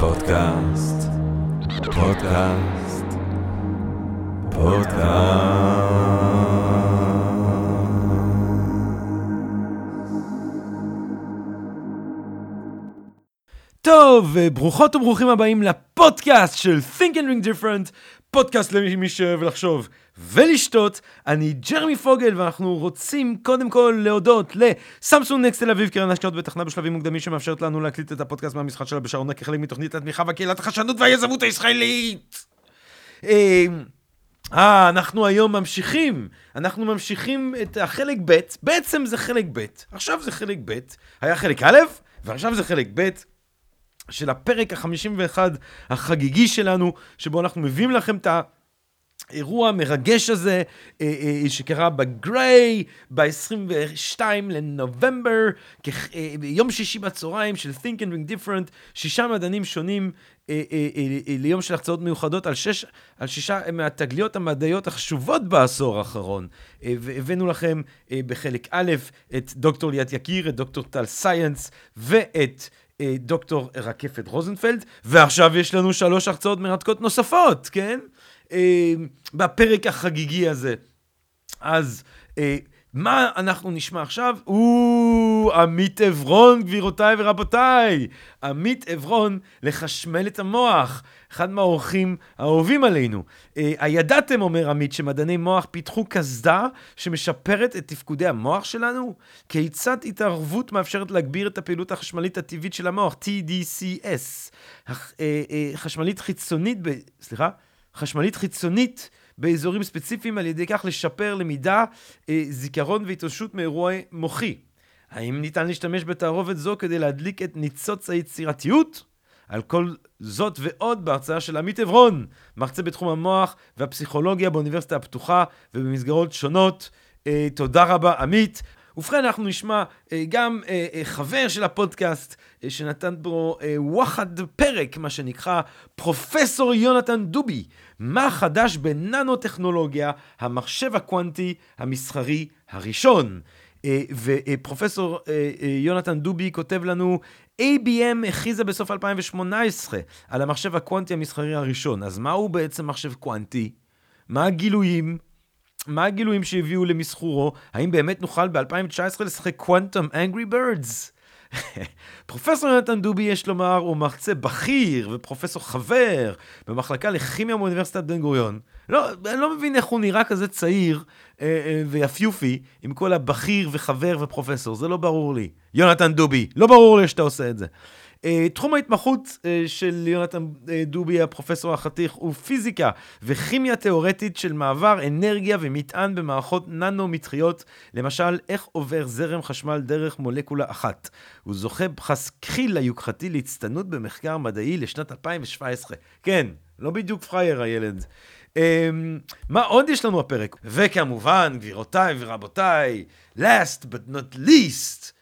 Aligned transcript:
פודקאסט, 0.00 1.08
פודקאסט, 1.84 3.04
פודקאסט. 4.50 5.92
טוב, 13.80 14.38
ברוכות 14.52 14.96
וברוכים 14.96 15.28
הבאים 15.28 15.62
לפודקאסט 15.62 16.56
של 16.58 16.78
Think 16.98 17.14
and 17.14 17.16
Ring 17.16 17.44
Different, 17.44 17.90
פודקאסט 18.32 18.72
למי 18.72 19.08
שאוהב 19.08 19.42
לחשוב 19.42 19.88
ולשתות. 20.18 21.00
אני 21.26 21.52
ג'רמי 21.52 21.96
פוגל, 21.96 22.40
ואנחנו 22.40 22.76
רוצים 22.76 23.36
קודם 23.42 23.70
כל 23.70 24.00
להודות 24.04 24.52
לסמסונג 24.56 25.46
נקסט 25.46 25.62
תל 25.62 25.70
אביב, 25.70 25.88
קרן 25.88 26.10
השקעות 26.10 26.34
בתחנה 26.34 26.64
בשלבים 26.64 26.92
מוקדמים 26.92 27.20
שמאפשרת 27.20 27.62
לנו 27.62 27.80
להקליט 27.80 28.12
את 28.12 28.20
הפודקאסט 28.20 28.54
מהמשחק 28.54 28.86
שלה 28.86 29.00
בשרונה 29.00 29.34
כחלק 29.34 29.60
מתוכנית 29.60 29.94
התמיכה 29.94 30.24
בקהילת 30.24 30.58
החדשנות 30.58 30.96
והיזמות 31.00 31.42
הישראלית. 31.42 32.46
אה, 33.24 33.66
אה, 34.52 34.88
אנחנו 34.88 35.26
היום 35.26 35.52
ממשיכים, 35.52 36.28
אנחנו 36.56 36.84
ממשיכים 36.84 37.54
את 37.62 37.76
החלק 37.76 38.18
ב', 38.24 38.40
בעצם 38.62 39.06
זה 39.06 39.16
חלק 39.16 39.44
ב', 39.52 39.66
עכשיו 39.92 40.22
זה 40.22 40.32
חלק 40.32 40.58
ב', 40.64 40.78
היה 41.20 41.36
חלק 41.36 41.62
א', 41.62 41.78
ועכשיו 42.24 42.54
זה 42.54 42.64
חלק 42.64 42.88
ב'. 42.94 43.08
של 44.12 44.30
הפרק 44.30 44.72
ה-51 44.72 45.38
החגיגי 45.90 46.48
שלנו, 46.48 46.92
שבו 47.18 47.40
אנחנו 47.40 47.60
מביאים 47.60 47.90
לכם 47.90 48.16
את 48.16 48.26
האירוע 49.30 49.68
המרגש 49.68 50.30
הזה, 50.30 50.62
אה, 51.00 51.14
אה, 51.22 51.50
שקרה 51.50 51.90
בגריי, 51.90 52.84
ב-22 53.10 54.20
לנובמבר, 54.50 55.46
אה, 55.88 56.34
יום 56.42 56.70
שישי 56.70 56.98
בצהריים 56.98 57.56
של 57.56 57.70
Think 57.70 57.98
and 57.98 58.12
Ring 58.12 58.32
Different, 58.32 58.70
שישה 58.94 59.26
מדענים 59.26 59.64
שונים 59.64 60.10
ליום 61.38 61.62
של 61.62 61.74
החצאות 61.74 62.00
מיוחדות 62.00 62.46
על, 62.46 62.54
שש, 62.54 62.84
על 63.18 63.26
שישה 63.26 63.60
מהתגליות 63.72 64.36
המדעיות 64.36 64.86
החשובות 64.86 65.48
בעשור 65.48 65.98
האחרון. 65.98 66.48
והבאנו 66.82 67.46
לכם 67.46 67.82
בחלק 68.10 68.68
א' 68.70 68.92
את 69.36 69.52
דוקטור 69.56 69.90
ליאת 69.90 70.12
יקיר, 70.12 70.48
את 70.48 70.54
דוקטור 70.54 70.84
טל 70.84 71.06
סייאנס 71.06 71.70
ואת... 71.96 72.68
אה, 73.02 73.14
דוקטור 73.18 73.70
רקפת 73.76 74.28
רוזנפלד, 74.28 74.84
ועכשיו 75.04 75.56
יש 75.56 75.74
לנו 75.74 75.92
שלוש 75.92 76.28
הרצאות 76.28 76.60
מרתקות 76.60 77.00
נוספות, 77.00 77.68
כן? 77.72 78.00
אה, 78.52 78.94
בפרק 79.34 79.86
החגיגי 79.86 80.48
הזה. 80.48 80.74
אז 81.60 82.02
אה, 82.38 82.56
מה 82.94 83.30
אנחנו 83.36 83.70
נשמע 83.70 84.02
עכשיו? 84.02 84.36
או, 84.46 85.50
עמית 85.54 86.00
עברון, 86.00 86.62
גבירותיי 86.62 87.14
ורבותיי. 87.18 88.06
עמית 88.42 88.88
עברון, 88.88 89.38
לחשמל 89.62 90.26
את 90.26 90.38
המוח. 90.38 91.02
אחד 91.32 91.50
מהאורחים 91.50 92.16
האהובים 92.38 92.84
עלינו. 92.84 93.24
אה, 93.56 93.72
הידעתם, 93.78 94.42
אומר 94.42 94.70
עמית, 94.70 94.92
שמדעני 94.92 95.36
מוח 95.36 95.66
פיתחו 95.70 96.04
קסדה 96.04 96.66
שמשפרת 96.96 97.76
את 97.76 97.88
תפקודי 97.88 98.26
המוח 98.26 98.64
שלנו? 98.64 99.14
כיצד 99.48 99.96
התערבות 100.04 100.72
מאפשרת 100.72 101.10
להגביר 101.10 101.46
את 101.46 101.58
הפעילות 101.58 101.92
החשמלית 101.92 102.38
הטבעית 102.38 102.74
של 102.74 102.86
המוח, 102.86 103.16
TDCS? 103.24 104.50
אה, 104.88 104.94
אה, 105.20 105.70
חשמלית 105.74 106.20
חיצונית, 106.20 106.78
ב... 106.82 106.90
סליחה? 107.20 107.50
חשמלית 107.94 108.36
חיצונית 108.36 109.10
באזורים 109.38 109.82
ספציפיים, 109.82 110.38
על 110.38 110.46
ידי 110.46 110.66
כך 110.66 110.84
לשפר 110.84 111.34
למידה, 111.34 111.84
אה, 112.28 112.44
זיכרון 112.50 113.04
והתאוששות 113.06 113.54
מאירועי 113.54 114.02
מוחי. 114.12 114.58
האם 115.10 115.40
ניתן 115.40 115.66
להשתמש 115.66 116.04
בתערובת 116.04 116.56
זו 116.56 116.76
כדי 116.78 116.98
להדליק 116.98 117.42
את 117.42 117.56
ניצוץ 117.56 118.10
היצירתיות? 118.10 119.04
על 119.48 119.62
כל 119.62 119.94
זאת 120.20 120.58
ועוד 120.62 121.04
בהרצאה 121.04 121.40
של 121.40 121.56
עמית 121.56 121.78
עברון, 121.78 122.26
מרצה 122.56 122.82
בתחום 122.82 123.08
המוח 123.08 123.56
והפסיכולוגיה 123.76 124.50
באוניברסיטה 124.50 124.96
הפתוחה 124.96 125.44
ובמסגרות 125.74 126.32
שונות. 126.32 126.90
אה, 127.26 127.48
תודה 127.54 127.84
רבה, 127.84 128.12
עמית. 128.12 128.62
ובכן, 128.96 129.24
אנחנו 129.24 129.44
נשמע 129.44 129.84
אה, 130.12 130.24
גם 130.28 130.60
אה, 130.68 130.86
אה, 130.94 131.00
חבר 131.04 131.48
של 131.48 131.64
הפודקאסט, 131.64 132.36
שנתן 132.68 133.14
בו 133.18 133.58
וואחד 133.76 134.40
פרק, 134.56 134.96
מה 134.96 135.10
שנקרא, 135.10 135.60
פרופסור 135.94 136.74
יונתן 136.74 137.24
דובי, 137.24 137.64
מה 137.98 138.30
חדש 138.30 138.76
בננו-טכנולוגיה, 138.76 140.10
המחשב 140.40 140.96
הקוונטי 140.96 141.54
המסחרי 141.78 142.48
הראשון. 142.70 143.40
ופרופסור 144.46 145.18
יונתן 145.82 146.20
דובי 146.20 146.52
כותב 146.52 146.84
לנו, 146.84 147.20
ABM 147.62 148.28
הכריזה 148.28 148.64
בסוף 148.64 148.90
2018 148.90 150.00
על 150.28 150.42
המחשב 150.42 150.76
הקוונטי 150.76 151.14
המסחרי 151.14 151.54
הראשון. 151.54 152.02
אז 152.02 152.18
מהו 152.18 152.48
בעצם 152.48 152.86
מחשב 152.86 153.14
קוונטי? 153.14 153.72
מה 154.28 154.44
הגילויים? 154.44 155.18
מה 155.86 156.04
הגילויים 156.04 156.44
שהביאו 156.44 156.84
למסחורו? 156.84 157.52
האם 157.74 157.90
באמת 157.90 158.22
נוכל 158.22 158.48
ב-2019 158.48 159.24
לשחק 159.24 159.56
קוונטום 159.56 160.08
אנגרי 160.14 160.44
בירדס? 160.44 161.12
פרופסור 162.26 162.70
יונתן 162.70 163.00
דובי, 163.00 163.22
יש 163.22 163.46
לומר, 163.46 163.76
הוא 163.76 163.96
מרצה 163.96 164.34
בכיר 164.34 165.10
ופרופסור 165.12 165.62
חבר 165.62 166.32
במחלקה 166.68 167.10
לכימיה 167.10 167.56
באוניברסיטת 167.56 168.04
בן 168.04 168.20
גוריון. 168.20 168.60
לא, 168.88 169.10
אני 169.12 169.40
לא 169.40 169.56
מבין 169.56 169.76
איך 169.76 169.84
הוא 169.84 170.00
נראה 170.00 170.24
כזה 170.24 170.48
צעיר 170.48 171.04
אה, 171.40 171.46
אה, 171.46 171.82
ויפיופי 171.86 172.62
עם 172.82 172.94
כל 172.94 173.12
הבכיר 173.12 173.68
וחבר 173.72 174.16
ופרופסור, 174.20 174.74
זה 174.74 174.88
לא 174.88 174.96
ברור 174.96 175.34
לי. 175.34 175.48
יונתן 175.74 176.12
דובי, 176.12 176.46
לא 176.56 176.66
ברור 176.66 176.98
לי 176.98 177.08
שאתה 177.08 177.22
עושה 177.22 177.50
את 177.50 177.58
זה. 177.58 177.66
Uh, 178.22 178.48
תחום 178.54 178.74
ההתמחות 178.74 179.20
uh, 179.26 179.46
של 179.66 180.08
יונתן 180.08 180.46
uh, 180.64 180.68
דובי, 180.86 181.20
הפרופסור 181.20 181.74
החתיך, 181.74 182.12
הוא 182.12 182.32
פיזיקה 182.32 182.90
וכימיה 183.22 183.76
תיאורטית 183.76 184.36
של 184.36 184.52
מעבר 184.52 185.06
אנרגיה 185.06 185.56
ומטען 185.60 186.14
במערכות 186.14 186.68
ננו-מתחיות, 186.68 187.64
למשל, 187.94 188.38
איך 188.48 188.64
עובר 188.72 189.06
זרם 189.06 189.42
חשמל 189.42 189.80
דרך 189.80 190.18
מולקולה 190.18 190.64
אחת. 190.68 191.10
הוא 191.42 191.54
זוכה 191.54 191.88
פרס 191.88 192.30
כחיל 192.42 192.76
היוקחתי 192.76 193.28
להצטיינות 193.28 193.90
במחקר 193.90 194.38
מדעי 194.38 194.76
לשנת 194.76 195.12
2017. 195.12 195.96
כן, 196.22 196.46
לא 196.78 196.90
בדיוק 196.90 197.22
פרייר 197.24 197.62
הילד. 197.62 198.04
Um, 198.58 198.62
מה 199.48 199.62
עוד 199.62 199.88
יש 199.88 200.04
לנו 200.04 200.20
הפרק? 200.20 200.56
וכמובן, 200.64 201.52
גבירותיי 201.58 202.16
ורבותיי, 202.18 203.04
last 203.38 203.84
but 203.90 204.14
not 204.14 204.36
least, 204.36 205.12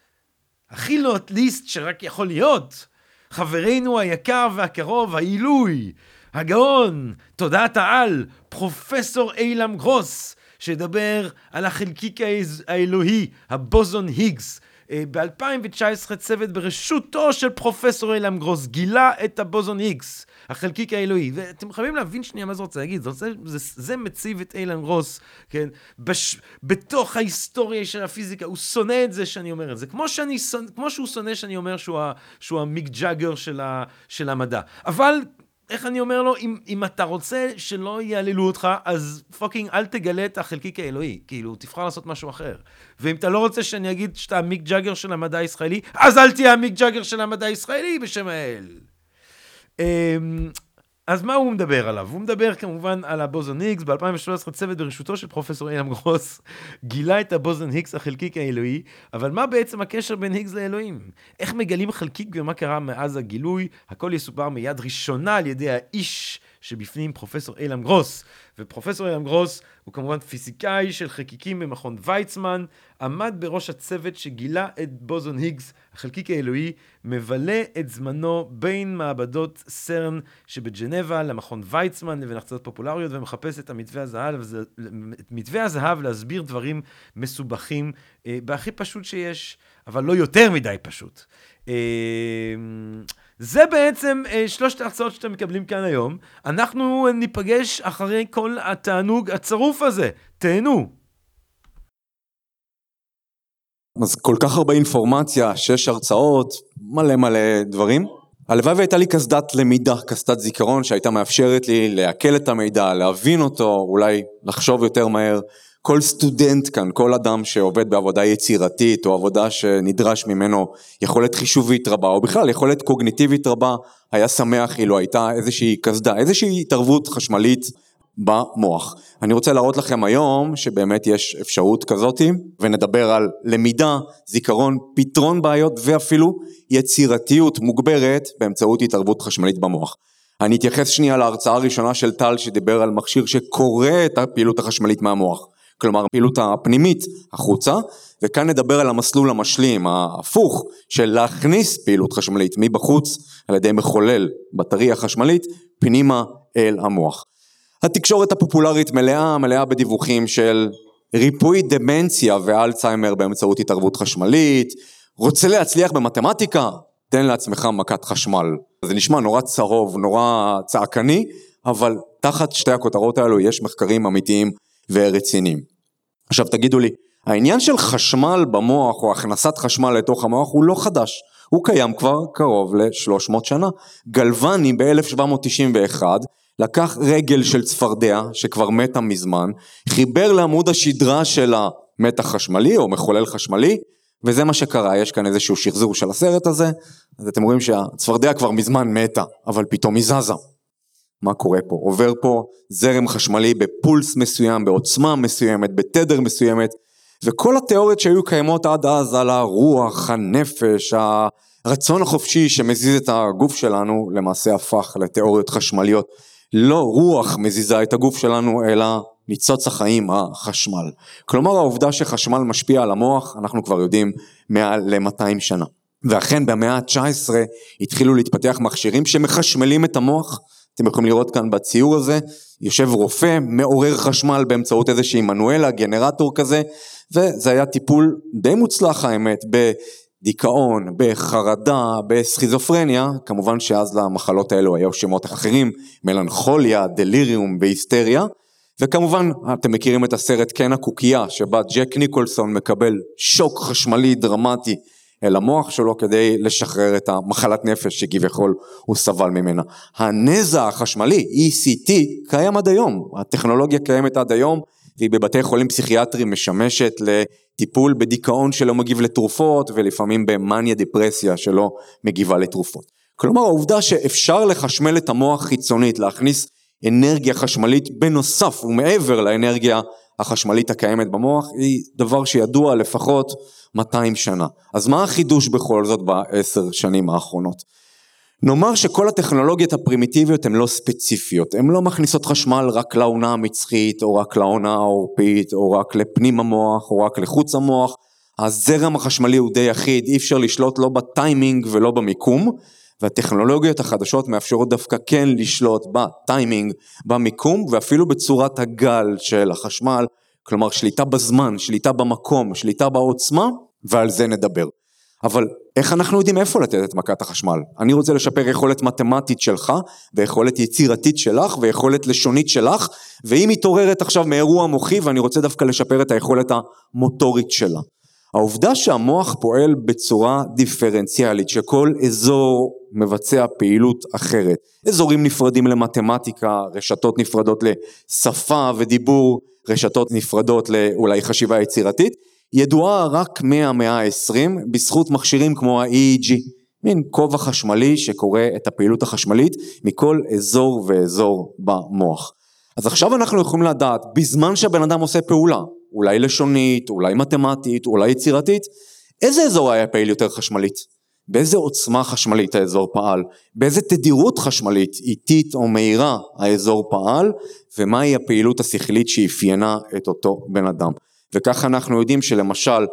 הכי 0.71 1.03
not 1.03 1.33
least 1.33 1.63
שרק 1.67 2.03
יכול 2.03 2.27
להיות, 2.27 2.87
חברנו 3.33 3.99
היקר 3.99 4.49
והקרוב, 4.55 5.17
העילוי, 5.17 5.93
הגאון, 6.35 7.15
תודעת 7.37 7.77
העל, 7.77 8.27
פרופסור 8.49 9.35
אילם 9.35 9.77
גרוס, 9.77 10.37
שידבר 10.59 11.29
על 11.51 11.65
החלקיק 11.65 12.21
האלוהי, 12.69 13.27
הבוזון 13.51 14.09
היגס. 14.09 14.61
אה, 14.91 15.03
ב-2019 15.11 16.17
צוות 16.17 16.51
בראשותו 16.53 17.33
של 17.33 17.51
פרופסור 17.51 18.15
אילם 18.15 18.39
גרוס 18.39 18.67
גילה 18.67 19.13
את 19.25 19.39
הבוזון 19.39 19.79
היגס. 19.79 20.27
החלקיק 20.51 20.93
האלוהי. 20.93 21.31
ואתם 21.35 21.73
חייבים 21.73 21.97
להבין 21.97 22.23
שנייה 22.23 22.47
מה 22.47 22.55
זה 22.55 22.63
רוצה 22.63 22.81
להגיד. 22.81 23.03
זה, 23.03 23.11
זה, 23.11 23.31
זה, 23.45 23.59
זה 23.83 23.97
מציב 23.97 24.41
את 24.41 24.55
אילן 24.55 24.79
רוס, 24.79 25.21
כן, 25.51 25.69
בש, 25.99 26.41
בתוך 26.63 27.17
ההיסטוריה 27.17 27.85
של 27.85 28.03
הפיזיקה. 28.03 28.45
הוא 28.45 28.57
שונא 28.57 29.05
את 29.05 29.13
זה 29.13 29.27
שאני 29.27 29.53
אומר 29.53 29.73
את 29.73 29.79
זה. 29.79 29.87
כמו, 29.87 30.09
שאני, 30.09 30.37
כמו 30.75 30.91
שהוא 30.91 31.07
שונא 31.07 31.35
שאני 31.35 31.57
אומר 31.57 31.77
שהוא, 31.77 31.99
ה, 31.99 32.13
שהוא 32.41 32.61
המיק 32.61 32.89
ג'אגר 32.89 33.35
של, 33.35 33.61
ה, 33.61 33.85
של 34.09 34.29
המדע. 34.29 34.61
אבל 34.87 35.15
איך 35.71 35.87
אני 35.87 36.01
אומר 36.01 36.23
לו, 36.23 36.37
אם, 36.37 36.57
אם 36.69 36.85
אתה 36.85 37.05
רוצה 37.05 37.49
שלא 37.57 38.03
יהללו 38.03 38.47
אותך, 38.47 38.69
אז 38.85 39.23
fucking 39.39 39.69
אל 39.73 39.87
תגלה 39.87 40.25
את 40.25 40.39
החלקיק 40.39 40.81
האלוהי. 40.81 41.21
כאילו, 41.27 41.55
תבחר 41.55 41.85
לעשות 41.85 42.07
משהו 42.07 42.31
אחר. 42.31 42.57
ואם 43.01 43.17
אתה 43.17 43.29
לא 43.29 43.39
רוצה 43.39 43.63
שאני 43.63 43.91
אגיד 43.91 44.17
שאתה 44.17 44.39
המיק 44.39 44.63
ג'אגר 44.63 44.95
של 44.95 45.13
המדע 45.13 45.39
הישראלי, 45.39 45.81
אז 45.95 46.19
אל 46.19 46.31
תהיה 46.31 46.53
המיק 46.53 46.75
ג'אגר 46.75 47.03
של 47.03 47.21
המדע 47.21 47.47
הישראלי 47.47 47.99
בשם 47.99 48.29
האל. 48.29 48.67
אמ, 49.81 50.51
אז 51.07 51.23
מה 51.23 51.35
הוא 51.35 51.53
מדבר 51.53 51.89
עליו? 51.89 52.09
הוא 52.13 52.21
מדבר 52.21 52.55
כמובן 52.55 53.01
על 53.05 53.21
הבוזון 53.21 53.61
היגס. 53.61 53.83
ב-2013 53.83 54.51
צוות 54.51 54.79
בראשותו 54.79 55.17
של 55.17 55.27
פרופסור 55.27 55.71
אילם 55.71 55.89
גרוס 55.89 56.41
גילה 56.85 57.21
את 57.21 57.33
הבוזון 57.33 57.71
היגס 57.71 57.95
החלקיק 57.95 58.37
האלוהי, 58.37 58.83
אבל 59.15 59.31
מה 59.31 59.47
בעצם 59.47 59.81
הקשר 59.81 60.17
בין 60.17 60.33
היגס 60.33 60.55
לאלוהים? 60.55 61.01
איך 61.41 61.55
מגלים 61.55 61.93
חלקיק 61.93 62.29
ומה 62.35 62.55
קרה 62.55 62.81
מאז 62.81 63.17
הגילוי? 63.17 63.69
הכל 63.89 64.11
יסופר 64.15 64.49
מיד 64.49 64.81
ראשונה 64.81 65.37
על 65.37 65.47
ידי 65.47 65.71
האיש 65.71 66.41
שבפנים 66.61 67.13
פרופסור 67.13 67.57
אילם 67.59 67.83
גרוס. 67.83 68.25
ופרופסור 68.59 69.09
אילם 69.09 69.25
גרוס 69.25 69.63
הוא 69.85 69.95
כמובן 69.95 70.19
פיזיקאי 70.19 70.93
של 70.93 71.09
חלקיקים 71.09 71.59
במכון 71.59 71.97
ויצמן, 72.01 72.65
עמד 73.01 73.35
בראש 73.39 73.71
הצוות 73.71 74.17
שגילה 74.17 74.69
את 74.83 74.89
בוזון 74.93 75.39
היגס, 75.39 75.73
החלקיק 75.93 76.31
האלוהי, 76.31 76.73
מבלה 77.05 77.63
את 77.79 77.89
זמנו 77.89 78.49
בין 78.53 78.97
מעבדות 78.97 79.65
סרן 79.69 80.21
שבג'נבה 80.47 81.23
למכון 81.23 81.63
ויצמן 81.65 82.21
לבין 82.21 82.37
החצות 82.37 82.65
פופולריות 82.65 83.13
ומחפש 83.13 83.59
את 83.59 83.71
המתווה 83.71 84.03
הזהב, 84.03 84.35
מתווה 85.31 85.65
הזהב 85.65 86.03
להסביר 86.03 86.43
דברים 86.43 86.83
מסובכים 87.17 87.93
אה, 88.27 88.39
בהכי 88.45 88.71
פשוט 88.73 89.05
שיש, 89.05 89.59
אבל 89.87 90.05
לא 90.05 90.13
יותר 90.13 90.51
מדי 90.51 90.77
פשוט. 90.83 91.25
אה, 91.69 91.75
זה 93.43 93.67
בעצם 93.71 94.23
אה, 94.31 94.49
שלושת 94.49 94.81
ההרצאות 94.81 95.13
שאתם 95.13 95.33
מקבלים 95.33 95.65
כאן 95.65 95.85
היום. 95.85 96.19
אנחנו 96.47 97.13
ניפגש 97.13 97.81
אחרי 97.81 98.27
כל 98.31 98.57
התענוג 98.63 99.31
הצרוף 99.31 99.83
הזה. 99.83 100.11
תהנו. 100.39 100.87
אז 104.03 104.15
כל 104.15 104.37
כך 104.43 104.57
הרבה 104.57 104.75
אינפורמציה, 104.75 105.57
שש 105.57 105.89
הרצאות, 105.89 106.49
מלא 106.81 107.17
מלא 107.17 107.63
דברים. 107.63 108.07
הלוואי 108.49 108.75
והייתה 108.75 108.97
לי 108.97 109.07
קסדת 109.07 109.55
למידה, 109.55 109.95
קסדת 110.07 110.39
זיכרון 110.41 110.85
שהייתה 110.85 111.11
מאפשרת 111.11 111.69
לי 111.69 111.95
לעכל 111.95 112.37
את 112.37 112.49
המידע, 112.49 112.95
להבין 112.95 113.41
אותו, 113.41 113.77
אולי 113.89 114.23
לחשוב 114.45 114.83
יותר 114.83 115.09
מהר. 115.09 115.41
כל 115.83 116.01
סטודנט 116.01 116.69
כאן, 116.73 116.89
כל 116.95 117.15
אדם 117.15 117.45
שעובד 117.45 117.91
בעבודה 117.91 118.25
יצירתית 118.25 119.07
או 119.07 119.15
עבודה 119.15 119.51
שנדרש 119.51 120.27
ממנו 120.27 120.67
יכולת 121.03 121.35
חישובית 121.35 121.89
רבה 121.89 122.09
או 122.09 122.21
בכלל 122.21 122.49
יכולת 122.49 122.83
קוגניטיבית 122.83 123.47
רבה, 123.47 123.77
היה 124.13 124.29
שמח 124.29 124.79
אילו 124.79 124.99
הייתה 124.99 125.33
איזושהי 125.33 125.77
קסדה, 125.77 126.17
איזושהי 126.17 126.61
התערבות 126.61 127.09
חשמלית 127.09 127.67
במוח. 128.19 128.95
אני 129.23 129.35
רוצה 129.35 129.53
להראות 129.53 129.77
לכם 129.77 130.05
היום 130.05 130.57
שבאמת 130.57 131.07
יש 131.07 131.37
אפשרות 131.41 131.85
כזאתי 131.85 132.31
ונדבר 132.61 133.11
על 133.11 133.29
למידה, 133.45 133.99
זיכרון, 134.27 134.79
פתרון 134.97 135.43
בעיות 135.43 135.81
ואפילו 135.85 136.39
יצירתיות 136.71 137.59
מוגברת 137.59 138.29
באמצעות 138.41 138.83
התערבות 138.83 139.23
חשמלית 139.23 139.59
במוח. 139.59 139.97
אני 140.41 140.57
אתייחס 140.57 140.89
שנייה 140.89 141.17
להרצאה 141.17 141.55
הראשונה 141.55 141.95
של 141.95 142.11
טל 142.11 142.37
שדיבר 142.37 142.83
על 142.83 142.91
מכשיר 142.91 143.27
שקורא 143.27 143.91
את 144.07 144.19
הפעילות 144.19 144.59
החשמלית 144.59 145.03
מהמוח. 145.03 145.47
כלומר 145.81 146.05
הפעילות 146.05 146.39
הפנימית 146.39 147.05
החוצה, 147.33 147.75
וכאן 148.23 148.51
נדבר 148.51 148.81
על 148.81 148.89
המסלול 148.89 149.31
המשלים, 149.31 149.87
ההפוך, 149.87 150.65
של 150.89 151.05
להכניס 151.07 151.85
פעילות 151.85 152.13
חשמלית 152.13 152.55
מבחוץ 152.59 153.19
על 153.49 153.57
ידי 153.57 153.73
מחולל 153.73 154.29
בטריה 154.53 154.97
חשמלית 154.97 155.47
פנימה 155.79 156.25
אל 156.57 156.79
המוח. 156.81 157.25
התקשורת 157.83 158.33
הפופולרית 158.33 158.93
מלאה, 158.93 159.39
מלאה 159.39 159.65
בדיווחים 159.65 160.27
של 160.27 160.69
ריפוי 161.15 161.63
דמנציה 161.63 162.39
ואלצהיימר 162.45 163.15
באמצעות 163.15 163.61
התערבות 163.61 163.97
חשמלית, 163.97 164.73
רוצה 165.17 165.49
להצליח 165.49 165.93
במתמטיקה? 165.93 166.71
תן 167.09 167.27
לעצמך 167.27 167.69
מכת 167.73 168.05
חשמל. 168.05 168.47
זה 168.85 168.95
נשמע 168.95 169.21
נורא 169.21 169.41
צהוב, 169.41 169.97
נורא 169.97 170.59
צעקני, 170.67 171.27
אבל 171.67 171.97
תחת 172.21 172.53
שתי 172.53 172.71
הכותרות 172.71 173.19
האלו 173.19 173.41
יש 173.41 173.63
מחקרים 173.63 174.07
אמיתיים 174.07 174.51
ורציניים. 174.91 175.70
עכשיו 176.31 176.47
תגידו 176.47 176.79
לי, 176.79 176.91
העניין 177.27 177.61
של 177.61 177.79
חשמל 177.79 178.45
במוח 178.51 179.03
או 179.03 179.13
הכנסת 179.13 179.59
חשמל 179.59 179.91
לתוך 179.91 180.25
המוח 180.25 180.49
הוא 180.53 180.65
לא 180.65 180.75
חדש, 180.75 181.23
הוא 181.51 181.65
קיים 181.65 181.95
כבר 181.95 182.21
קרוב 182.35 182.77
ל-300 182.77 183.39
שנה. 183.43 183.69
גלווני 184.09 184.73
ב-1791 184.73 186.03
לקח 186.59 186.99
רגל 187.01 187.43
של 187.43 187.63
צפרדע 187.63 188.23
שכבר 188.33 188.71
מתה 188.71 189.01
מזמן, 189.01 189.51
חיבר 189.89 190.33
לעמוד 190.33 190.69
השדרה 190.69 191.25
של 191.25 191.55
המתח 191.55 192.27
חשמלי 192.27 192.77
או 192.77 192.89
מחולל 192.89 193.27
חשמלי, 193.27 193.79
וזה 194.25 194.45
מה 194.45 194.53
שקרה, 194.53 194.99
יש 194.99 195.13
כאן 195.13 195.27
איזשהו 195.27 195.57
שחזור 195.57 195.95
של 195.95 196.11
הסרט 196.11 196.47
הזה, 196.47 196.71
אז 197.19 197.29
אתם 197.29 197.43
רואים 197.43 197.61
שהצפרדע 197.61 198.33
כבר 198.33 198.51
מזמן 198.51 198.89
מתה, 198.89 199.25
אבל 199.47 199.65
פתאום 199.71 199.95
היא 199.95 200.05
זזה. 200.05 200.35
מה 201.23 201.35
קורה 201.35 201.59
פה? 201.69 201.77
עובר 201.83 202.13
פה 202.23 202.45
זרם 202.69 203.09
חשמלי 203.09 203.55
בפולס 203.55 204.17
מסוים, 204.17 204.65
בעוצמה 204.65 205.17
מסוימת, 205.17 205.75
בתדר 205.75 206.21
מסוימת, 206.21 206.71
וכל 207.25 207.57
התיאוריות 207.57 208.01
שהיו 208.01 208.25
קיימות 208.25 208.67
עד 208.67 208.87
אז 208.87 209.15
על 209.15 209.31
הרוח, 209.31 210.11
הנפש, 210.11 210.95
הרצון 211.65 212.03
החופשי 212.03 212.49
שמזיז 212.49 212.97
את 212.97 213.09
הגוף 213.09 213.57
שלנו, 213.57 214.11
למעשה 214.15 214.55
הפך 214.55 214.97
לתיאוריות 215.01 215.51
חשמליות. 215.51 216.07
לא 216.53 216.81
רוח 216.81 217.37
מזיזה 217.39 217.83
את 217.83 217.93
הגוף 217.93 218.19
שלנו, 218.19 218.65
אלא 218.65 218.87
ניצוץ 219.29 219.67
החיים, 219.67 220.11
החשמל. 220.11 220.91
כלומר 221.27 221.57
העובדה 221.57 221.93
שחשמל 221.93 222.39
משפיע 222.39 222.83
על 222.83 222.91
המוח, 222.91 223.37
אנחנו 223.37 223.65
כבר 223.65 223.81
יודעים 223.81 224.13
מעל 224.49 224.81
ל-200 224.87 225.41
שנה. 225.41 225.65
ואכן 226.05 226.47
במאה 226.47 226.77
ה-19 226.77 227.35
התחילו 227.81 228.15
להתפתח 228.15 228.59
מכשירים 228.61 229.07
שמחשמלים 229.07 229.85
את 229.85 229.97
המוח. 229.97 230.41
אתם 230.81 230.89
יכולים 230.89 231.07
לראות 231.07 231.31
כאן 231.31 231.51
בציור 231.51 231.97
הזה, 231.97 232.19
יושב 232.61 232.89
רופא, 232.93 233.39
מעורר 233.43 233.97
חשמל 233.97 234.45
באמצעות 234.49 234.89
איזושהי 234.89 235.21
מנואלה, 235.21 235.71
גנרטור 235.71 236.35
כזה, 236.35 236.63
וזה 237.15 237.51
היה 237.51 237.67
טיפול 237.67 238.17
די 238.41 238.55
מוצלח 238.55 239.05
האמת, 239.05 239.39
בדיכאון, 239.51 240.95
בחרדה, 240.97 241.85
בסכיזופרניה, 242.07 243.09
כמובן 243.27 243.61
שאז 243.61 243.97
למחלות 243.97 244.53
האלו 244.53 244.77
היו 244.77 244.93
שמות 244.93 245.27
אחרים, 245.27 245.71
מלנכוליה, 246.05 246.87
דליריום 246.87 247.59
והיסטריה, 247.61 248.25
וכמובן 248.81 249.31
אתם 249.53 249.73
מכירים 249.73 250.05
את 250.05 250.13
הסרט 250.13 250.53
קן 250.53 250.73
הקוקייה, 250.73 251.29
שבה 251.29 251.61
ג'ק 251.75 251.97
ניקולסון 251.97 252.53
מקבל 252.53 252.95
שוק 253.17 253.59
חשמלי 253.59 254.15
דרמטי 254.15 254.77
אל 255.25 255.37
המוח 255.37 255.71
שלו 255.71 255.97
כדי 255.97 256.39
לשחרר 256.39 256.97
את 256.97 257.09
המחלת 257.09 257.65
נפש 257.65 258.01
שכביכול 258.01 258.55
הוא 258.85 258.97
סבל 258.97 259.31
ממנה. 259.31 259.63
הנזע 259.97 260.69
החשמלי, 260.69 261.27
ECT, 261.49 261.93
קיים 262.29 262.57
עד 262.57 262.69
היום, 262.69 263.09
הטכנולוגיה 263.17 263.79
קיימת 263.79 264.17
עד 264.17 264.33
היום 264.33 264.61
והיא 264.99 265.11
בבתי 265.11 265.43
חולים 265.43 265.69
פסיכיאטריים 265.69 266.31
משמשת 266.31 266.93
לטיפול 267.01 267.95
בדיכאון 267.99 268.53
שלא 268.53 268.75
מגיב 268.75 269.01
לתרופות 269.01 269.71
ולפעמים 269.75 270.27
במאניה 270.27 270.75
דיפרסיה 270.75 271.37
שלא 271.37 271.71
מגיבה 272.05 272.39
לתרופות. 272.39 272.85
כלומר 273.17 273.41
העובדה 273.41 273.83
שאפשר 273.83 274.45
לחשמל 274.45 274.97
את 274.97 275.09
המוח 275.09 275.45
חיצונית, 275.45 275.99
להכניס 275.99 276.47
אנרגיה 276.89 277.35
חשמלית 277.35 277.99
בנוסף 277.99 278.65
ומעבר 278.65 279.21
לאנרגיה 279.21 279.81
החשמלית 280.19 280.71
הקיימת 280.71 281.11
במוח 281.11 281.47
היא 281.59 281.83
דבר 281.97 282.25
שידוע 282.25 282.75
לפחות 282.75 283.33
200 283.75 284.17
שנה. 284.17 284.47
אז 284.75 284.89
מה 284.89 285.05
החידוש 285.05 285.49
בכל 285.49 285.85
זאת 285.85 286.03
בעשר 286.03 286.71
שנים 286.73 287.11
האחרונות? 287.11 287.57
נאמר 288.43 288.75
שכל 288.75 289.09
הטכנולוגיות 289.09 289.73
הפרימיטיביות 289.73 290.47
הן 290.47 290.53
לא 290.53 290.67
ספציפיות, 290.67 291.55
הן 291.55 291.67
לא 291.67 291.83
מכניסות 291.83 292.27
חשמל 292.27 292.69
רק 292.73 292.97
לעונה 292.97 293.33
המצחית 293.33 294.03
או 294.03 294.15
רק 294.15 294.37
לעונה 294.37 294.73
העורפית 294.73 295.53
או 295.53 295.71
רק 295.71 295.95
לפנים 295.95 296.41
המוח 296.41 296.91
או 296.91 296.99
רק 296.99 297.19
לחוץ 297.19 297.55
המוח, 297.55 297.95
הזרם 298.39 298.97
החשמלי 298.97 299.37
הוא 299.37 299.51
די 299.55 299.61
יחיד, 299.61 300.05
אי 300.07 300.17
אפשר 300.17 300.39
לשלוט 300.39 300.79
לא 300.79 300.89
בטיימינג 300.89 301.67
ולא 301.71 301.91
במיקום 301.91 302.51
והטכנולוגיות 303.03 303.81
החדשות 303.81 304.29
מאפשרות 304.29 304.69
דווקא 304.69 304.97
כן 305.07 305.29
לשלוט 305.29 305.83
בטיימינג, 305.93 306.73
במיקום 307.07 307.65
ואפילו 307.71 308.09
בצורת 308.09 308.59
הגל 308.59 309.07
של 309.19 309.51
החשמל 309.51 310.07
כלומר 310.43 310.71
שליטה 310.71 311.05
בזמן, 311.05 311.59
שליטה 311.59 311.93
במקום, 311.93 312.55
שליטה 312.55 312.89
בעוצמה, 312.89 313.49
ועל 313.85 314.11
זה 314.11 314.27
נדבר. 314.27 314.67
אבל 315.25 315.45
איך 315.77 315.93
אנחנו 315.93 316.19
יודעים 316.19 316.39
איפה 316.39 316.61
לתת 316.61 316.85
את 316.85 316.95
מכת 316.95 317.23
החשמל? 317.23 317.59
אני 317.81 317.93
רוצה 317.93 318.13
לשפר 318.13 318.49
יכולת 318.49 318.83
מתמטית 318.83 319.41
שלך, 319.41 319.73
ויכולת 320.15 320.59
יצירתית 320.59 321.19
שלך, 321.19 321.59
ויכולת 321.59 322.07
לשונית 322.07 322.49
שלך, 322.49 322.89
והיא 323.25 323.49
מתעוררת 323.49 324.03
עכשיו 324.03 324.25
מאירוע 324.25 324.67
מוחי, 324.67 325.01
ואני 325.01 325.21
רוצה 325.21 325.41
דווקא 325.41 325.65
לשפר 325.65 326.03
את 326.03 326.11
היכולת 326.11 326.53
המוטורית 326.95 327.51
שלה. 327.51 327.81
העובדה 328.35 328.75
שהמוח 328.75 329.37
פועל 329.41 329.75
בצורה 329.75 330.45
דיפרנציאלית, 330.55 331.49
שכל 331.49 331.93
אזור 332.07 332.75
מבצע 332.93 333.47
פעילות 333.59 334.05
אחרת, 334.13 334.59
אזורים 334.89 335.23
נפרדים 335.23 335.67
למתמטיקה, 335.67 336.63
רשתות 336.75 337.19
נפרדות 337.19 337.63
לשפה 337.63 338.71
ודיבור, 338.77 339.41
רשתות 339.69 340.13
נפרדות 340.13 340.71
לאולי 340.71 341.23
חשיבה 341.23 341.61
יצירתית, 341.61 342.13
ידועה 342.53 343.07
רק 343.07 343.43
מהמאה 343.43 344.01
ה-20 344.01 344.51
בזכות 344.71 345.11
מכשירים 345.11 345.55
כמו 345.55 345.83
ה-EEG, 345.83 346.35
מין 346.85 347.03
כובע 347.11 347.39
חשמלי 347.39 347.97
שקורא 347.97 348.41
את 348.57 348.67
הפעילות 348.67 349.03
החשמלית 349.03 349.57
מכל 349.85 350.21
אזור 350.35 350.85
ואזור 350.87 351.55
במוח. 351.59 352.33
אז 352.77 352.87
עכשיו 352.87 353.17
אנחנו 353.17 353.41
יכולים 353.41 353.67
לדעת, 353.67 354.01
בזמן 354.15 354.57
שהבן 354.57 354.83
אדם 354.83 355.01
עושה 355.01 355.23
פעולה, 355.23 355.61
אולי 355.93 356.19
לשונית, 356.19 356.91
אולי 356.91 357.15
מתמטית, 357.15 357.87
אולי 357.87 358.11
יצירתית, 358.11 358.63
איזה 359.23 359.43
אזור 359.43 359.71
היה 359.71 359.87
פעיל 359.87 360.09
יותר 360.09 360.29
חשמלית? 360.29 360.75
באיזה 361.29 361.57
עוצמה 361.57 362.05
חשמלית 362.05 362.55
האזור 362.55 362.91
פעל? 362.93 363.23
באיזה 363.55 363.81
תדירות 363.81 364.39
חשמלית, 364.39 364.97
איטית 365.03 365.55
או 365.55 365.69
מהירה, 365.69 366.19
האזור 366.39 366.89
פעל? 366.91 367.33
ומהי 367.79 368.15
הפעילות 368.15 368.61
השכלית 368.61 369.09
שאפיינה 369.09 369.79
את 369.97 370.09
אותו 370.09 370.41
בן 370.49 370.67
אדם? 370.67 370.93
וככה 371.35 371.67
אנחנו 371.67 372.01
יודעים 372.01 372.23
שלמשל 372.23 372.87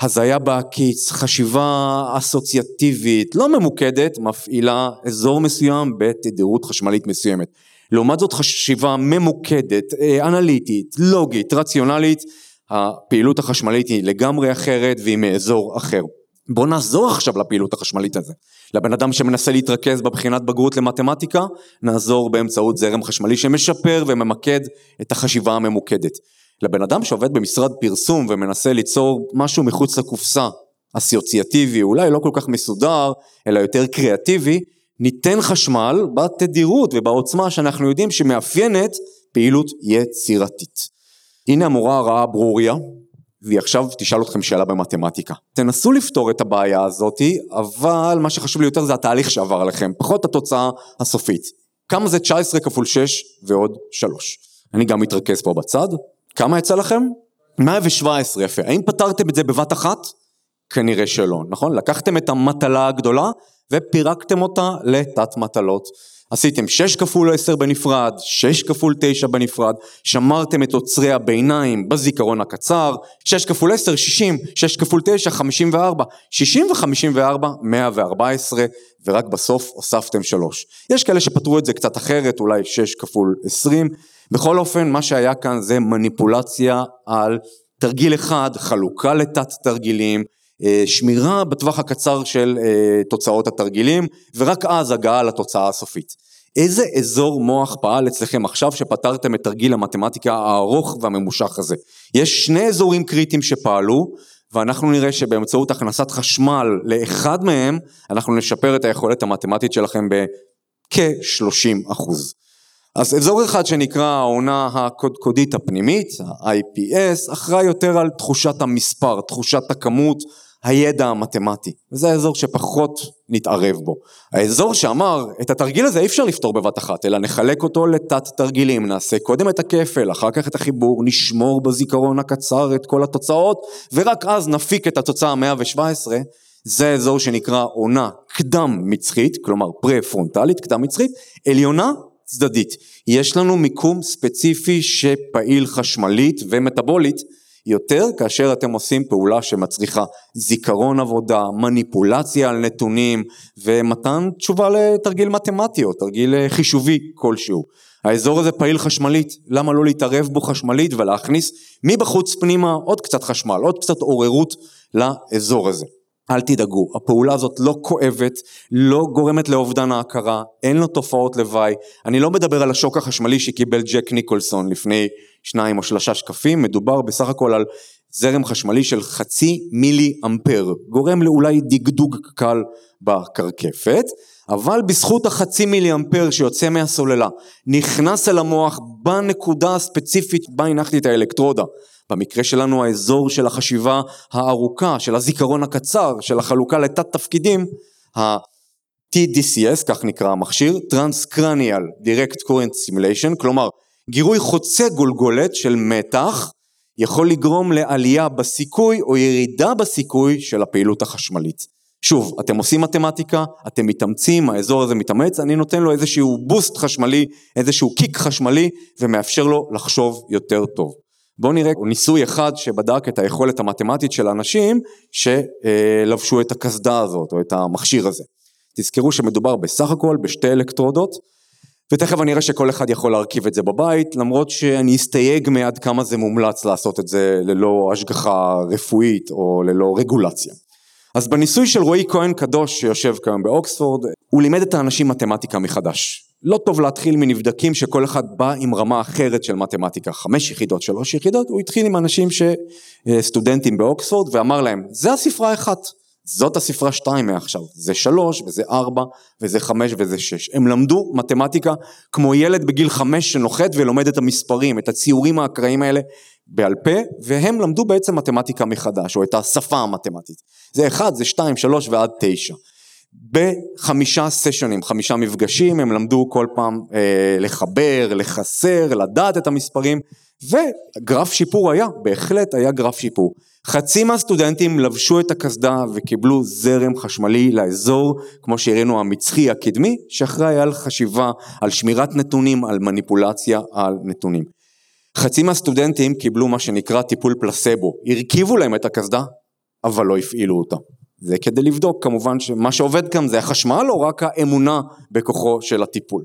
הזיה 0.00 0.38
בעקיץ, 0.38 1.10
חשיבה 1.10 2.04
אסוציאטיבית 2.18 3.34
לא 3.34 3.58
ממוקדת, 3.58 4.18
מפעילה 4.18 4.90
אזור 5.04 5.40
מסוים 5.40 5.98
בתדירות 5.98 6.64
חשמלית 6.64 7.06
מסוימת. 7.06 7.48
לעומת 7.92 8.18
זאת 8.18 8.32
חשיבה 8.32 8.96
ממוקדת, 8.96 9.84
אה, 10.00 10.28
אנליטית, 10.28 10.86
לוגית, 10.98 11.52
רציונלית, 11.52 12.18
הפעילות 12.70 13.38
החשמלית 13.38 13.88
היא 13.88 14.04
לגמרי 14.04 14.52
אחרת 14.52 14.96
והיא 15.04 15.16
מאזור 15.16 15.76
אחר. 15.76 16.02
בוא 16.54 16.66
נעזור 16.66 17.10
עכשיו 17.10 17.38
לפעילות 17.38 17.72
החשמלית 17.72 18.16
הזה. 18.16 18.32
לבן 18.74 18.92
אדם 18.92 19.12
שמנסה 19.12 19.52
להתרכז 19.52 20.02
בבחינת 20.02 20.42
בגרות 20.42 20.76
למתמטיקה, 20.76 21.40
נעזור 21.82 22.30
באמצעות 22.30 22.76
זרם 22.76 23.02
חשמלי 23.02 23.36
שמשפר 23.36 24.04
וממקד 24.06 24.60
את 25.00 25.12
החשיבה 25.12 25.52
הממוקדת. 25.52 26.12
לבן 26.62 26.82
אדם 26.82 27.04
שעובד 27.04 27.32
במשרד 27.32 27.72
פרסום 27.80 28.26
ומנסה 28.28 28.72
ליצור 28.72 29.28
משהו 29.34 29.62
מחוץ 29.62 29.98
לקופסה, 29.98 30.48
אסוציאטיבי, 30.94 31.82
אולי 31.82 32.10
לא 32.10 32.18
כל 32.18 32.30
כך 32.34 32.48
מסודר, 32.48 33.12
אלא 33.46 33.60
יותר 33.60 33.86
קריאטיבי, 33.86 34.60
ניתן 35.00 35.40
חשמל 35.40 36.06
בתדירות 36.14 36.94
ובעוצמה 36.94 37.50
שאנחנו 37.50 37.88
יודעים 37.88 38.10
שמאפיינת 38.10 38.96
פעילות 39.32 39.66
יצירתית. 39.82 40.78
הנה 41.48 41.66
המורה 41.66 41.98
הרעה 41.98 42.26
ברוריה, 42.26 42.74
והיא 43.42 43.58
עכשיו 43.58 43.88
תשאל 43.98 44.22
אתכם 44.22 44.42
שאלה 44.42 44.64
במתמטיקה. 44.64 45.34
תנסו 45.54 45.92
לפתור 45.92 46.30
את 46.30 46.40
הבעיה 46.40 46.84
הזאתי, 46.84 47.38
אבל 47.52 48.18
מה 48.20 48.30
שחשוב 48.30 48.62
לי 48.62 48.66
יותר 48.66 48.84
זה 48.84 48.94
התהליך 48.94 49.30
שעבר 49.30 49.60
עליכם, 49.60 49.92
פחות 49.98 50.24
התוצאה 50.24 50.70
הסופית. 51.00 51.42
כמה 51.88 52.08
זה 52.08 52.18
19 52.18 52.60
כפול 52.60 52.84
6 52.84 53.22
ועוד 53.42 53.76
3. 53.92 54.38
אני 54.74 54.84
גם 54.84 55.00
מתרכז 55.00 55.42
פה 55.42 55.54
בצד. 55.54 55.88
כמה 56.34 56.58
יצא 56.58 56.74
לכם? 56.74 57.02
117 57.58 58.44
יפה. 58.44 58.62
האם 58.66 58.82
פתרתם 58.82 59.28
את 59.28 59.34
זה 59.34 59.44
בבת 59.44 59.72
אחת? 59.72 59.98
כנראה 60.70 61.06
שלא, 61.06 61.42
נכון? 61.48 61.76
לקחתם 61.76 62.16
את 62.16 62.28
המטלה 62.28 62.86
הגדולה 62.86 63.30
ופירקתם 63.72 64.42
אותה 64.42 64.70
לתת 64.84 65.36
מטלות. 65.36 65.88
עשיתם 66.30 66.68
6 66.68 66.96
כפול 66.96 67.34
10 67.34 67.56
בנפרד, 67.56 68.12
6 68.18 68.62
כפול 68.62 68.94
9 69.00 69.26
בנפרד, 69.26 69.74
שמרתם 70.04 70.62
את 70.62 70.74
עוצרי 70.74 71.12
הביניים 71.12 71.88
בזיכרון 71.88 72.40
הקצר, 72.40 72.94
6 73.24 73.44
כפול 73.44 73.72
10, 73.72 73.96
60, 73.96 74.38
6 74.54 74.76
כפול 74.76 75.00
9, 75.04 75.30
54, 75.30 76.04
60 76.30 76.66
ו-54, 76.66 77.46
114, 77.62 78.66
ורק 79.06 79.24
בסוף 79.26 79.70
הוספתם 79.74 80.22
3. 80.22 80.66
יש 80.90 81.04
כאלה 81.04 81.20
שפתרו 81.20 81.58
את 81.58 81.66
זה 81.66 81.72
קצת 81.72 81.96
אחרת, 81.96 82.40
אולי 82.40 82.64
6 82.64 82.94
כפול 82.94 83.36
20. 83.44 83.88
בכל 84.30 84.58
אופן, 84.58 84.90
מה 84.90 85.02
שהיה 85.02 85.34
כאן 85.34 85.60
זה 85.60 85.80
מניפולציה 85.80 86.84
על 87.06 87.38
תרגיל 87.80 88.14
אחד, 88.14 88.50
חלוקה 88.56 89.14
לתת 89.14 89.48
תרגילים, 89.62 90.24
שמירה 90.86 91.44
בטווח 91.44 91.78
הקצר 91.78 92.24
של 92.24 92.58
אה, 92.62 93.02
תוצאות 93.10 93.46
התרגילים, 93.46 94.06
ורק 94.36 94.64
אז 94.64 94.90
הגעה 94.90 95.22
לתוצאה 95.22 95.68
הסופית. 95.68 96.30
איזה 96.56 96.84
אזור 96.98 97.40
מוח 97.40 97.76
פעל 97.82 98.08
אצלכם 98.08 98.44
עכשיו 98.44 98.72
שפתרתם 98.72 99.34
את 99.34 99.40
תרגיל 99.44 99.72
המתמטיקה 99.72 100.34
הארוך 100.34 100.96
והממושך 101.00 101.58
הזה? 101.58 101.76
יש 102.14 102.46
שני 102.46 102.66
אזורים 102.66 103.04
קריטיים 103.04 103.42
שפעלו, 103.42 104.06
ואנחנו 104.52 104.90
נראה 104.90 105.12
שבאמצעות 105.12 105.70
הכנסת 105.70 106.10
חשמל 106.10 106.66
לאחד 106.84 107.44
מהם, 107.44 107.78
אנחנו 108.10 108.36
נשפר 108.36 108.76
את 108.76 108.84
היכולת 108.84 109.22
המתמטית 109.22 109.72
שלכם 109.72 110.08
בכ-30 110.08 111.92
אחוז. 111.92 112.34
אז 112.96 113.14
אזור 113.14 113.44
אחד 113.44 113.66
שנקרא 113.66 114.04
העונה 114.04 114.70
הקודקודית 114.74 115.54
הפנימית, 115.54 116.08
ה-IPS, 116.20 117.32
אחראי 117.32 117.64
יותר 117.64 117.98
על 117.98 118.08
תחושת 118.18 118.62
המספר, 118.62 119.20
תחושת 119.20 119.70
הכמות, 119.70 120.18
הידע 120.64 121.06
המתמטי, 121.06 121.72
וזה 121.92 122.10
האזור 122.10 122.34
שפחות 122.34 123.00
נתערב 123.28 123.76
בו. 123.76 123.94
האזור 124.32 124.74
שאמר, 124.74 125.26
את 125.40 125.50
התרגיל 125.50 125.86
הזה 125.86 126.00
אי 126.00 126.06
אפשר 126.06 126.24
לפתור 126.24 126.52
בבת 126.52 126.78
אחת, 126.78 127.04
אלא 127.04 127.18
נחלק 127.18 127.62
אותו 127.62 127.86
לתת 127.86 128.22
תרגילים, 128.36 128.86
נעשה 128.86 129.18
קודם 129.18 129.48
את 129.48 129.58
הכפל, 129.58 130.10
אחר 130.10 130.30
כך 130.30 130.48
את 130.48 130.54
החיבור, 130.54 131.02
נשמור 131.04 131.62
בזיכרון 131.62 132.18
הקצר 132.18 132.74
את 132.74 132.86
כל 132.86 133.02
התוצאות, 133.02 133.58
ורק 133.92 134.24
אז 134.24 134.48
נפיק 134.48 134.88
את 134.88 134.98
התוצאה 134.98 135.34
117, 135.34 136.18
זה 136.64 136.88
האזור 136.88 137.18
שנקרא 137.18 137.64
עונה 137.74 138.10
קדם 138.36 138.80
מצחית, 138.84 139.36
כלומר 139.44 139.66
פרה-פרונטלית, 139.82 140.60
קדם 140.60 140.82
מצחית, 140.82 141.10
עליונה 141.48 141.92
צדדית. 142.24 142.68
יש 143.06 143.36
לנו 143.36 143.56
מיקום 143.56 144.02
ספציפי 144.02 144.82
שפעיל 144.82 145.66
חשמלית 145.66 146.40
ומטבולית 146.50 147.16
יותר 147.66 148.06
כאשר 148.18 148.52
אתם 148.52 148.72
עושים 148.72 149.04
פעולה 149.08 149.42
שמצריכה 149.42 150.04
זיכרון 150.34 151.00
עבודה, 151.00 151.42
מניפולציה 151.60 152.50
על 152.50 152.56
נתונים 152.56 153.24
ומתן 153.64 154.28
תשובה 154.38 154.68
לתרגיל 154.68 155.28
מתמטי 155.28 155.84
או 155.84 155.92
תרגיל 155.92 156.34
אה, 156.34 156.48
חישובי 156.48 156.98
כלשהו. 157.14 157.64
האזור 158.04 158.40
הזה 158.40 158.52
פעיל 158.52 158.78
חשמלית, 158.78 159.28
למה 159.48 159.72
לא 159.72 159.84
להתערב 159.84 160.28
בו 160.32 160.40
חשמלית 160.40 160.94
ולהכניס 160.94 161.52
מבחוץ 161.84 162.34
פנימה 162.34 162.72
עוד 162.72 163.00
קצת 163.00 163.24
חשמל, 163.24 163.60
עוד 163.62 163.78
קצת 163.78 164.00
עוררות 164.00 164.54
לאזור 164.94 165.68
הזה. 165.68 165.86
אל 166.30 166.40
תדאגו, 166.40 166.88
הפעולה 166.96 167.34
הזאת 167.34 167.52
לא 167.58 167.76
כואבת, 167.82 168.32
לא 168.72 169.06
גורמת 169.12 169.48
לאובדן 169.48 169.92
ההכרה, 169.92 170.42
אין 170.62 170.76
לו 170.76 170.86
תופעות 170.86 171.36
לוואי. 171.36 171.74
אני 172.06 172.20
לא 172.20 172.30
מדבר 172.30 172.62
על 172.62 172.70
השוק 172.70 172.96
החשמלי 172.96 173.40
שקיבל 173.40 173.82
ג'ק 173.82 174.12
ניקולסון 174.12 174.68
לפני 174.68 175.08
שניים 175.42 175.78
או 175.78 175.82
שלושה 175.82 176.14
שקפים, 176.14 176.62
מדובר 176.62 177.02
בסך 177.02 177.28
הכל 177.28 177.54
על 177.54 177.64
זרם 178.12 178.44
חשמלי 178.44 178.84
של 178.84 179.02
חצי 179.02 179.68
מילי 179.72 180.20
אמפר, 180.24 180.72
גורם 180.88 181.22
לאולי 181.22 181.60
דגדוג 181.60 182.16
קל 182.34 182.62
בקרקפת, 183.02 184.04
אבל 184.48 184.82
בזכות 184.82 185.26
החצי 185.26 185.66
מילי 185.66 185.92
אמפר 185.92 186.30
שיוצא 186.30 186.68
מהסוללה, 186.68 187.28
נכנס 187.66 188.28
אל 188.28 188.38
המוח 188.38 188.78
בנקודה 189.02 189.74
הספציפית 189.74 190.42
בה 190.56 190.64
הנחתי 190.64 190.98
את 190.98 191.06
האלקטרודה. 191.06 191.62
במקרה 192.10 192.44
שלנו 192.44 192.84
האזור 192.84 193.30
של 193.30 193.46
החשיבה 193.46 194.00
הארוכה, 194.32 195.00
של 195.00 195.14
הזיכרון 195.14 195.62
הקצר, 195.62 196.14
של 196.20 196.38
החלוקה 196.38 196.78
לתת 196.78 197.06
תפקידים, 197.12 197.66
ה-TDCS, 198.16 199.84
כך 199.86 200.04
נקרא 200.04 200.30
המכשיר, 200.30 200.78
Transcranial 200.94 202.04
Direct 202.04 202.48
Current 202.48 202.72
Simulation, 202.72 203.36
כלומר 203.38 203.68
גירוי 204.10 204.38
חוצה 204.38 204.88
גולגולת 204.88 205.54
של 205.54 205.76
מתח 205.76 206.52
יכול 206.98 207.30
לגרום 207.30 207.72
לעלייה 207.72 208.28
בסיכוי 208.28 209.00
או 209.00 209.16
ירידה 209.16 209.74
בסיכוי 209.74 210.40
של 210.40 210.62
הפעילות 210.62 211.02
החשמלית. 211.02 211.66
שוב, 212.02 212.36
אתם 212.40 212.56
עושים 212.56 212.80
מתמטיקה, 212.80 213.44
אתם 213.66 213.86
מתאמצים, 213.86 214.50
האזור 214.50 214.82
הזה 214.82 214.94
מתאמץ, 214.94 215.40
אני 215.40 215.56
נותן 215.56 215.82
לו 215.82 215.92
איזשהו 215.92 216.38
בוסט 216.46 216.76
חשמלי, 216.76 217.26
איזשהו 217.56 217.94
קיק 217.94 218.16
חשמלי, 218.16 218.70
ומאפשר 219.00 219.44
לו 219.44 219.68
לחשוב 219.72 220.26
יותר 220.30 220.66
טוב. 220.66 220.94
בואו 221.40 221.52
נראה 221.52 221.72
ניסוי 221.86 222.24
אחד 222.24 222.52
שבדק 222.56 223.08
את 223.08 223.18
היכולת 223.18 223.60
המתמטית 223.60 224.12
של 224.12 224.28
אנשים 224.28 224.80
שלבשו 225.12 226.40
את 226.40 226.52
הקסדה 226.52 227.00
הזאת 227.00 227.32
או 227.32 227.40
את 227.40 227.52
המכשיר 227.52 228.08
הזה. 228.08 228.24
תזכרו 228.76 229.12
שמדובר 229.12 229.56
בסך 229.56 229.90
הכל 229.90 230.16
בשתי 230.22 230.48
אלקטרודות 230.48 231.10
ותכף 231.92 232.20
אני 232.20 232.32
אראה 232.32 232.42
שכל 232.42 232.70
אחד 232.70 232.90
יכול 232.90 233.12
להרכיב 233.12 233.46
את 233.46 233.54
זה 233.54 233.62
בבית, 233.62 234.16
למרות 234.16 234.50
שאני 234.50 234.96
אסתייג 234.96 235.48
מעד 235.48 235.78
כמה 235.78 236.04
זה 236.04 236.16
מומלץ 236.16 236.64
לעשות 236.64 237.00
את 237.00 237.08
זה 237.08 237.40
ללא 237.44 237.90
השגחה 237.92 238.56
רפואית 238.70 239.30
או 239.30 239.62
ללא 239.62 239.94
רגולציה. 239.96 240.54
אז 241.14 241.28
בניסוי 241.28 241.66
של 241.66 241.82
רועי 241.82 242.04
כהן 242.08 242.32
קדוש 242.32 242.80
שיושב 242.80 243.14
כיום 243.24 243.42
באוקספורד, 243.42 244.00
הוא 244.30 244.42
לימד 244.42 244.62
את 244.62 244.74
האנשים 244.74 245.08
מתמטיקה 245.08 245.58
מחדש. 245.58 246.29
לא 246.42 246.58
טוב 246.66 246.80
להתחיל 246.80 247.16
מנבדקים 247.16 247.74
שכל 247.74 248.04
אחד 248.04 248.22
בא 248.36 248.54
עם 248.60 248.74
רמה 248.74 249.00
אחרת 249.00 249.44
של 249.44 249.54
מתמטיקה, 249.54 250.12
חמש 250.12 250.50
יחידות, 250.50 250.82
שלוש 250.82 251.14
יחידות, 251.14 251.46
הוא 251.48 251.60
התחיל 251.60 251.86
עם 251.86 251.96
אנשים 251.96 252.28
שסטודנטים 252.30 253.76
באוקספורד 253.76 254.34
ואמר 254.34 254.60
להם, 254.60 254.82
זה 254.90 255.12
הספרה 255.12 255.54
אחת, 255.54 255.78
זאת 256.24 256.56
הספרה 256.56 256.92
שתיים 256.92 257.26
מעכשיו, 257.26 257.60
זה 257.74 257.94
שלוש 257.94 258.42
וזה 258.42 258.62
ארבע 258.70 259.02
וזה 259.42 259.60
חמש 259.60 259.94
וזה 259.98 260.18
שש. 260.18 260.50
הם 260.54 260.66
למדו 260.66 261.12
מתמטיקה 261.14 261.74
כמו 262.12 262.34
ילד 262.34 262.64
בגיל 262.64 262.88
חמש 262.88 263.32
שנוחת 263.32 263.70
ולומד 263.74 264.08
את 264.08 264.18
המספרים, 264.18 264.78
את 264.78 264.88
הציורים 264.88 265.38
האקראיים 265.38 265.82
האלה 265.82 266.00
בעל 266.46 266.74
פה, 266.84 267.00
והם 267.22 267.60
למדו 267.60 267.84
בעצם 267.84 268.16
מתמטיקה 268.16 268.64
מחדש, 268.64 269.16
או 269.16 269.22
את 269.22 269.34
השפה 269.34 269.76
המתמטית. 269.76 270.36
זה 270.72 270.86
אחד, 270.86 271.14
זה 271.14 271.24
שתיים, 271.24 271.56
שלוש 271.56 271.88
ועד 271.88 272.10
תשע. 272.20 272.54
בחמישה 273.30 274.30
סשנים, 274.30 274.82
חמישה 274.82 275.16
מפגשים, 275.16 275.80
הם 275.80 275.92
למדו 275.92 276.26
כל 276.30 276.46
פעם 276.54 276.80
אה, 276.94 277.36
לחבר, 277.40 278.14
לחסר, 278.14 278.94
לדעת 278.94 279.36
את 279.36 279.46
המספרים, 279.46 280.00
וגרף 280.50 281.32
שיפור 281.32 281.70
היה, 281.70 281.86
בהחלט 282.02 282.54
היה 282.54 282.72
גרף 282.72 282.98
שיפור. 282.98 283.34
חצי 283.66 284.04
מהסטודנטים 284.04 284.78
לבשו 284.78 285.20
את 285.20 285.30
הקסדה 285.30 285.84
וקיבלו 285.94 286.44
זרם 286.44 286.96
חשמלי 286.96 287.52
לאזור, 287.52 288.20
כמו 288.42 288.58
שהראינו 288.58 289.00
המצחי 289.00 289.50
הקדמי, 289.50 289.96
שאחראי 290.08 290.60
על 290.60 290.72
חשיבה, 290.72 291.30
על 291.60 291.70
שמירת 291.70 292.14
נתונים, 292.14 292.64
על 292.64 292.78
מניפולציה 292.78 293.60
על 293.72 293.94
נתונים. 294.04 294.44
חצי 295.16 295.42
מהסטודנטים 295.42 296.14
קיבלו 296.14 296.48
מה 296.48 296.58
שנקרא 296.58 297.02
טיפול 297.02 297.34
פלסבו, 297.40 297.92
הרכיבו 298.06 298.56
להם 298.56 298.74
את 298.74 298.84
הקסדה, 298.84 299.22
אבל 299.84 300.06
לא 300.06 300.18
הפעילו 300.18 300.58
אותה. 300.58 300.76
זה 301.20 301.38
כדי 301.38 301.62
לבדוק 301.62 302.04
כמובן 302.04 302.40
שמה 302.40 302.72
שעובד 302.72 303.08
כאן 303.08 303.28
זה 303.28 303.38
החשמל 303.38 303.86
או 303.90 304.00
רק 304.00 304.22
האמונה 304.22 304.80
בכוחו 305.10 305.62
של 305.62 305.82
הטיפול. 305.82 306.24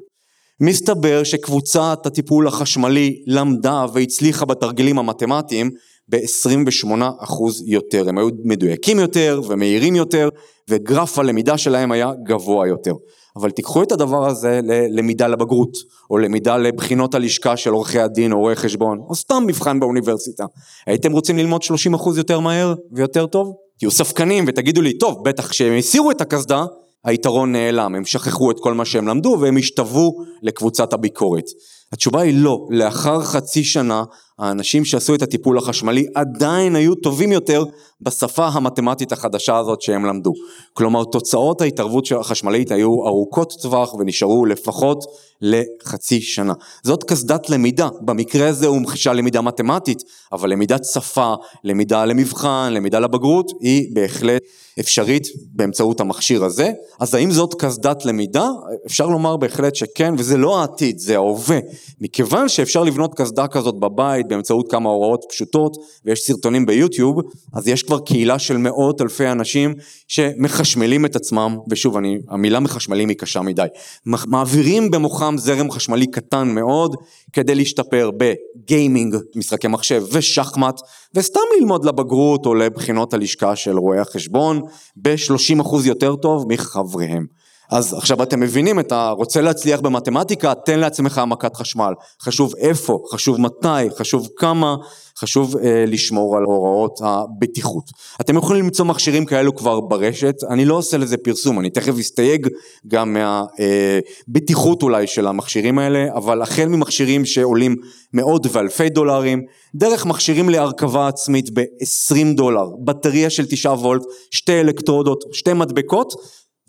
מסתבר 0.61 1.23
שקבוצת 1.23 1.99
הטיפול 2.05 2.47
החשמלי 2.47 3.23
למדה 3.27 3.85
והצליחה 3.93 4.45
בתרגילים 4.45 4.99
המתמטיים 4.99 5.71
ב-28% 6.07 7.33
יותר. 7.65 8.09
הם 8.09 8.17
היו 8.17 8.27
מדויקים 8.43 8.99
יותר 8.99 9.41
ומהירים 9.47 9.95
יותר, 9.95 10.29
וגרף 10.69 11.19
הלמידה 11.19 11.57
שלהם 11.57 11.91
היה 11.91 12.11
גבוה 12.27 12.67
יותר. 12.67 12.93
אבל 13.35 13.51
תיקחו 13.51 13.83
את 13.83 13.91
הדבר 13.91 14.27
הזה 14.27 14.59
ללמידה 14.63 15.27
לבגרות, 15.27 15.77
או 16.09 16.17
למידה 16.17 16.57
לבחינות 16.57 17.15
הלשכה 17.15 17.57
של 17.57 17.69
עורכי 17.69 17.99
הדין 17.99 18.31
או 18.31 18.39
רואי 18.39 18.55
חשבון, 18.55 18.99
או 19.09 19.15
סתם 19.15 19.43
מבחן 19.47 19.79
באוניברסיטה. 19.79 20.45
הייתם 20.87 21.11
רוצים 21.11 21.37
ללמוד 21.37 21.61
30% 21.63 22.17
יותר 22.17 22.39
מהר 22.39 22.73
ויותר 22.91 23.25
טוב? 23.25 23.64
תהיו 23.79 23.91
ספקנים 23.91 24.45
ותגידו 24.47 24.81
לי, 24.81 24.97
טוב, 24.97 25.23
בטח 25.23 25.47
כשהם 25.47 25.77
הסירו 25.77 26.11
את 26.11 26.21
הקסדה, 26.21 26.65
היתרון 27.05 27.51
נעלם, 27.51 27.95
הם 27.95 28.05
שכחו 28.05 28.51
את 28.51 28.55
כל 28.59 28.73
מה 28.73 28.85
שהם 28.85 29.07
למדו 29.07 29.37
והם 29.41 29.57
השתוו 29.57 30.11
לקבוצת 30.41 30.93
הביקורת. 30.93 31.43
התשובה 31.91 32.21
היא 32.21 32.33
לא, 32.37 32.67
לאחר 32.69 33.23
חצי 33.23 33.63
שנה 33.63 34.03
האנשים 34.39 34.85
שעשו 34.85 35.15
את 35.15 35.21
הטיפול 35.21 35.57
החשמלי 35.57 36.05
עדיין 36.15 36.75
היו 36.75 36.95
טובים 36.95 37.31
יותר 37.31 37.63
בשפה 38.01 38.47
המתמטית 38.47 39.11
החדשה 39.11 39.57
הזאת 39.57 39.81
שהם 39.81 40.05
למדו. 40.05 40.33
כלומר 40.73 41.03
תוצאות 41.03 41.61
ההתערבות 41.61 42.07
החשמלית 42.19 42.71
היו 42.71 43.07
ארוכות 43.07 43.53
טווח 43.61 43.93
ונשארו 43.93 44.45
לפחות 44.45 45.05
לחצי 45.41 46.21
שנה. 46.21 46.53
זאת 46.83 47.03
קסדת 47.03 47.49
למידה, 47.49 47.89
במקרה 48.01 48.47
הזה 48.47 48.67
הומחשה 48.67 49.13
למידה 49.13 49.41
מתמטית, 49.41 50.03
אבל 50.31 50.49
למידת 50.49 50.85
שפה, 50.85 51.33
למידה 51.63 52.05
למבחן, 52.05 52.69
למידה 52.73 52.99
לבגרות, 52.99 53.51
היא 53.59 53.95
בהחלט 53.95 54.41
אפשרית 54.79 55.27
באמצעות 55.53 55.99
המכשיר 55.99 56.43
הזה. 56.43 56.71
אז 56.99 57.15
האם 57.15 57.31
זאת 57.31 57.53
קסדת 57.53 58.05
למידה? 58.05 58.47
אפשר 58.85 59.07
לומר 59.07 59.37
בהחלט 59.37 59.75
שכן, 59.75 60.13
וזה 60.17 60.37
לא 60.37 60.59
העתיד, 60.59 60.99
זה 60.99 61.15
ההווה. 61.15 61.59
מכיוון 62.01 62.49
שאפשר 62.49 62.83
לבנות 62.83 63.13
קסדה 63.13 63.47
כזאת 63.47 63.79
בבית 63.79 64.24
באמצעות 64.27 64.71
כמה 64.71 64.89
הוראות 64.89 65.25
פשוטות, 65.29 65.77
ויש 66.05 66.19
סרטונים 66.19 66.65
ביוטיוב, 66.65 67.21
אז 67.53 67.67
יש 67.67 67.83
כבר 67.83 67.99
קהילה 67.99 68.39
של 68.39 68.57
מאות 68.57 69.01
אלפי 69.01 69.27
אנשים 69.27 69.73
שמחשמלים 70.07 71.05
את 71.05 71.15
עצמם, 71.15 71.57
ושוב, 71.69 71.97
אני, 71.97 72.17
המילה 72.29 72.59
מחשמלים 72.59 73.09
היא 73.09 73.17
קשה 73.17 73.41
מדי, 73.41 73.65
מעבירים 74.05 74.91
במוחם 74.91 75.35
זרם 75.37 75.71
חשמלי 75.71 76.07
קטן 76.07 76.47
מאוד, 76.47 76.95
כדי 77.33 77.55
להשתפר 77.55 78.09
בגיימינג, 78.17 79.15
משחקי 79.35 79.67
מחשב 79.67 80.03
ושחמט, 80.11 80.81
וסתם 81.15 81.39
ללמוד 81.59 81.85
לבגרות 81.85 82.45
או 82.45 82.53
לבחינות 82.53 83.13
הלשכה 83.13 83.55
של 83.55 83.77
רואי 83.77 83.99
החשבון, 83.99 84.61
ב-30% 84.95 85.75
יותר 85.85 86.15
טוב 86.15 86.45
מחבריהם. 86.49 87.44
אז 87.71 87.93
עכשיו 87.93 88.23
אתם 88.23 88.39
מבינים 88.39 88.79
את 88.79 88.91
ה... 88.91 89.09
רוצה 89.09 89.41
להצליח 89.41 89.79
במתמטיקה, 89.79 90.53
תן 90.55 90.79
לעצמך 90.79 91.17
העמקת 91.17 91.55
חשמל. 91.55 91.93
חשוב 92.21 92.53
איפה, 92.57 92.99
חשוב 93.11 93.41
מתי, 93.41 93.89
חשוב 93.97 94.27
כמה, 94.37 94.75
חשוב 95.19 95.57
אה, 95.57 95.85
לשמור 95.87 96.37
על 96.37 96.43
הוראות 96.43 96.99
הבטיחות. 97.03 97.83
אתם 98.21 98.37
יכולים 98.37 98.63
למצוא 98.65 98.85
מכשירים 98.85 99.25
כאלו 99.25 99.55
כבר 99.55 99.79
ברשת, 99.79 100.35
אני 100.49 100.65
לא 100.65 100.75
עושה 100.75 100.97
לזה 100.97 101.17
פרסום, 101.17 101.59
אני 101.59 101.69
תכף 101.69 101.93
אסתייג 101.99 102.47
גם 102.87 103.13
מהבטיחות 103.13 104.83
אה, 104.83 104.85
אולי 104.85 105.07
של 105.07 105.27
המכשירים 105.27 105.79
האלה, 105.79 106.07
אבל 106.15 106.41
החל 106.41 106.65
ממכשירים 106.65 107.25
שעולים 107.25 107.75
מאות 108.13 108.47
ואלפי 108.51 108.89
דולרים, 108.89 109.41
דרך 109.75 110.05
מכשירים 110.05 110.49
להרכבה 110.49 111.07
עצמית 111.07 111.53
ב-20 111.53 112.35
דולר, 112.35 112.65
בטריה 112.85 113.29
של 113.29 113.45
9 113.45 113.71
וולט, 113.71 114.01
שתי 114.31 114.59
אלקטרודות, 114.59 115.23
שתי 115.31 115.53
מדבקות, 115.53 116.13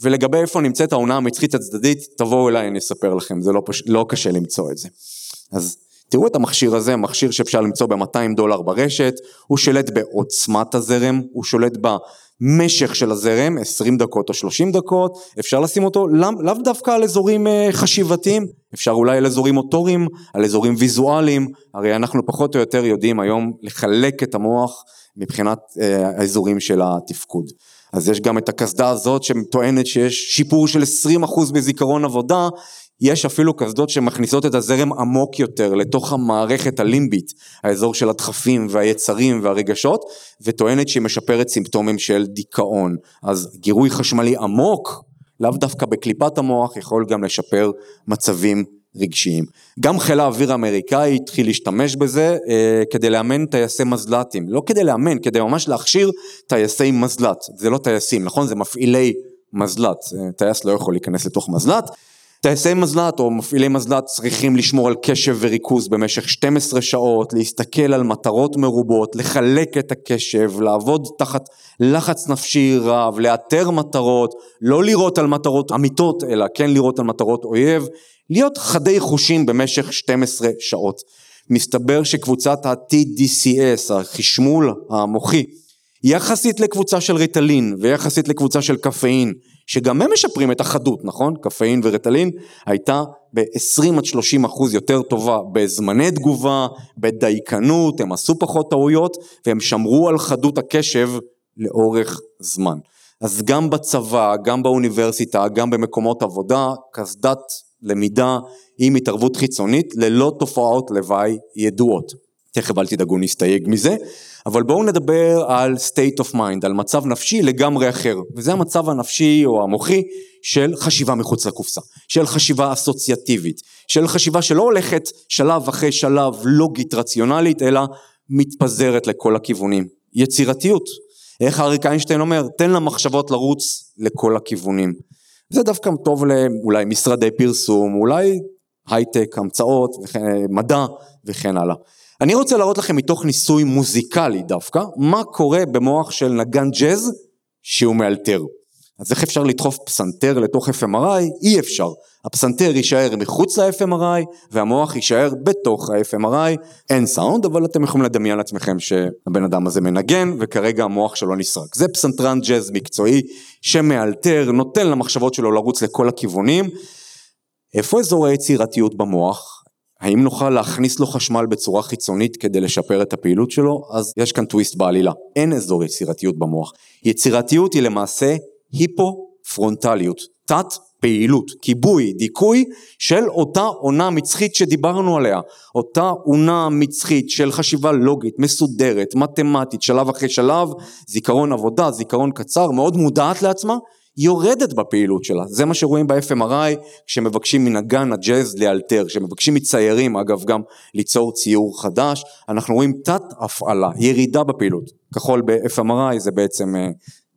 ולגבי 0.01 0.39
איפה 0.39 0.61
נמצאת 0.61 0.93
העונה 0.93 1.17
המצחית 1.17 1.55
הצדדית, 1.55 1.99
תבואו 2.19 2.49
אליי, 2.49 2.69
אני 2.69 2.79
אספר 2.79 3.15
לכם, 3.15 3.41
זה 3.41 3.53
לא, 3.53 3.63
פש... 3.67 3.83
לא 3.87 4.07
קשה 4.09 4.31
למצוא 4.31 4.71
את 4.71 4.79
זה. 4.79 4.89
אז 5.53 5.77
תראו 6.09 6.27
את 6.27 6.37
המכשיר 6.37 6.77
הזה, 6.77 6.97
מכשיר 6.97 7.31
שאפשר 7.31 7.61
למצוא 7.61 7.87
ב-200 7.87 8.37
דולר 8.37 8.63
ברשת, 8.63 9.15
הוא 9.47 9.59
שולט 9.59 9.91
בעוצמת 9.91 10.75
הזרם, 10.75 11.23
הוא 11.33 11.45
שולט 11.45 11.73
במשך 11.81 12.97
של 12.97 13.11
הזרם, 13.11 13.59
20 13.59 13.97
דקות 13.97 14.29
או 14.29 14.35
30 14.35 14.73
דקות, 14.73 15.19
אפשר 15.39 15.61
לשים 15.61 15.85
אותו 15.85 16.09
לאו 16.09 16.31
לא 16.43 16.55
דווקא 16.65 16.91
על 16.91 17.05
אזורים 17.05 17.47
אה, 17.47 17.69
חשיבתיים, 17.73 18.47
אפשר 18.75 18.91
אולי 18.91 19.17
על 19.17 19.27
אזורים 19.27 19.55
מוטוריים, 19.55 20.07
על 20.35 20.45
אזורים 20.45 20.75
ויזואליים, 20.79 21.49
הרי 21.75 21.97
אנחנו 21.97 22.27
פחות 22.27 22.55
או 22.55 22.61
יותר 22.61 22.85
יודעים 22.85 23.21
היום 23.21 23.53
לחלק 23.63 24.23
את 24.23 24.35
המוח 24.35 24.83
מבחינת 25.17 25.59
אה, 25.81 26.09
האזורים 26.09 26.61
של 26.61 26.81
התפקוד. 26.85 27.47
אז 27.97 28.09
יש 28.09 28.21
גם 28.21 28.39
את 28.39 28.49
הקסדה 28.49 28.89
הזאת 28.89 29.23
שטוענת 29.23 29.87
שיש 29.87 30.37
שיפור 30.37 30.69
של 30.69 30.83
20% 30.83 31.53
בזיכרון 31.53 32.05
עבודה, 32.05 32.49
יש 33.01 33.25
אפילו 33.25 33.55
קסדות 33.55 33.91
שמכניסות 33.91 34.47
את 34.47 34.55
הזרם 34.55 34.93
עמוק 34.93 35.39
יותר 35.39 35.75
לתוך 35.75 36.13
המערכת 36.13 36.81
הלימבית, 36.81 37.33
האזור 37.65 37.95
של 37.95 38.09
הדחפים 38.09 38.67
והיצרים 38.71 39.41
והרגשות, 39.43 40.01
וטוענת 40.41 40.89
שהיא 40.89 41.03
משפרת 41.03 41.49
סימפטומים 41.49 41.99
של 41.99 42.27
דיכאון. 42.27 42.97
אז 43.23 43.59
גירוי 43.61 43.91
חשמלי 43.91 44.37
עמוק, 44.37 45.05
לאו 45.41 45.51
דווקא 45.51 45.87
בקליפת 45.87 46.39
המוח, 46.39 46.77
יכול 46.77 47.05
גם 47.09 47.25
לשפר 47.25 47.71
מצבים 48.09 48.65
רגשיים. 49.01 49.45
גם 49.81 49.99
חיל 49.99 50.21
האוויר 50.21 50.53
האמריקאי 50.53 51.17
התחיל 51.17 51.47
להשתמש 51.47 51.97
בזה 51.97 52.39
אה, 52.49 52.83
כדי 52.91 53.11
לאמן 53.11 53.47
טייסי 53.47 53.85
מזל"טים, 53.85 54.49
לא 54.49 54.63
כדי 54.67 54.85
לאמן, 54.85 55.19
כדי 55.19 55.41
ממש 55.41 55.69
להכשיר 55.69 56.11
טייסי 56.47 56.91
מזל"ט, 56.91 57.45
זה 57.57 57.71
לא 57.71 57.79
טייסים, 57.79 58.25
נכון? 58.25 58.47
זה 58.47 58.55
מפעילי 58.55 59.13
מזל"ט, 59.53 59.99
אה, 60.13 60.33
טייס 60.33 60.65
לא 60.65 60.73
יכול 60.73 60.95
להיכנס 60.95 61.27
לתוך 61.27 61.49
מזל"ט. 61.49 61.91
טייסי 62.47 62.75
מזל"ט 62.75 63.21
או 63.21 63.31
מפעילי 63.31 63.69
מזל"ט 63.69 64.05
צריכים 64.05 64.57
לשמור 64.57 64.89
על 64.89 64.95
קשב 65.03 65.37
וריכוז 65.41 65.89
במשך 65.89 66.29
12 66.29 66.83
שעות, 66.83 67.33
להסתכל 67.33 67.95
על 67.95 68.03
מטרות 68.03 68.57
מרובות, 68.57 69.17
לחלק 69.17 69.79
את 69.79 69.93
הקשב, 69.93 70.61
לעבוד 70.61 71.09
תחת 71.19 71.49
לחץ 71.81 72.29
נפשי 72.29 72.77
רב, 72.81 73.19
לאתר 73.19 73.71
מטרות, 73.71 74.35
לא 74.61 74.85
לירות 74.85 75.19
על 75.19 75.27
מטרות 75.27 75.73
אמיתות, 75.73 76.25
אלא 76.25 76.47
כן 76.55 76.71
לירות 76.71 76.99
על 76.99 77.05
מטרות 77.05 77.45
אויב, 77.45 77.87
להיות 78.31 78.59
חדי 78.59 79.01
חושים 79.01 79.47
במשך 79.47 79.93
12 79.93 80.49
שעות. 80.61 81.01
מסתבר 81.51 82.03
שקבוצת 82.03 82.67
ה-TDCS, 82.67 83.95
החשמול 83.95 84.75
המוחי, 84.91 85.45
יחסית 86.05 86.61
לקבוצה 86.61 87.01
של 87.01 87.17
ריטלין 87.17 87.77
ויחסית 87.81 88.29
לקבוצה 88.29 88.63
של 88.63 88.77
קפאין, 88.77 89.33
שגם 89.67 90.03
הם 90.03 90.11
משפרים 90.13 90.53
את 90.53 90.61
החדות, 90.61 91.05
נכון? 91.05 91.35
קפאין 91.43 91.81
וריטלין 91.85 92.31
הייתה 92.67 93.03
ב-20 93.33 93.99
עד 93.99 94.05
30 94.05 94.45
אחוז 94.45 94.75
יותר 94.75 95.03
טובה 95.03 95.39
בזמני 95.53 96.11
תגובה, 96.11 96.67
בדייקנות, 96.99 98.01
הם 98.01 98.13
עשו 98.13 98.39
פחות 98.39 98.71
טעויות 98.71 99.17
והם 99.47 99.61
שמרו 99.61 100.09
על 100.09 100.19
חדות 100.19 100.59
הקשב 100.59 101.11
לאורך 101.57 102.21
זמן. 102.41 102.79
אז 103.21 103.43
גם 103.43 103.71
בצבא, 103.71 104.35
גם 104.45 104.63
באוניברסיטה, 104.63 105.49
גם 105.49 105.71
במקומות 105.71 106.23
עבודה, 106.23 106.69
קסדת 106.93 107.39
למידה 107.83 108.39
עם 108.79 108.95
התערבות 108.95 109.37
חיצונית 109.37 109.95
ללא 109.97 110.33
תופעות 110.39 110.91
לוואי 110.91 111.39
ידועות. 111.57 112.26
תכף 112.57 112.79
אל 112.79 112.87
תדאגו 112.87 113.19
נסתייג 113.19 113.69
מזה, 113.69 113.97
אבל 114.47 114.63
בואו 114.63 114.85
נדבר 114.85 115.45
על 115.49 115.75
state 115.75 116.25
of 116.25 116.35
mind, 116.35 116.61
על 116.63 116.73
מצב 116.73 117.07
נפשי 117.07 117.43
לגמרי 117.43 117.89
אחר, 117.89 118.17
וזה 118.37 118.53
המצב 118.53 118.89
הנפשי 118.89 119.43
או 119.47 119.63
המוחי 119.63 120.03
של 120.43 120.73
חשיבה 120.77 121.15
מחוץ 121.15 121.47
לקופסה, 121.47 121.81
של 122.09 122.27
חשיבה 122.27 122.73
אסוציאטיבית, 122.73 123.61
של 123.89 124.09
חשיבה 124.09 124.43
שלא 124.43 124.63
הולכת 124.63 125.03
שלב 125.29 125.69
אחרי 125.69 125.93
שלב 125.93 126.35
לוגית 126.45 126.95
רציונלית, 126.95 127.63
אלא 127.63 127.81
מתפזרת 128.31 129.07
לכל 129.07 129.37
הכיוונים. 129.37 129.87
יצירתיות, 130.15 130.85
איך 131.41 131.61
אריק 131.61 131.87
איינשטיין 131.87 132.21
אומר, 132.21 132.47
תן 132.59 132.71
למחשבות 132.71 133.31
לרוץ 133.31 133.93
לכל 133.99 134.37
הכיוונים. 134.37 134.93
זה 135.51 135.63
דווקא 135.63 135.91
טוב 136.05 136.25
לאולי 136.25 136.85
משרדי 136.85 137.31
פרסום, 137.31 137.95
אולי 137.95 138.39
הייטק, 138.89 139.39
המצאות, 139.39 139.91
וכן, 140.05 140.21
מדע 140.51 140.87
וכן 141.27 141.57
הלאה. 141.57 141.75
אני 142.21 142.35
רוצה 142.35 142.57
להראות 142.57 142.79
לכם 142.79 142.97
מתוך 142.97 143.25
ניסוי 143.25 143.65
מוזיקלי 143.65 144.43
דווקא, 144.43 144.81
מה 144.97 145.25
קורה 145.25 145.67
במוח 145.67 146.11
של 146.11 146.29
נגן 146.29 146.71
ג'אז 146.71 147.13
שהוא 147.63 147.97
מאלתר. 147.97 148.43
אז 148.99 149.11
איך 149.11 149.23
אפשר 149.23 149.43
לדחוף 149.43 149.79
פסנתר 149.87 150.39
לתוך 150.39 150.69
FMRI? 150.69 151.23
אי 151.43 151.59
אפשר. 151.61 151.89
הפסנתר 152.25 152.77
יישאר 152.77 153.17
מחוץ 153.17 153.59
ל-FMRI 153.59 154.25
והמוח 154.51 154.97
יישאר 154.97 155.31
בתוך 155.45 155.91
ה-FMRI. 155.91 156.57
אין 156.91 157.07
סאונד, 157.07 157.45
אבל 157.45 157.65
אתם 157.65 157.85
יכולים 157.85 158.05
לדמיין 158.05 158.39
לעצמכם 158.39 158.79
שהבן 158.79 159.45
אדם 159.45 159.67
הזה 159.67 159.81
מנגן 159.81 160.37
וכרגע 160.41 160.85
המוח 160.85 161.15
שלו 161.15 161.37
נסרק. 161.37 161.75
זה 161.75 161.89
פסנתרן 161.89 162.41
ג'אז 162.41 162.71
מקצועי 162.71 163.23
שמאלתר, 163.63 164.53
נותן 164.53 164.87
למחשבות 164.87 165.35
שלו 165.35 165.53
לרוץ 165.53 165.83
לכל 165.83 166.09
הכיוונים. 166.09 166.71
איפה 167.75 168.01
אזור 168.01 168.27
היצירתיות 168.27 168.97
במוח? 168.97 169.63
האם 170.01 170.23
נוכל 170.23 170.51
להכניס 170.51 171.01
לו 171.01 171.07
חשמל 171.07 171.47
בצורה 171.47 171.83
חיצונית 171.83 172.37
כדי 172.37 172.61
לשפר 172.61 173.03
את 173.03 173.13
הפעילות 173.13 173.51
שלו? 173.51 173.83
אז 173.93 174.13
יש 174.17 174.33
כאן 174.33 174.45
טוויסט 174.45 174.77
בעלילה. 174.77 175.13
אין 175.37 175.53
אזור 175.53 175.85
יצירתיות 175.85 176.39
במוח. 176.39 176.73
יצירתיות 177.05 177.75
היא 177.75 177.83
למעשה 177.83 178.37
היפו-פרונטליות, 178.73 180.21
תת 180.47 180.67
פעילות, 181.01 181.51
כיבוי, 181.63 182.13
דיכוי 182.13 182.65
של 182.99 183.29
אותה 183.29 183.61
עונה 183.61 184.11
מצחית 184.11 184.55
שדיברנו 184.55 185.17
עליה, 185.17 185.41
אותה 185.75 186.09
עונה 186.25 186.69
מצחית 186.69 187.31
של 187.31 187.53
חשיבה 187.53 187.93
לוגית, 187.93 188.35
מסודרת, 188.39 189.15
מתמטית, 189.15 189.83
שלב 189.83 190.09
אחרי 190.09 190.29
שלב, 190.29 190.69
זיכרון 191.07 191.53
עבודה, 191.53 191.91
זיכרון 191.91 192.31
קצר, 192.33 192.71
מאוד 192.71 192.97
מודעת 192.97 193.43
לעצמה, 193.43 193.77
יורדת 194.19 194.73
בפעילות 194.73 195.25
שלה, 195.25 195.45
זה 195.47 195.65
מה 195.65 195.75
שרואים 195.75 196.07
ב-FMRI 196.07 196.77
כשמבקשים 197.07 197.65
מנגן 197.65 198.13
הג'אז 198.13 198.59
לאלתר, 198.59 199.05
כשמבקשים 199.09 199.55
מציירים 199.55 200.17
אגב 200.17 200.45
גם 200.45 200.61
ליצור 200.95 201.33
ציור 201.33 201.83
חדש, 201.83 202.25
אנחנו 202.49 202.75
רואים 202.75 202.93
תת 203.05 203.23
הפעלה, 203.41 203.91
ירידה 203.99 204.45
בפעילות, 204.45 204.91
כחול 205.15 205.43
ב-FMRI 205.43 206.19
זה 206.19 206.31
בעצם 206.31 206.77
אה, 206.77 206.89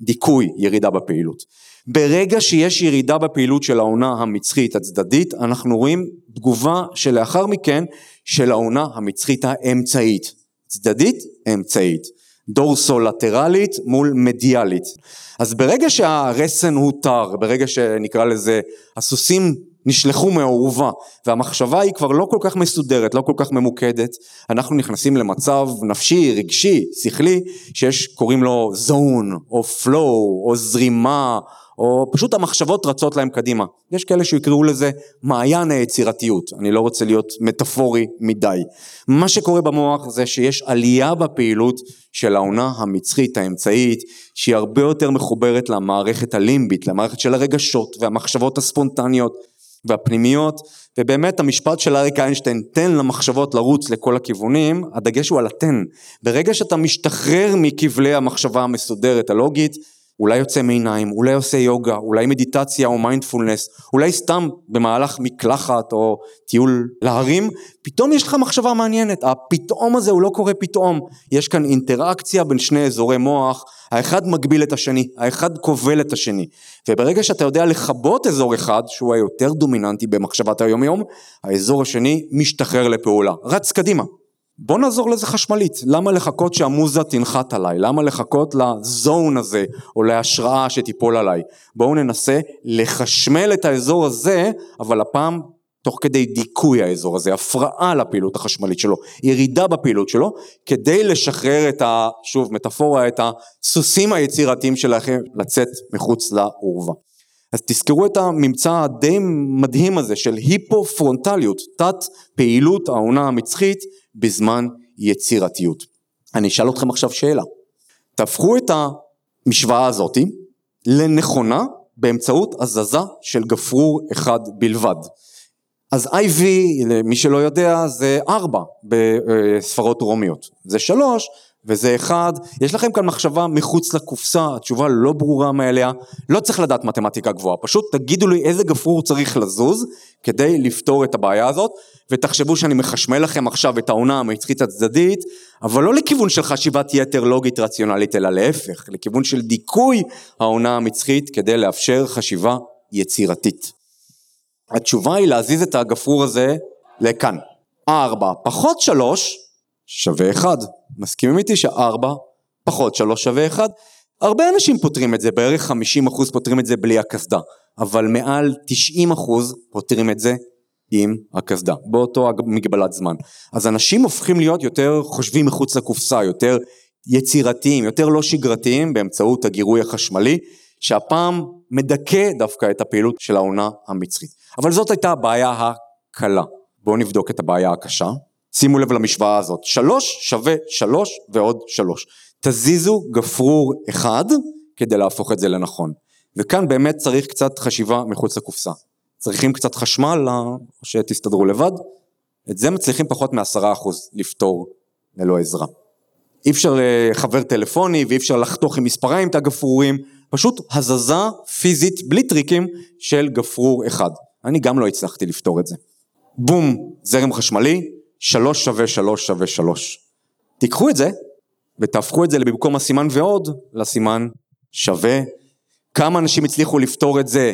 דיכוי 0.01 0.49
ירידה 0.57 0.89
בפעילות. 0.89 1.43
ברגע 1.87 2.41
שיש 2.41 2.81
ירידה 2.81 3.17
בפעילות 3.17 3.63
של 3.63 3.79
העונה 3.79 4.11
המצחית 4.11 4.75
הצדדית, 4.75 5.33
אנחנו 5.33 5.77
רואים 5.77 6.09
תגובה 6.35 6.85
שלאחר 6.95 7.45
מכן 7.45 7.83
של 8.25 8.51
העונה 8.51 8.87
המצחית 8.93 9.45
האמצעית. 9.45 10.33
צדדית, 10.67 11.15
אמצעית. 11.53 12.18
דורסו-לטרלית 12.49 13.71
מול 13.85 14.13
מדיאלית. 14.15 14.83
אז 15.39 15.53
ברגע 15.53 15.89
שהרסן 15.89 16.75
הותר, 16.75 17.35
ברגע 17.39 17.67
שנקרא 17.67 18.25
לזה 18.25 18.61
הסוסים 18.97 19.55
נשלחו 19.85 20.31
מהאורווה 20.31 20.91
והמחשבה 21.27 21.79
היא 21.79 21.93
כבר 21.93 22.07
לא 22.07 22.27
כל 22.29 22.37
כך 22.41 22.55
מסודרת, 22.55 23.15
לא 23.15 23.21
כל 23.21 23.33
כך 23.37 23.51
ממוקדת, 23.51 24.09
אנחנו 24.49 24.75
נכנסים 24.75 25.17
למצב 25.17 25.69
נפשי, 25.81 26.33
רגשי, 26.37 26.85
שכלי, 27.03 27.41
שיש, 27.73 28.07
קוראים 28.07 28.43
לו 28.43 28.71
זון, 28.73 29.37
או 29.51 29.63
פלואו, 29.63 30.43
או 30.45 30.55
זרימה, 30.55 31.39
או 31.79 32.05
פשוט 32.11 32.33
המחשבות 32.33 32.85
רצות 32.85 33.15
להם 33.15 33.29
קדימה. 33.29 33.65
יש 33.91 34.03
כאלה 34.03 34.23
שיקראו 34.23 34.63
לזה 34.63 34.91
מעיין 35.23 35.71
היצירתיות, 35.71 36.43
אני 36.59 36.71
לא 36.71 36.79
רוצה 36.79 37.05
להיות 37.05 37.33
מטאפורי 37.41 38.05
מדי. 38.19 38.59
מה 39.07 39.27
שקורה 39.27 39.61
במוח 39.61 40.09
זה 40.09 40.25
שיש 40.25 40.63
עלייה 40.65 41.15
בפעילות 41.15 41.75
של 42.11 42.35
העונה 42.35 42.71
המצחית 42.77 43.37
האמצעית, 43.37 43.99
שהיא 44.35 44.55
הרבה 44.55 44.81
יותר 44.81 45.11
מחוברת 45.11 45.69
למערכת 45.69 46.33
הלימבית, 46.33 46.87
למערכת 46.87 47.19
של 47.19 47.33
הרגשות 47.33 47.95
והמחשבות 47.99 48.57
הספונטניות 48.57 49.33
והפנימיות, 49.85 50.61
ובאמת 50.99 51.39
המשפט 51.39 51.79
של 51.79 51.95
אריק 51.95 52.19
איינשטיין, 52.19 52.61
תן 52.73 52.91
למחשבות 52.91 53.55
לרוץ 53.55 53.89
לכל 53.89 54.15
הכיוונים, 54.15 54.83
הדגש 54.93 55.29
הוא 55.29 55.39
על 55.39 55.45
התן. 55.45 55.83
ברגע 56.23 56.53
שאתה 56.53 56.75
משתחרר 56.75 57.55
מכבלי 57.57 58.13
המחשבה 58.13 58.63
המסודרת 58.63 59.29
הלוגית, 59.29 59.75
אולי 60.19 60.37
יוצא 60.37 60.61
מעיניים, 60.61 61.11
אולי 61.11 61.33
עושה 61.33 61.57
יוגה, 61.57 61.95
אולי 61.95 62.25
מדיטציה 62.25 62.87
או 62.87 62.97
מיינדפולנס, 62.97 63.69
אולי 63.93 64.11
סתם 64.11 64.49
במהלך 64.69 65.19
מקלחת 65.19 65.93
או 65.93 66.17
טיול 66.47 66.89
להרים, 67.01 67.49
פתאום 67.81 68.11
יש 68.11 68.23
לך 68.23 68.35
מחשבה 68.39 68.73
מעניינת, 68.73 69.23
הפתאום 69.23 69.95
הזה 69.95 70.11
הוא 70.11 70.21
לא 70.21 70.29
קורה 70.33 70.53
פתאום, 70.53 70.99
יש 71.31 71.47
כאן 71.47 71.65
אינטראקציה 71.65 72.43
בין 72.43 72.59
שני 72.59 72.85
אזורי 72.85 73.17
מוח, 73.17 73.63
האחד 73.91 74.27
מגביל 74.27 74.63
את 74.63 74.73
השני, 74.73 75.07
האחד 75.17 75.57
כובל 75.57 76.01
את 76.01 76.13
השני, 76.13 76.47
וברגע 76.89 77.23
שאתה 77.23 77.43
יודע 77.43 77.65
לכבות 77.65 78.27
אזור 78.27 78.55
אחד, 78.55 78.83
שהוא 78.87 79.13
היותר 79.13 79.53
דומיננטי 79.53 80.07
במחשבת 80.07 80.61
היום 80.61 80.83
יום, 80.83 81.03
האזור 81.43 81.81
השני 81.81 82.25
משתחרר 82.31 82.87
לפעולה, 82.87 83.33
רץ 83.43 83.71
קדימה. 83.71 84.03
בוא 84.61 84.79
נעזור 84.79 85.09
לזה 85.09 85.25
חשמלית, 85.25 85.73
למה 85.85 86.11
לחכות 86.11 86.53
שהמוזה 86.53 87.03
תנחת 87.03 87.53
עליי? 87.53 87.79
למה 87.79 88.03
לחכות 88.03 88.55
לזון 88.55 89.37
הזה 89.37 89.65
או 89.95 90.03
להשראה 90.03 90.69
שתיפול 90.69 91.17
עליי? 91.17 91.41
בואו 91.75 91.95
ננסה 91.95 92.39
לחשמל 92.63 93.53
את 93.53 93.65
האזור 93.65 94.05
הזה, 94.05 94.51
אבל 94.79 95.01
הפעם 95.01 95.41
תוך 95.83 95.97
כדי 96.01 96.25
דיכוי 96.25 96.83
האזור 96.83 97.15
הזה, 97.15 97.33
הפרעה 97.33 97.95
לפעילות 97.95 98.35
החשמלית 98.35 98.79
שלו, 98.79 98.95
ירידה 99.23 99.67
בפעילות 99.67 100.09
שלו, 100.09 100.33
כדי 100.65 101.03
לשחרר 101.03 101.69
את 101.69 101.81
ה... 101.81 102.09
שוב, 102.23 102.53
מטאפורה, 102.53 103.07
את 103.07 103.19
הסוסים 103.19 104.13
היצירתיים 104.13 104.75
שלכם 104.75 105.19
לצאת 105.35 105.67
מחוץ 105.93 106.31
לאורווה. 106.31 106.93
אז 107.53 107.61
תזכרו 107.61 108.05
את 108.05 108.17
הממצא 108.17 108.71
הדי 108.71 109.17
מדהים 109.61 109.97
הזה 109.97 110.15
של 110.15 110.35
היפו-פרונטליות, 110.35 111.61
תת 111.77 111.95
פעילות 112.35 112.89
העונה 112.89 113.27
המצחית 113.27 113.79
בזמן 114.15 114.67
יצירתיות. 114.97 115.83
אני 116.35 116.47
אשאל 116.47 116.69
אתכם 116.69 116.89
עכשיו 116.89 117.11
שאלה, 117.11 117.43
תהפכו 118.15 118.57
את 118.57 118.71
המשוואה 119.45 119.85
הזאתי 119.85 120.25
לנכונה 120.87 121.65
באמצעות 121.97 122.55
הזזה 122.61 122.97
של 123.21 123.43
גפרור 123.43 124.01
אחד 124.11 124.39
בלבד. 124.57 124.95
אז 125.91 126.07
IV, 126.07 126.43
למי 126.87 127.15
שלא 127.15 127.37
יודע, 127.37 127.87
זה 127.87 128.19
ארבע 128.29 128.59
בספרות 128.83 130.01
רומיות, 130.01 130.49
זה 130.63 130.79
שלוש 130.79 131.27
וזה 131.65 131.95
אחד, 131.95 132.33
יש 132.61 132.75
לכם 132.75 132.91
כאן 132.91 133.05
מחשבה 133.05 133.47
מחוץ 133.47 133.93
לקופסה, 133.93 134.47
התשובה 134.55 134.87
לא 134.89 135.13
ברורה 135.13 135.51
מאליה, 135.51 135.91
לא 136.29 136.39
צריך 136.39 136.59
לדעת 136.59 136.83
מתמטיקה 136.83 137.31
גבוהה, 137.31 137.57
פשוט 137.57 137.85
תגידו 137.91 138.27
לי 138.27 138.43
איזה 138.43 138.63
גפרור 138.63 139.01
צריך 139.01 139.37
לזוז 139.37 139.85
כדי 140.23 140.57
לפתור 140.57 141.03
את 141.03 141.15
הבעיה 141.15 141.47
הזאת, 141.47 141.71
ותחשבו 142.11 142.55
שאני 142.55 142.73
מחשמל 142.73 143.17
לכם 143.17 143.47
עכשיו 143.47 143.79
את 143.79 143.89
העונה 143.89 144.19
המצחית 144.19 144.61
הצדדית, 144.61 145.19
אבל 145.63 145.83
לא 145.83 145.93
לכיוון 145.93 146.29
של 146.29 146.43
חשיבת 146.43 146.93
יתר 146.93 147.23
לוגית 147.23 147.59
רציונלית, 147.59 148.15
אלא 148.15 148.29
להפך, 148.29 148.85
לכיוון 148.89 149.23
של 149.23 149.41
דיכוי 149.41 150.03
העונה 150.39 150.75
המצחית 150.75 151.29
כדי 151.33 151.57
לאפשר 151.57 152.07
חשיבה 152.07 152.57
יצירתית. 152.91 153.71
התשובה 154.69 155.15
היא 155.15 155.27
להזיז 155.27 155.61
את 155.61 155.75
הגפרור 155.75 156.23
הזה 156.23 156.55
לכאן. 156.99 157.37
ארבע 157.89 158.33
פחות 158.43 158.81
שלוש 158.81 159.37
שווה 159.85 160.29
אחד. 160.29 160.57
מסכימים 160.99 161.37
איתי 161.37 161.55
שארבע 161.55 162.13
פחות 162.63 162.95
שלוש 162.95 163.23
שווה 163.23 163.47
אחד? 163.47 163.69
הרבה 164.21 164.49
אנשים 164.53 164.77
פותרים 164.77 165.13
את 165.13 165.21
זה, 165.21 165.31
בערך 165.31 165.71
50% 165.71 165.73
פותרים 166.31 166.59
את 166.59 166.65
זה 166.65 166.77
בלי 166.77 166.99
הקסדה, 166.99 167.39
אבל 167.79 168.07
מעל 168.07 168.55
90% 169.07 169.09
פותרים 169.71 170.09
את 170.09 170.19
זה 170.19 170.35
עם 170.91 171.15
הקסדה, 171.33 171.73
באותו 171.91 172.29
מגבלת 172.45 172.93
זמן. 172.93 173.15
אז 173.53 173.67
אנשים 173.67 174.03
הופכים 174.03 174.39
להיות 174.39 174.63
יותר 174.63 175.01
חושבים 175.03 175.45
מחוץ 175.45 175.75
לקופסה, 175.75 176.23
יותר 176.23 176.57
יצירתיים, 177.07 177.83
יותר 177.83 178.07
לא 178.07 178.21
שגרתיים 178.21 178.93
באמצעות 178.93 179.45
הגירוי 179.45 179.81
החשמלי, 179.81 180.37
שהפעם 180.79 181.43
מדכא 181.71 182.31
דווקא 182.37 182.71
את 182.71 182.81
הפעילות 182.81 183.15
של 183.19 183.35
העונה 183.35 183.69
המצרית. 183.87 184.31
אבל 184.61 184.71
זאת 184.71 184.91
הייתה 184.91 185.11
הבעיה 185.11 185.71
הקלה. 186.13 186.43
בואו 186.83 186.97
נבדוק 186.97 187.31
את 187.31 187.39
הבעיה 187.39 187.71
הקשה. 187.71 188.09
שימו 188.51 188.79
לב 188.79 188.91
למשוואה 188.91 189.37
הזאת, 189.37 189.63
שלוש 189.63 190.17
שווה 190.21 190.55
שלוש 190.67 191.09
ועוד 191.29 191.59
שלוש. 191.67 192.05
תזיזו 192.39 193.03
גפרור 193.11 193.73
אחד 193.89 194.25
כדי 194.75 194.97
להפוך 194.97 195.31
את 195.31 195.39
זה 195.39 195.49
לנכון. 195.49 195.93
וכאן 196.37 196.67
באמת 196.67 196.95
צריך 196.95 197.25
קצת 197.25 197.59
חשיבה 197.59 198.03
מחוץ 198.07 198.37
לקופסה. 198.37 198.71
צריכים 199.17 199.53
קצת 199.53 199.75
חשמל 199.75 200.29
או 200.29 200.57
שתסתדרו 200.83 201.45
לבד. 201.45 201.71
את 202.51 202.57
זה 202.57 202.69
מצליחים 202.69 203.07
פחות 203.07 203.33
מעשרה 203.33 203.71
אחוז 203.71 204.09
לפתור 204.13 204.67
ללא 205.17 205.39
עזרה. 205.39 205.67
אי 206.45 206.51
אפשר 206.51 206.77
לחבר 207.11 207.43
טלפוני 207.43 208.05
ואי 208.05 208.17
אפשר 208.17 208.37
לחתוך 208.37 208.77
עם 208.77 208.83
מספריים 208.83 209.27
את 209.27 209.35
הגפרורים, 209.35 209.97
פשוט 210.29 210.61
הזזה 210.71 211.13
פיזית 211.61 212.07
בלי 212.07 212.23
טריקים 212.23 212.67
של 212.99 213.29
גפרור 213.29 213.87
אחד. 213.87 214.09
אני 214.45 214.59
גם 214.59 214.79
לא 214.79 214.87
הצלחתי 214.87 215.25
לפתור 215.25 215.59
את 215.59 215.67
זה. 215.67 215.75
בום, 216.37 216.91
זרם 217.03 217.33
חשמלי, 217.33 217.91
שלוש 218.19 218.65
שווה 218.65 218.87
שלוש 218.87 219.27
שווה 219.27 219.47
שלוש. 219.47 219.99
תיקחו 220.59 220.89
את 220.89 220.95
זה 220.95 221.09
ותהפכו 221.79 222.23
את 222.23 222.31
זה 222.31 222.39
במקום 222.39 222.75
הסימן 222.75 223.07
ועוד 223.11 223.47
לסימן 223.73 224.27
שווה. 224.71 225.19
כמה 225.93 226.19
אנשים 226.19 226.43
הצליחו 226.43 226.79
לפתור 226.79 227.19
את 227.19 227.27
זה 227.27 227.53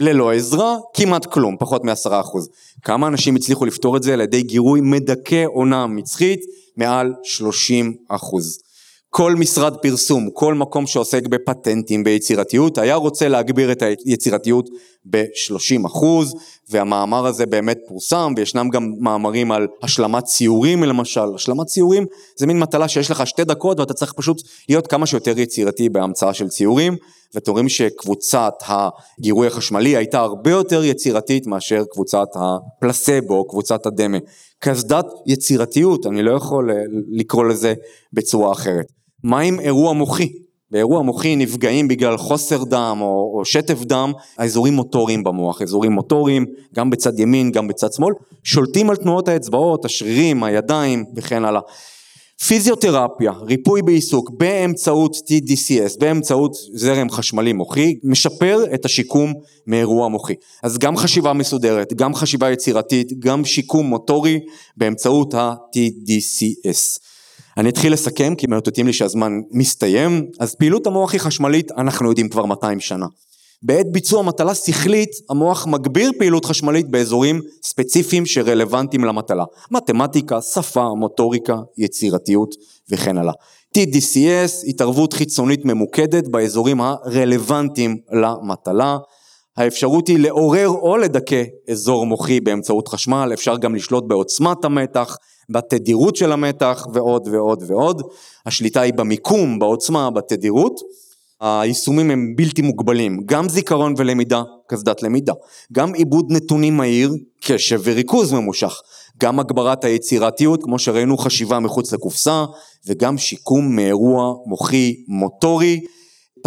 ללא 0.00 0.32
עזרה? 0.32 0.76
כמעט 0.94 1.26
כלום, 1.26 1.56
פחות 1.58 1.84
מעשרה 1.84 2.20
אחוז. 2.20 2.48
כמה 2.82 3.06
אנשים 3.06 3.36
הצליחו 3.36 3.64
לפתור 3.64 3.96
את 3.96 4.02
זה 4.02 4.12
על 4.12 4.20
ידי 4.20 4.42
גירוי 4.42 4.80
מדכא 4.80 5.44
עונה 5.54 5.86
מצחית? 5.86 6.40
מעל 6.76 7.14
שלושים 7.22 7.96
אחוז. 8.08 8.58
כל 9.16 9.34
משרד 9.34 9.76
פרסום, 9.76 10.30
כל 10.30 10.54
מקום 10.54 10.86
שעוסק 10.86 11.26
בפטנטים, 11.26 12.04
ביצירתיות, 12.04 12.78
היה 12.78 12.94
רוצה 12.94 13.28
להגביר 13.28 13.72
את 13.72 13.82
היצירתיות 13.82 14.68
ב-30 15.04 15.86
אחוז, 15.86 16.34
והמאמר 16.70 17.26
הזה 17.26 17.46
באמת 17.46 17.78
פורסם, 17.88 18.34
וישנם 18.36 18.68
גם 18.68 18.92
מאמרים 19.00 19.52
על 19.52 19.66
השלמת 19.82 20.24
ציורים 20.24 20.82
למשל, 20.82 21.34
השלמת 21.34 21.66
ציורים 21.66 22.06
זה 22.36 22.46
מין 22.46 22.58
מטלה 22.58 22.88
שיש 22.88 23.10
לך 23.10 23.26
שתי 23.26 23.44
דקות 23.44 23.80
ואתה 23.80 23.94
צריך 23.94 24.12
פשוט 24.12 24.42
להיות 24.68 24.86
כמה 24.86 25.06
שיותר 25.06 25.38
יצירתי 25.38 25.88
בהמצאה 25.88 26.34
של 26.34 26.48
ציורים, 26.48 26.96
ואתם 27.34 27.52
רואים 27.52 27.68
שקבוצת 27.68 28.54
הגירוי 28.66 29.46
החשמלי 29.46 29.96
הייתה 29.96 30.20
הרבה 30.20 30.50
יותר 30.50 30.84
יצירתית 30.84 31.46
מאשר 31.46 31.84
קבוצת 31.92 32.28
הפלסבו, 32.34 33.48
קבוצת 33.48 33.86
הדמה. 33.86 34.18
קסדת 34.58 35.06
יצירתיות, 35.26 36.06
אני 36.06 36.22
לא 36.22 36.30
יכול 36.30 36.70
לקרוא 37.12 37.44
לזה 37.44 37.74
בצורה 38.12 38.52
אחרת. 38.52 38.96
מה 39.24 39.40
עם 39.40 39.60
אירוע 39.60 39.92
מוחי? 39.92 40.32
באירוע 40.70 41.02
מוחי 41.02 41.36
נפגעים 41.36 41.88
בגלל 41.88 42.16
חוסר 42.16 42.64
דם 42.64 42.98
או, 43.00 43.34
או 43.38 43.44
שטף 43.44 43.82
דם, 43.82 44.12
האזורים 44.38 44.74
מוטוריים 44.74 45.24
במוח, 45.24 45.62
אזורים 45.62 45.92
מוטוריים, 45.92 46.46
גם 46.74 46.90
בצד 46.90 47.18
ימין, 47.18 47.50
גם 47.50 47.68
בצד 47.68 47.92
שמאל, 47.92 48.14
שולטים 48.44 48.90
על 48.90 48.96
תנועות 48.96 49.28
האצבעות, 49.28 49.84
השרירים, 49.84 50.44
הידיים 50.44 51.04
וכן 51.16 51.44
הלאה. 51.44 51.60
פיזיותרפיה, 52.46 53.32
ריפוי 53.32 53.82
בעיסוק 53.82 54.30
באמצעות 54.30 55.16
TDCS, 55.16 56.00
באמצעות 56.00 56.52
זרם 56.72 57.10
חשמלי 57.10 57.52
מוחי, 57.52 57.94
משפר 58.04 58.64
את 58.74 58.84
השיקום 58.84 59.32
מאירוע 59.66 60.08
מוחי. 60.08 60.34
אז 60.62 60.78
גם 60.78 60.96
חשיבה 60.96 61.32
מסודרת, 61.32 61.92
גם 61.92 62.14
חשיבה 62.14 62.50
יצירתית, 62.50 63.18
גם 63.18 63.44
שיקום 63.44 63.86
מוטורי 63.86 64.40
באמצעות 64.76 65.34
ה-TDCS. 65.34 66.98
אני 67.56 67.68
אתחיל 67.68 67.92
לסכם 67.92 68.34
כי 68.34 68.46
מאותתים 68.46 68.86
לי 68.86 68.92
שהזמן 68.92 69.32
מסתיים, 69.50 70.26
אז 70.40 70.54
פעילות 70.54 70.86
המוח 70.86 71.12
היא 71.12 71.20
חשמלית, 71.20 71.72
אנחנו 71.72 72.08
יודעים 72.08 72.28
כבר 72.28 72.44
200 72.46 72.80
שנה. 72.80 73.06
בעת 73.62 73.92
ביצוע 73.92 74.22
מטלה 74.22 74.54
שכלית, 74.54 75.10
המוח 75.30 75.66
מגביר 75.66 76.10
פעילות 76.18 76.44
חשמלית 76.44 76.90
באזורים 76.90 77.40
ספציפיים 77.64 78.26
שרלוונטיים 78.26 79.04
למטלה. 79.04 79.44
מתמטיקה, 79.70 80.40
שפה, 80.42 80.88
מוטוריקה, 80.98 81.56
יצירתיות 81.78 82.54
וכן 82.90 83.18
הלאה. 83.18 83.32
TDCS, 83.78 84.68
התערבות 84.68 85.12
חיצונית 85.12 85.64
ממוקדת 85.64 86.28
באזורים 86.28 86.80
הרלוונטיים 86.80 87.96
למטלה. 88.12 88.98
האפשרות 89.56 90.08
היא 90.08 90.18
לעורר 90.18 90.68
או 90.68 90.96
לדכא 90.96 91.42
אזור 91.70 92.06
מוחי 92.06 92.40
באמצעות 92.40 92.88
חשמל, 92.88 93.30
אפשר 93.32 93.56
גם 93.56 93.74
לשלוט 93.74 94.04
בעוצמת 94.06 94.64
המתח, 94.64 95.16
בתדירות 95.50 96.16
של 96.16 96.32
המתח 96.32 96.86
ועוד 96.92 97.28
ועוד 97.32 97.62
ועוד. 97.66 98.02
השליטה 98.46 98.80
היא 98.80 98.94
במיקום, 98.94 99.58
בעוצמה, 99.58 100.10
בתדירות. 100.10 100.80
היישומים 101.40 102.10
הם 102.10 102.36
בלתי 102.36 102.62
מוגבלים, 102.62 103.20
גם 103.26 103.48
זיכרון 103.48 103.94
ולמידה, 103.96 104.42
קסדת 104.68 105.02
למידה, 105.02 105.32
גם 105.72 105.94
עיבוד 105.94 106.26
נתונים 106.30 106.76
מהיר, 106.76 107.12
קשב 107.44 107.80
וריכוז 107.84 108.32
ממושך, 108.32 108.80
גם 109.18 109.40
הגברת 109.40 109.84
היצירתיות, 109.84 110.62
כמו 110.62 110.78
שראינו 110.78 111.18
חשיבה 111.18 111.60
מחוץ 111.60 111.92
לקופסה, 111.92 112.44
וגם 112.86 113.18
שיקום 113.18 113.76
מאירוע 113.76 114.34
מוחי 114.46 114.94
מוטורי. 115.08 115.80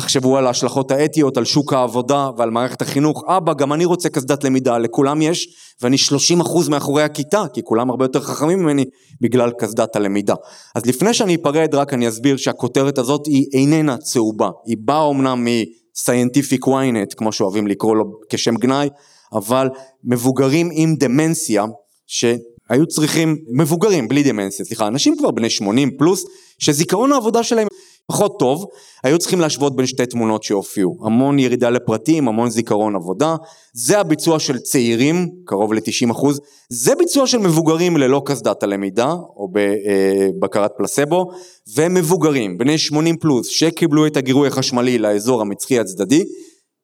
תחשבו 0.02 0.38
על 0.38 0.48
ההשלכות 0.48 0.92
האתיות, 0.92 1.38
על 1.38 1.46
שוק 1.46 1.74
העבודה 1.74 2.30
ועל 2.38 2.50
מערכת 2.50 2.82
החינוך. 2.82 3.24
אבא, 3.28 3.54
גם 3.54 3.74
אני 3.74 3.86
רוצה 3.86 4.10
קסדת 4.10 4.44
למידה, 4.44 4.78
לכולם 4.78 5.22
יש, 5.22 5.48
ואני 5.82 5.98
30% 6.42 6.70
מאחורי 6.70 7.04
הכיתה, 7.04 7.44
כי 7.54 7.64
כולם 7.64 7.90
הרבה 7.90 8.06
יותר 8.06 8.22
חכמים 8.22 8.60
ממני 8.60 8.86
בגלל 9.22 9.52
קסדת 9.60 9.96
הלמידה. 9.96 10.36
אז 10.76 10.86
לפני 10.86 11.14
שאני 11.14 11.36
אפרד, 11.36 11.76
רק 11.76 11.94
אני 11.94 12.10
אסביר 12.10 12.38
שהכותרת 12.38 12.98
הזאת 12.98 13.26
היא 13.26 13.46
איננה 13.54 13.98
צהובה. 13.98 14.50
היא 14.66 14.78
באה 14.80 15.10
אמנם 15.10 15.46
מ-scientific 15.46 16.68
ynet, 16.68 17.16
כמו 17.18 17.32
שאוהבים 17.32 17.68
לקרוא 17.68 17.96
לו 17.96 18.06
כשם 18.30 18.56
גנאי, 18.56 18.90
אבל 19.34 19.70
מבוגרים 20.04 20.70
עם 20.72 20.96
דמנציה, 20.96 21.66
שהיו 22.08 22.88
צריכים, 22.88 23.38
מבוגרים 23.58 24.08
בלי 24.08 24.24
דמנציה, 24.24 24.66
סליחה, 24.66 24.88
אנשים 24.88 25.18
כבר 25.18 25.32
בני 25.32 25.50
80 25.50 25.98
פלוס, 25.98 26.26
שזיכרון 26.60 27.12
העבודה 27.12 27.44
שלהם 27.44 27.68
פחות 28.10 28.40
טוב, 28.40 28.66
היו 29.04 29.18
צריכים 29.18 29.40
להשוות 29.40 29.76
בין 29.76 29.86
שתי 29.86 30.06
תמונות 30.06 30.44
שהופיעו, 30.44 30.98
המון 31.02 31.40
ירידה 31.40 31.70
לפרטים, 31.70 32.28
המון 32.28 32.50
זיכרון 32.50 32.96
עבודה, 32.96 33.36
זה 33.74 34.00
הביצוע 34.00 34.40
של 34.40 34.60
צעירים, 34.60 35.30
קרוב 35.46 35.74
ל-90. 35.74 36.12
אחוז, 36.12 36.40
זה 36.70 36.96
ביצוע 36.96 37.28
של 37.28 37.38
מבוגרים 37.38 37.98
ללא 37.98 38.22
קסדת 38.26 38.64
הלמידה, 38.64 39.12
או 39.12 39.50
בבקרת 39.52 40.72
פלסבו, 40.78 41.32
ומבוגרים, 41.76 42.58
בני 42.58 42.78
80 42.78 43.18
פלוס, 43.18 43.48
שקיבלו 43.48 44.08
את 44.08 44.18
הגירוי 44.18 44.48
החשמלי 44.48 44.98
לאזור 44.98 45.42
המצחי 45.42 45.80
הצדדי, 45.80 46.24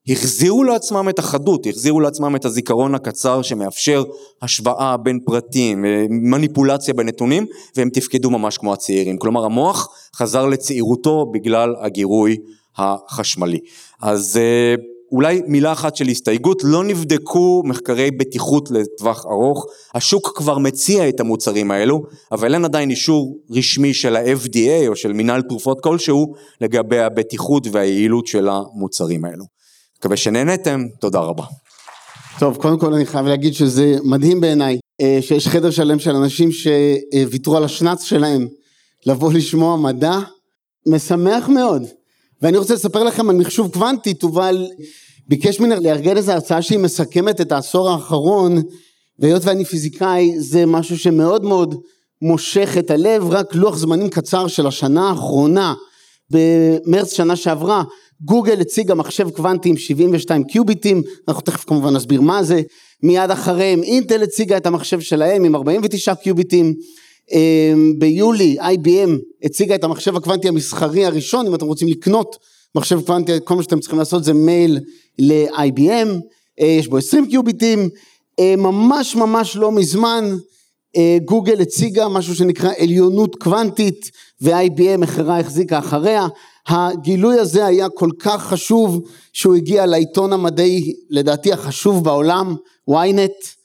החזירו 0.10 0.64
לעצמם 0.64 1.10
את 1.10 1.20
החדות, 1.20 1.68
החזירו 1.68 2.00
לעצמם 2.00 2.36
את 2.36 2.46
הזיכרון 2.46 2.96
הקצר 2.96 3.42
שמאפשר 3.42 4.04
השוואה 4.42 4.98
בין 4.98 5.20
פרטים, 5.26 5.86
אה, 5.86 6.06
מניפולציה 6.10 6.94
בנתונים, 6.94 7.46
והם 7.76 7.90
תפקדו 7.90 8.30
ממש 8.30 8.58
כמו 8.58 8.74
הצעירים. 8.74 9.18
כלומר 9.18 9.46
המוח 9.46 9.90
חזר 10.16 10.46
לצעירותו 10.46 11.26
בגלל 11.34 11.76
הגירוי 11.82 12.38
החשמלי. 12.78 13.60
אז 14.02 14.38
אה, 14.38 14.76
אולי 15.12 15.42
מילה 15.48 15.72
אחת 15.72 15.96
של 15.96 16.08
הסתייגות, 16.08 16.62
לא 16.64 16.84
נבדקו 16.84 17.62
מחקרי 17.66 18.12
בטיחות 18.12 18.72
לטווח 18.72 19.26
ארוך, 19.26 19.66
השוק 19.94 20.32
כבר 20.36 20.58
מציע 20.58 21.10
את 21.10 21.20
המוצרים 21.20 21.72
האלו, 21.72 22.04
אבל 22.32 22.54
אין 22.54 22.66
עדיין 22.66 22.90
אישור 22.90 23.38
רשמי 23.52 23.94
של 23.94 24.16
ה-FDA 24.16 24.88
או 24.88 24.96
של 24.96 25.14
מינהל 25.14 25.42
תרופות 25.42 25.82
כלשהו 25.82 26.34
לגבי 26.62 27.00
הבטיחות 27.00 27.68
והיעילות 27.72 28.28
של 28.28 28.50
המוצרים 28.50 29.26
האלו. 29.26 29.55
מקווה 30.06 30.18
שנהנתם, 30.18 30.86
תודה 31.00 31.20
רבה. 31.20 31.44
טוב, 32.40 32.58
קודם 32.58 32.80
כל 32.80 32.94
אני 32.94 33.06
חייב 33.06 33.26
להגיד 33.26 33.54
שזה 33.54 33.98
מדהים 34.04 34.42
בעיניי, 34.42 34.80
אה, 35.02 35.18
שיש 35.22 35.48
חדר 35.48 35.72
שלם 35.72 36.00
של 36.00 36.16
אנשים 36.16 36.50
שוויתרו 36.52 37.58
על 37.58 37.64
השנץ 37.64 38.04
שלהם 38.04 38.48
לבוא 39.06 39.34
לשמוע 39.34 39.78
מדע, 39.78 40.20
משמח 40.88 41.50
מאוד. 41.50 41.84
ואני 42.42 42.58
רוצה 42.58 42.74
לספר 42.74 43.04
לכם 43.04 43.30
על 43.30 43.36
מחשוב 43.36 43.74
קוונטי, 43.74 44.14
תובל 44.14 44.68
ביקש 45.28 45.60
ממני 45.60 45.84
לארגן 45.84 46.18
איזו 46.18 46.32
הרצאה 46.32 46.62
שהיא 46.62 46.80
מסכמת 46.80 47.42
את 47.42 47.52
העשור 47.52 47.90
האחרון, 47.90 48.62
והיות 49.20 49.46
ואני 49.46 49.66
פיזיקאי 49.66 50.34
זה 50.38 50.66
משהו 50.66 50.98
שמאוד 50.98 51.44
מאוד 51.44 51.76
מושך 52.22 52.76
את 52.80 52.92
הלב, 52.92 53.30
רק 53.30 53.56
לוח 53.56 53.78
זמנים 53.78 54.10
קצר 54.10 54.48
של 54.48 54.68
השנה 54.68 55.10
האחרונה, 55.10 55.74
במרץ 56.32 57.14
שנה 57.14 57.36
שעברה, 57.36 57.84
גוגל 58.22 58.62
הציגה 58.62 58.96
מחשב 58.96 59.30
קוונטי 59.30 59.70
עם 59.70 59.78
72 59.78 60.44
קיוביטים, 60.44 61.02
אנחנו 61.28 61.42
תכף 61.42 61.64
כמובן 61.64 61.94
נסביר 61.94 62.22
מה 62.22 62.44
זה, 62.44 62.62
מיד 63.04 63.32
אחריהם 63.32 63.84
אינטל 63.84 64.24
הציגה 64.24 64.58
את 64.58 64.66
המחשב 64.66 65.00
שלהם 65.00 65.44
עם 65.44 65.56
49 65.56 66.16
קיוביטים, 66.16 66.74
אמ, 67.32 67.94
ביולי 67.98 68.58
IBM 68.60 69.10
הציגה 69.44 69.76
את 69.76 69.84
המחשב 69.84 70.16
הקוונטי 70.16 70.48
המסחרי 70.48 71.06
הראשון, 71.06 71.48
אם 71.48 71.56
אתם 71.56 71.66
רוצים 71.66 71.88
לקנות 71.88 72.38
מחשב 72.76 73.02
קוונטי, 73.02 73.32
כל 73.44 73.56
מה 73.56 73.64
שאתם 73.64 73.80
צריכים 73.80 74.00
לעשות 74.00 74.24
זה 74.24 74.34
מייל 74.34 74.80
ל-IBM, 75.20 76.08
אה, 76.62 76.66
יש 76.66 76.88
בו 76.88 76.98
20 76.98 77.26
קיוביטים, 77.30 77.90
אה, 78.40 78.56
ממש 78.58 79.16
ממש 79.16 79.56
לא 79.56 79.72
מזמן 79.72 80.36
גוגל 81.26 81.62
הציגה 81.62 82.08
משהו 82.08 82.36
שנקרא 82.36 82.72
עליונות 82.80 83.36
קוונטית 83.36 84.12
ו-IBM 84.42 85.04
אחרה 85.04 85.40
החזיקה 85.40 85.80
אחריה, 85.80 86.28
הגילוי 86.68 87.40
הזה 87.40 87.66
היה 87.66 87.90
כל 87.90 88.10
כך 88.20 88.44
חשוב 88.44 89.02
שהוא 89.34 89.56
הגיע 89.56 89.86
לעיתון 89.86 90.34
המדעי 90.34 90.94
לדעתי 91.10 91.54
החשוב 91.54 92.04
בעולם, 92.04 92.56
ynet, 92.90 93.56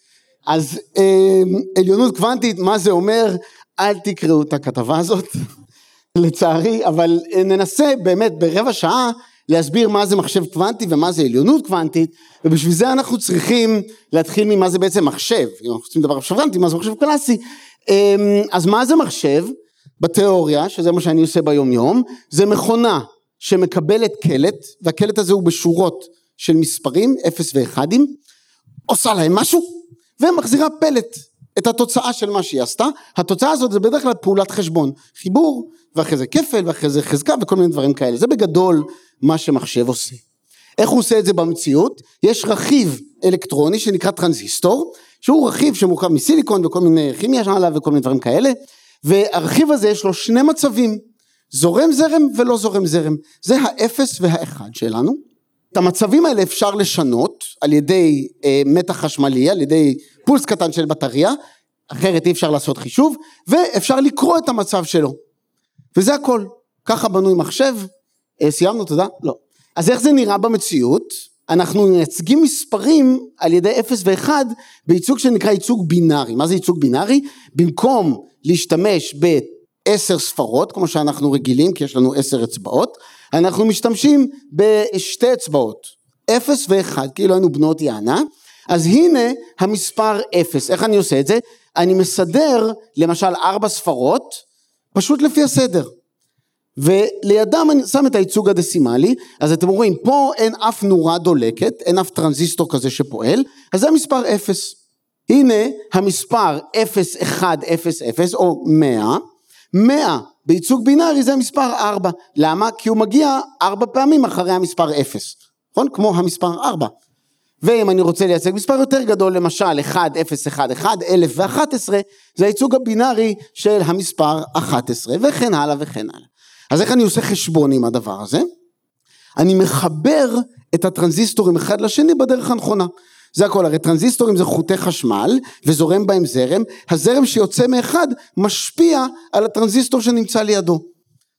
אז 0.46 0.80
אה, 0.98 1.42
עליונות 1.78 2.16
קוונטית 2.16 2.58
מה 2.58 2.78
זה 2.78 2.90
אומר, 2.90 3.36
אל 3.80 3.98
תקראו 3.98 4.42
את 4.42 4.52
הכתבה 4.52 4.98
הזאת 4.98 5.26
לצערי, 6.18 6.86
אבל 6.86 7.20
ננסה 7.44 7.92
באמת 8.02 8.32
ברבע 8.38 8.72
שעה 8.72 9.10
להסביר 9.50 9.88
מה 9.88 10.06
זה 10.06 10.16
מחשב 10.16 10.44
קוונטי 10.44 10.86
ומה 10.88 11.12
זה 11.12 11.22
עליונות 11.22 11.66
קוונטית 11.66 12.10
ובשביל 12.44 12.72
זה 12.72 12.92
אנחנו 12.92 13.18
צריכים 13.18 13.82
להתחיל 14.12 14.48
ממה 14.48 14.70
זה 14.70 14.78
בעצם 14.78 15.04
מחשב, 15.04 15.48
אם 15.64 15.70
אנחנו 15.70 15.82
רוצים 15.84 16.02
לדבר 16.02 16.12
על 16.12 16.18
מחשב 16.18 16.34
קוונטי, 16.34 16.58
מה 16.58 16.68
זה 16.68 16.76
מחשב 16.76 16.94
קלאסי, 16.94 17.38
אמ, 17.88 18.42
אז 18.52 18.66
מה 18.66 18.86
זה 18.86 18.96
מחשב? 18.96 19.46
בתיאוריה, 20.00 20.68
שזה 20.68 20.92
מה 20.92 21.00
שאני 21.00 21.20
עושה 21.20 21.42
ביום 21.42 21.72
יום, 21.72 22.02
זה 22.30 22.46
מכונה 22.46 23.00
שמקבלת 23.38 24.12
קלט, 24.22 24.66
והקלט 24.82 25.18
הזה 25.18 25.32
הוא 25.32 25.42
בשורות 25.42 26.04
של 26.36 26.56
מספרים, 26.56 27.16
אפס 27.28 27.50
ואחדים, 27.54 28.06
עושה 28.86 29.14
להם 29.14 29.34
משהו, 29.34 29.62
ומחזירה 30.20 30.66
פלט, 30.80 31.16
את 31.58 31.66
התוצאה 31.66 32.12
של 32.12 32.30
מה 32.30 32.42
שהיא 32.42 32.62
עשתה, 32.62 32.86
התוצאה 33.16 33.50
הזאת 33.50 33.72
זה 33.72 33.80
בדרך 33.80 34.02
כלל 34.02 34.14
פעולת 34.14 34.50
חשבון, 34.50 34.92
חיבור, 35.22 35.70
ואחרי 35.96 36.16
זה 36.16 36.26
כפל, 36.26 36.62
ואחרי 36.66 36.90
זה 36.90 37.02
חזקה, 37.02 37.34
וכל 37.42 37.56
מיני 37.56 37.68
דברים 37.68 37.92
כאלה, 37.92 38.16
זה 38.16 38.26
בגדול 38.26 38.84
מה 39.22 39.38
שמחשב 39.38 39.88
עושה. 39.88 40.16
איך 40.78 40.90
הוא 40.90 40.98
עושה 40.98 41.18
את 41.18 41.24
זה 41.24 41.32
במציאות? 41.32 42.00
יש 42.22 42.44
רכיב 42.44 43.00
אלקטרוני 43.24 43.78
שנקרא 43.78 44.10
טרנזיסטור, 44.10 44.92
שהוא 45.20 45.48
רכיב 45.48 45.74
שמורכב 45.74 46.08
מסיליקון 46.08 46.66
וכל 46.66 46.80
מיני 46.80 47.12
כימיה 47.18 47.42
עליו 47.46 47.72
וכל 47.76 47.90
מיני 47.90 48.00
דברים 48.00 48.18
כאלה, 48.18 48.50
והרכיב 49.04 49.70
הזה 49.70 49.88
יש 49.88 50.04
לו 50.04 50.14
שני 50.14 50.42
מצבים, 50.42 50.98
זורם 51.50 51.92
זרם 51.92 52.22
ולא 52.36 52.56
זורם 52.56 52.86
זרם, 52.86 53.16
זה 53.42 53.56
האפס 53.60 54.20
והאחד 54.20 54.68
שלנו. 54.72 55.14
את 55.72 55.76
המצבים 55.76 56.26
האלה 56.26 56.42
אפשר 56.42 56.70
לשנות 56.70 57.44
על 57.60 57.72
ידי 57.72 58.28
אה, 58.44 58.62
מתח 58.66 58.96
חשמלי, 58.96 59.50
על 59.50 59.60
ידי 59.60 59.96
פולס 60.26 60.44
קטן 60.44 60.72
של 60.72 60.84
בטריה, 60.84 61.32
אחרת 61.88 62.26
אי 62.26 62.30
אפשר 62.30 62.50
לעשות 62.50 62.78
חישוב, 62.78 63.16
ואפשר 63.48 64.00
לקרוא 64.00 64.38
את 64.38 64.48
המצב 64.48 64.84
שלו. 64.84 65.14
וזה 65.96 66.14
הכל. 66.14 66.44
ככה 66.84 67.08
בנוי 67.08 67.34
מחשב. 67.34 67.74
אה, 68.42 68.50
סיימנו, 68.50 68.84
תודה? 68.84 69.06
לא. 69.22 69.34
אז 69.76 69.90
איך 69.90 70.00
זה 70.00 70.12
נראה 70.12 70.38
במציאות? 70.38 71.04
אנחנו 71.50 71.86
מייצגים 71.86 72.42
מספרים 72.42 73.26
על 73.38 73.52
ידי 73.52 73.80
0 73.80 74.02
ו-1 74.04 74.28
בייצוג 74.86 75.18
שנקרא 75.18 75.50
ייצוג 75.50 75.88
בינארי. 75.88 76.34
מה 76.34 76.46
זה 76.46 76.54
ייצוג 76.54 76.80
בינארי? 76.80 77.20
במקום 77.54 78.20
להשתמש 78.44 79.14
בעשר 79.14 80.18
ספרות, 80.18 80.72
כמו 80.72 80.88
שאנחנו 80.88 81.32
רגילים, 81.32 81.72
כי 81.72 81.84
יש 81.84 81.96
לנו 81.96 82.14
עשר 82.14 82.44
אצבעות, 82.44 82.98
אנחנו 83.32 83.64
משתמשים 83.64 84.28
בשתי 84.52 85.32
אצבעות, 85.32 85.86
0 86.30 86.66
ו-1, 86.68 86.98
כאילו 87.14 87.34
היינו 87.34 87.52
בנות 87.52 87.80
יענה, 87.80 88.22
אז 88.68 88.86
הנה 88.86 89.30
המספר 89.58 90.20
0, 90.40 90.70
איך 90.70 90.84
אני 90.84 90.96
עושה 90.96 91.20
את 91.20 91.26
זה? 91.26 91.38
אני 91.76 91.94
מסדר 91.94 92.72
למשל 92.96 93.34
ארבע 93.44 93.68
ספרות, 93.68 94.34
פשוט 94.94 95.22
לפי 95.22 95.42
הסדר. 95.42 95.88
ולידם 96.76 97.68
אני 97.70 97.86
שם 97.86 98.06
את 98.06 98.14
הייצוג 98.14 98.48
הדסימלי, 98.48 99.14
אז 99.40 99.52
אתם 99.52 99.68
רואים, 99.68 99.96
פה 100.04 100.30
אין 100.36 100.54
אף 100.54 100.82
נורה 100.82 101.18
דולקת, 101.18 101.72
אין 101.80 101.98
אף 101.98 102.10
טרנזיסטור 102.10 102.70
כזה 102.70 102.90
שפועל, 102.90 103.44
אז 103.72 103.80
זה 103.80 103.88
המספר 103.88 104.34
0. 104.34 104.74
הנה 105.30 105.54
המספר 105.92 106.58
0100 106.74 108.34
או 108.34 108.64
100, 108.66 109.16
100 109.74 110.18
בייצוג 110.46 110.84
בינארי 110.84 111.22
זה 111.22 111.32
המספר 111.32 111.72
4, 111.80 112.10
למה? 112.36 112.70
כי 112.78 112.88
הוא 112.88 112.96
מגיע 112.96 113.40
4 113.62 113.86
פעמים 113.86 114.24
אחרי 114.24 114.52
המספר 114.52 115.00
0, 115.00 115.36
נכון? 115.72 115.88
כמו 115.92 116.16
המספר 116.16 116.64
4. 116.64 116.86
ואם 117.62 117.90
אני 117.90 118.00
רוצה 118.00 118.26
לייצג 118.26 118.54
מספר 118.54 118.74
יותר 118.74 119.02
גדול, 119.02 119.32
למשל 119.32 119.64
1011, 119.64 120.52
1011, 121.08 122.00
זה 122.34 122.44
הייצוג 122.44 122.74
הבינארי 122.74 123.34
של 123.54 123.80
המספר 123.84 124.40
11, 124.56 125.16
וכן 125.22 125.54
הלאה 125.54 125.76
וכן 125.78 126.06
הלאה. 126.14 126.26
אז 126.70 126.80
איך 126.80 126.92
אני 126.92 127.02
עושה 127.02 127.20
חשבון 127.20 127.72
עם 127.72 127.84
הדבר 127.84 128.20
הזה? 128.20 128.40
אני 129.38 129.54
מחבר 129.54 130.34
את 130.74 130.84
הטרנזיסטורים 130.84 131.56
אחד 131.56 131.80
לשני 131.80 132.14
בדרך 132.14 132.50
הנכונה. 132.50 132.86
זה 133.32 133.46
הכל, 133.46 133.66
הרי 133.66 133.78
טרנזיסטורים 133.78 134.36
זה 134.36 134.44
חוטי 134.44 134.76
חשמל 134.76 135.38
וזורם 135.66 136.06
בהם 136.06 136.26
זרם, 136.26 136.62
הזרם 136.90 137.26
שיוצא 137.26 137.66
מאחד 137.66 138.08
משפיע 138.36 139.06
על 139.32 139.44
הטרנזיסטור 139.44 140.00
שנמצא 140.00 140.42
לידו. 140.42 140.80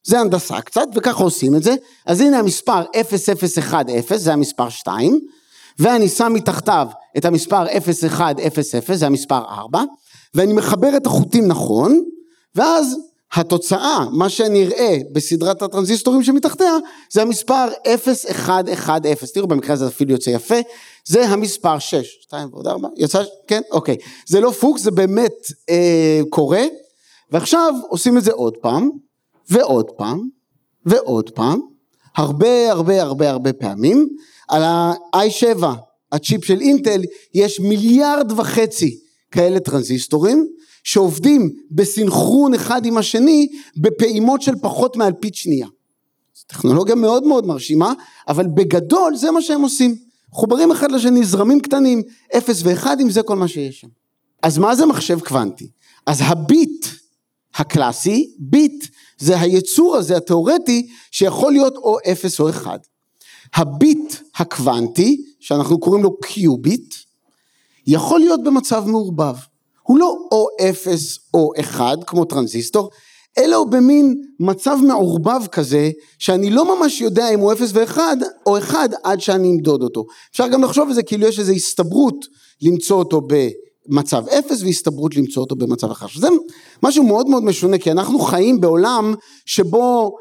זה 0.04 0.20
הנדסה 0.20 0.62
קצת 0.62 0.88
וככה 0.96 1.24
עושים 1.24 1.56
את 1.56 1.64
זה, 1.64 1.76
אז 2.06 2.22
הנה 2.22 2.40
המספר 2.40 2.82
0010 2.96 4.18
זה 4.18 4.34
המספר 4.34 4.70
2, 4.70 5.20
ואני 5.80 6.10
שם 6.10 6.34
מתחתיו 6.34 6.88
את 7.18 7.26
המספר 7.26 7.66
0100 8.18 8.96
זה 8.96 9.06
המספר 9.06 9.42
4, 9.50 9.84
ואני 10.34 10.54
מחבר 10.54 10.98
את 10.98 11.06
החוטים 11.06 11.48
נכון, 11.48 12.04
ואז 12.56 12.96
התוצאה, 13.34 14.06
מה 14.12 14.30
שנראה 14.30 14.98
בסדרת 15.12 15.62
הטרנזיסטורים 15.62 16.24
שמתחתיה, 16.24 16.74
זה 17.12 17.22
המספר 17.22 17.68
0110, 17.86 19.28
תראו 19.34 19.48
במקרה 19.48 19.74
הזה 19.74 19.88
אפילו 19.88 20.12
יוצא 20.12 20.30
יפה, 20.30 20.56
זה 21.06 21.26
המספר 21.26 21.80
6, 21.80 22.18
2 22.22 22.50
ועוד 22.52 22.68
4, 22.68 22.88
יצא, 22.98 23.24
כן, 23.48 23.62
אוקיי, 23.72 23.98
זה 24.28 24.40
לא 24.40 24.52
פוקס, 24.52 24.82
זה 24.82 24.92
באמת 24.92 25.34
אה, 25.70 26.22
קורה, 26.30 26.64
ועכשיו 27.32 27.74
עושים 27.90 28.18
את 28.18 28.24
זה 28.24 28.32
עוד 28.32 28.58
פעם, 28.62 28.90
ועוד 29.50 29.90
פעם, 29.98 30.30
ועוד 30.86 31.30
פעם, 31.30 31.60
הרבה 32.16 32.72
הרבה 32.72 33.02
הרבה 33.02 33.30
הרבה 33.30 33.54
פעמים, 33.54 34.08
על 34.50 34.64
ה-i7, 34.64 35.64
הצ'יפ 36.12 36.46
של 36.46 36.62
אינטל, 36.62 37.02
יש 37.34 37.60
מיליארד 37.60 38.32
וחצי 38.32 38.98
כאלה 39.32 39.60
טרנזיסטורים, 39.60 40.48
שעובדים 40.84 41.50
בסינכרון 41.72 42.54
אחד 42.54 42.86
עם 42.86 42.98
השני 42.98 43.48
בפעימות 43.78 44.42
של 44.42 44.56
פחות 44.62 44.98
מאלפית 44.98 45.36
שנייה. 45.36 45.68
זו 46.36 46.44
טכנולוגיה 46.48 46.96
מאוד 46.96 47.24
מאוד 47.24 47.46
מרשימה, 47.46 47.94
אבל 48.28 48.48
בגדול 48.48 49.16
זה 49.16 49.32
מה 49.32 49.42
שהם 49.42 49.62
עושים. 49.62 49.96
חוברים 50.32 50.72
אחד 50.72 50.92
לשני, 50.92 51.26
זרמים 51.26 51.60
קטנים, 51.60 52.02
אפס 52.38 52.62
ואחד, 52.64 52.98
אם 53.02 53.10
זה 53.10 53.24
כל 53.24 53.36
מה 53.36 53.48
שיש 53.48 53.82
שם. 53.82 53.88
אז 54.44 54.58
מה 54.58 54.76
זה 54.76 54.86
מחשב 54.86 55.20
קוונטי? 55.20 55.70
אז 56.06 56.18
הביט 56.22 56.86
הקלאסי, 57.56 58.36
ביט 58.40 58.86
זה 59.18 59.40
היצור 59.40 59.96
הזה 59.96 60.18
התיאורטי 60.18 60.88
שיכול 61.12 61.52
להיות 61.52 61.76
או 61.76 61.98
אפס 62.12 62.40
או 62.40 62.50
אחד. 62.50 62.80
הביט 63.56 64.16
הקוונטי, 64.36 65.22
שאנחנו 65.40 65.80
קוראים 65.80 66.04
לו 66.04 66.18
קיוביט, 66.20 66.96
יכול 67.88 68.20
להיות 68.20 68.44
במצב 68.44 68.84
מעורבב. 68.88 69.36
הוא 69.84 69.98
לא 69.98 70.18
או 70.32 70.48
אפס 70.70 71.20
או 71.34 71.52
אחד 71.60 71.98
כמו 72.08 72.26
טרנזיסטור, 72.26 72.90
אלא 73.38 73.56
הוא 73.56 73.68
במין 73.68 74.16
מצב 74.40 74.78
מעורבב 74.88 75.48
כזה, 75.52 75.92
שאני 76.20 76.50
לא 76.50 76.76
ממש 76.76 77.02
יודע 77.02 77.30
אם 77.30 77.40
הוא 77.40 77.54
אפס 77.54 77.70
ואחד 77.74 78.18
או 78.46 78.58
אחד 78.58 78.90
עד 79.04 79.22
שאני 79.22 79.52
אמדוד 79.52 79.84
אותו. 79.84 80.06
אפשר 80.32 80.48
גם 80.48 80.64
לחשוב 80.64 80.88
על 80.88 80.94
זה 80.94 81.04
כאילו 81.04 81.28
יש 81.28 81.40
איזו 81.40 81.52
הסתברות 81.52 82.26
למצוא 82.62 82.98
אותו 82.98 83.22
במצב 83.88 84.28
אפס 84.28 84.62
והסתברות 84.62 85.16
למצוא 85.16 85.44
אותו 85.44 85.56
במצב 85.56 85.92
אחר. 85.92 86.08
זה 86.20 86.28
משהו 86.84 87.04
מאוד 87.04 87.28
מאוד 87.28 87.44
משונה, 87.44 87.78
כי 87.78 87.92
אנחנו 87.92 88.20
חיים 88.20 88.62
בעולם 88.62 89.14
שבו 89.46 90.16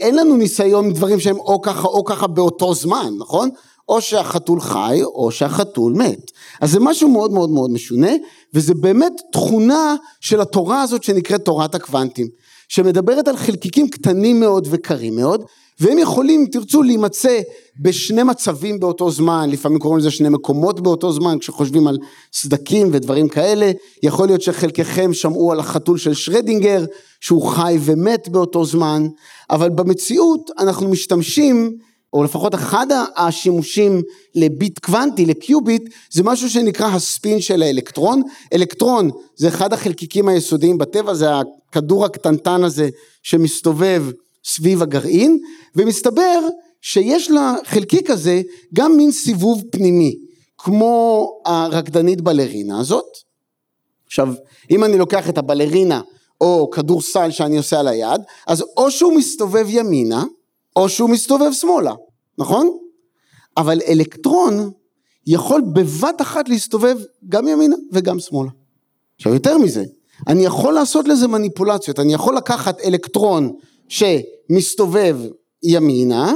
אין 0.00 0.16
לנו 0.16 0.36
ניסיון 0.36 0.84
עם 0.84 0.92
דברים 0.92 1.20
שהם 1.20 1.38
או 1.38 1.60
ככה 1.62 1.88
או 1.88 2.04
ככה 2.04 2.26
באותו 2.26 2.74
זמן, 2.74 3.14
נכון? 3.18 3.50
או 3.88 4.00
שהחתול 4.00 4.60
חי 4.60 5.00
או 5.04 5.30
שהחתול 5.30 5.92
מת. 5.92 6.30
אז 6.60 6.70
זה 6.70 6.80
משהו 6.80 7.08
מאוד 7.08 7.32
מאוד 7.32 7.50
מאוד 7.50 7.70
משונה, 7.70 8.12
וזה 8.54 8.74
באמת 8.74 9.12
תכונה 9.32 9.96
של 10.20 10.40
התורה 10.40 10.82
הזאת 10.82 11.02
שנקראת 11.02 11.44
תורת 11.44 11.74
הקוונטים, 11.74 12.28
שמדברת 12.68 13.28
על 13.28 13.36
חלקיקים 13.36 13.88
קטנים 13.88 14.40
מאוד 14.40 14.68
וקרים 14.70 15.16
מאוד, 15.16 15.44
והם 15.80 15.98
יכולים, 15.98 16.40
אם 16.40 16.46
תרצו, 16.52 16.82
להימצא 16.82 17.40
בשני 17.80 18.22
מצבים 18.22 18.80
באותו 18.80 19.10
זמן, 19.10 19.50
לפעמים 19.50 19.78
קוראים 19.78 19.98
לזה 19.98 20.10
שני 20.10 20.28
מקומות 20.28 20.80
באותו 20.80 21.12
זמן, 21.12 21.38
כשחושבים 21.38 21.86
על 21.86 21.98
סדקים 22.32 22.88
ודברים 22.92 23.28
כאלה, 23.28 23.70
יכול 24.02 24.26
להיות 24.26 24.42
שחלקכם 24.42 25.12
שמעו 25.12 25.52
על 25.52 25.60
החתול 25.60 25.98
של 25.98 26.14
שרדינגר, 26.14 26.84
שהוא 27.20 27.46
חי 27.46 27.78
ומת 27.80 28.28
באותו 28.28 28.64
זמן, 28.64 29.06
אבל 29.50 29.68
במציאות 29.68 30.50
אנחנו 30.58 30.88
משתמשים 30.88 31.76
או 32.12 32.24
לפחות 32.24 32.54
אחד 32.54 32.86
השימושים 33.16 34.02
לביט 34.34 34.78
קוונטי, 34.78 35.26
לקיוביט, 35.26 35.82
זה 36.10 36.22
משהו 36.22 36.50
שנקרא 36.50 36.86
הספין 36.86 37.40
של 37.40 37.62
האלקטרון. 37.62 38.22
אלקטרון 38.52 39.10
זה 39.36 39.48
אחד 39.48 39.72
החלקיקים 39.72 40.28
היסודיים 40.28 40.78
בטבע, 40.78 41.14
זה 41.14 41.28
הכדור 41.34 42.04
הקטנטן 42.04 42.64
הזה 42.64 42.88
שמסתובב 43.22 44.04
סביב 44.44 44.82
הגרעין, 44.82 45.38
ומסתבר 45.76 46.48
שיש 46.80 47.30
לחלקיק 47.30 48.10
הזה 48.10 48.42
גם 48.74 48.96
מין 48.96 49.12
סיבוב 49.12 49.62
פנימי, 49.70 50.18
כמו 50.58 51.28
הרקדנית 51.44 52.20
בלרינה 52.20 52.80
הזאת. 52.80 53.04
עכשיו, 54.06 54.34
אם 54.70 54.84
אני 54.84 54.98
לוקח 54.98 55.28
את 55.28 55.38
הבלרינה 55.38 56.00
או 56.40 56.70
כדור 56.70 57.02
סל 57.02 57.30
שאני 57.30 57.56
עושה 57.56 57.80
על 57.80 57.88
היד, 57.88 58.20
אז 58.46 58.64
או 58.76 58.90
שהוא 58.90 59.12
מסתובב 59.12 59.66
ימינה, 59.68 60.24
או 60.76 60.88
שהוא 60.88 61.10
מסתובב 61.10 61.52
שמאלה, 61.52 61.94
נכון? 62.38 62.78
אבל 63.56 63.80
אלקטרון 63.88 64.70
יכול 65.26 65.62
בבת 65.72 66.20
אחת 66.20 66.48
להסתובב 66.48 66.98
גם 67.28 67.48
ימינה 67.48 67.76
וגם 67.92 68.18
שמאלה. 68.18 68.50
עכשיו 69.16 69.34
יותר 69.34 69.58
מזה, 69.58 69.84
אני 70.28 70.44
יכול 70.44 70.74
לעשות 70.74 71.08
לזה 71.08 71.28
מניפולציות, 71.28 72.00
אני 72.00 72.14
יכול 72.14 72.36
לקחת 72.36 72.80
אלקטרון 72.80 73.52
שמסתובב 73.88 75.16
ימינה 75.64 76.32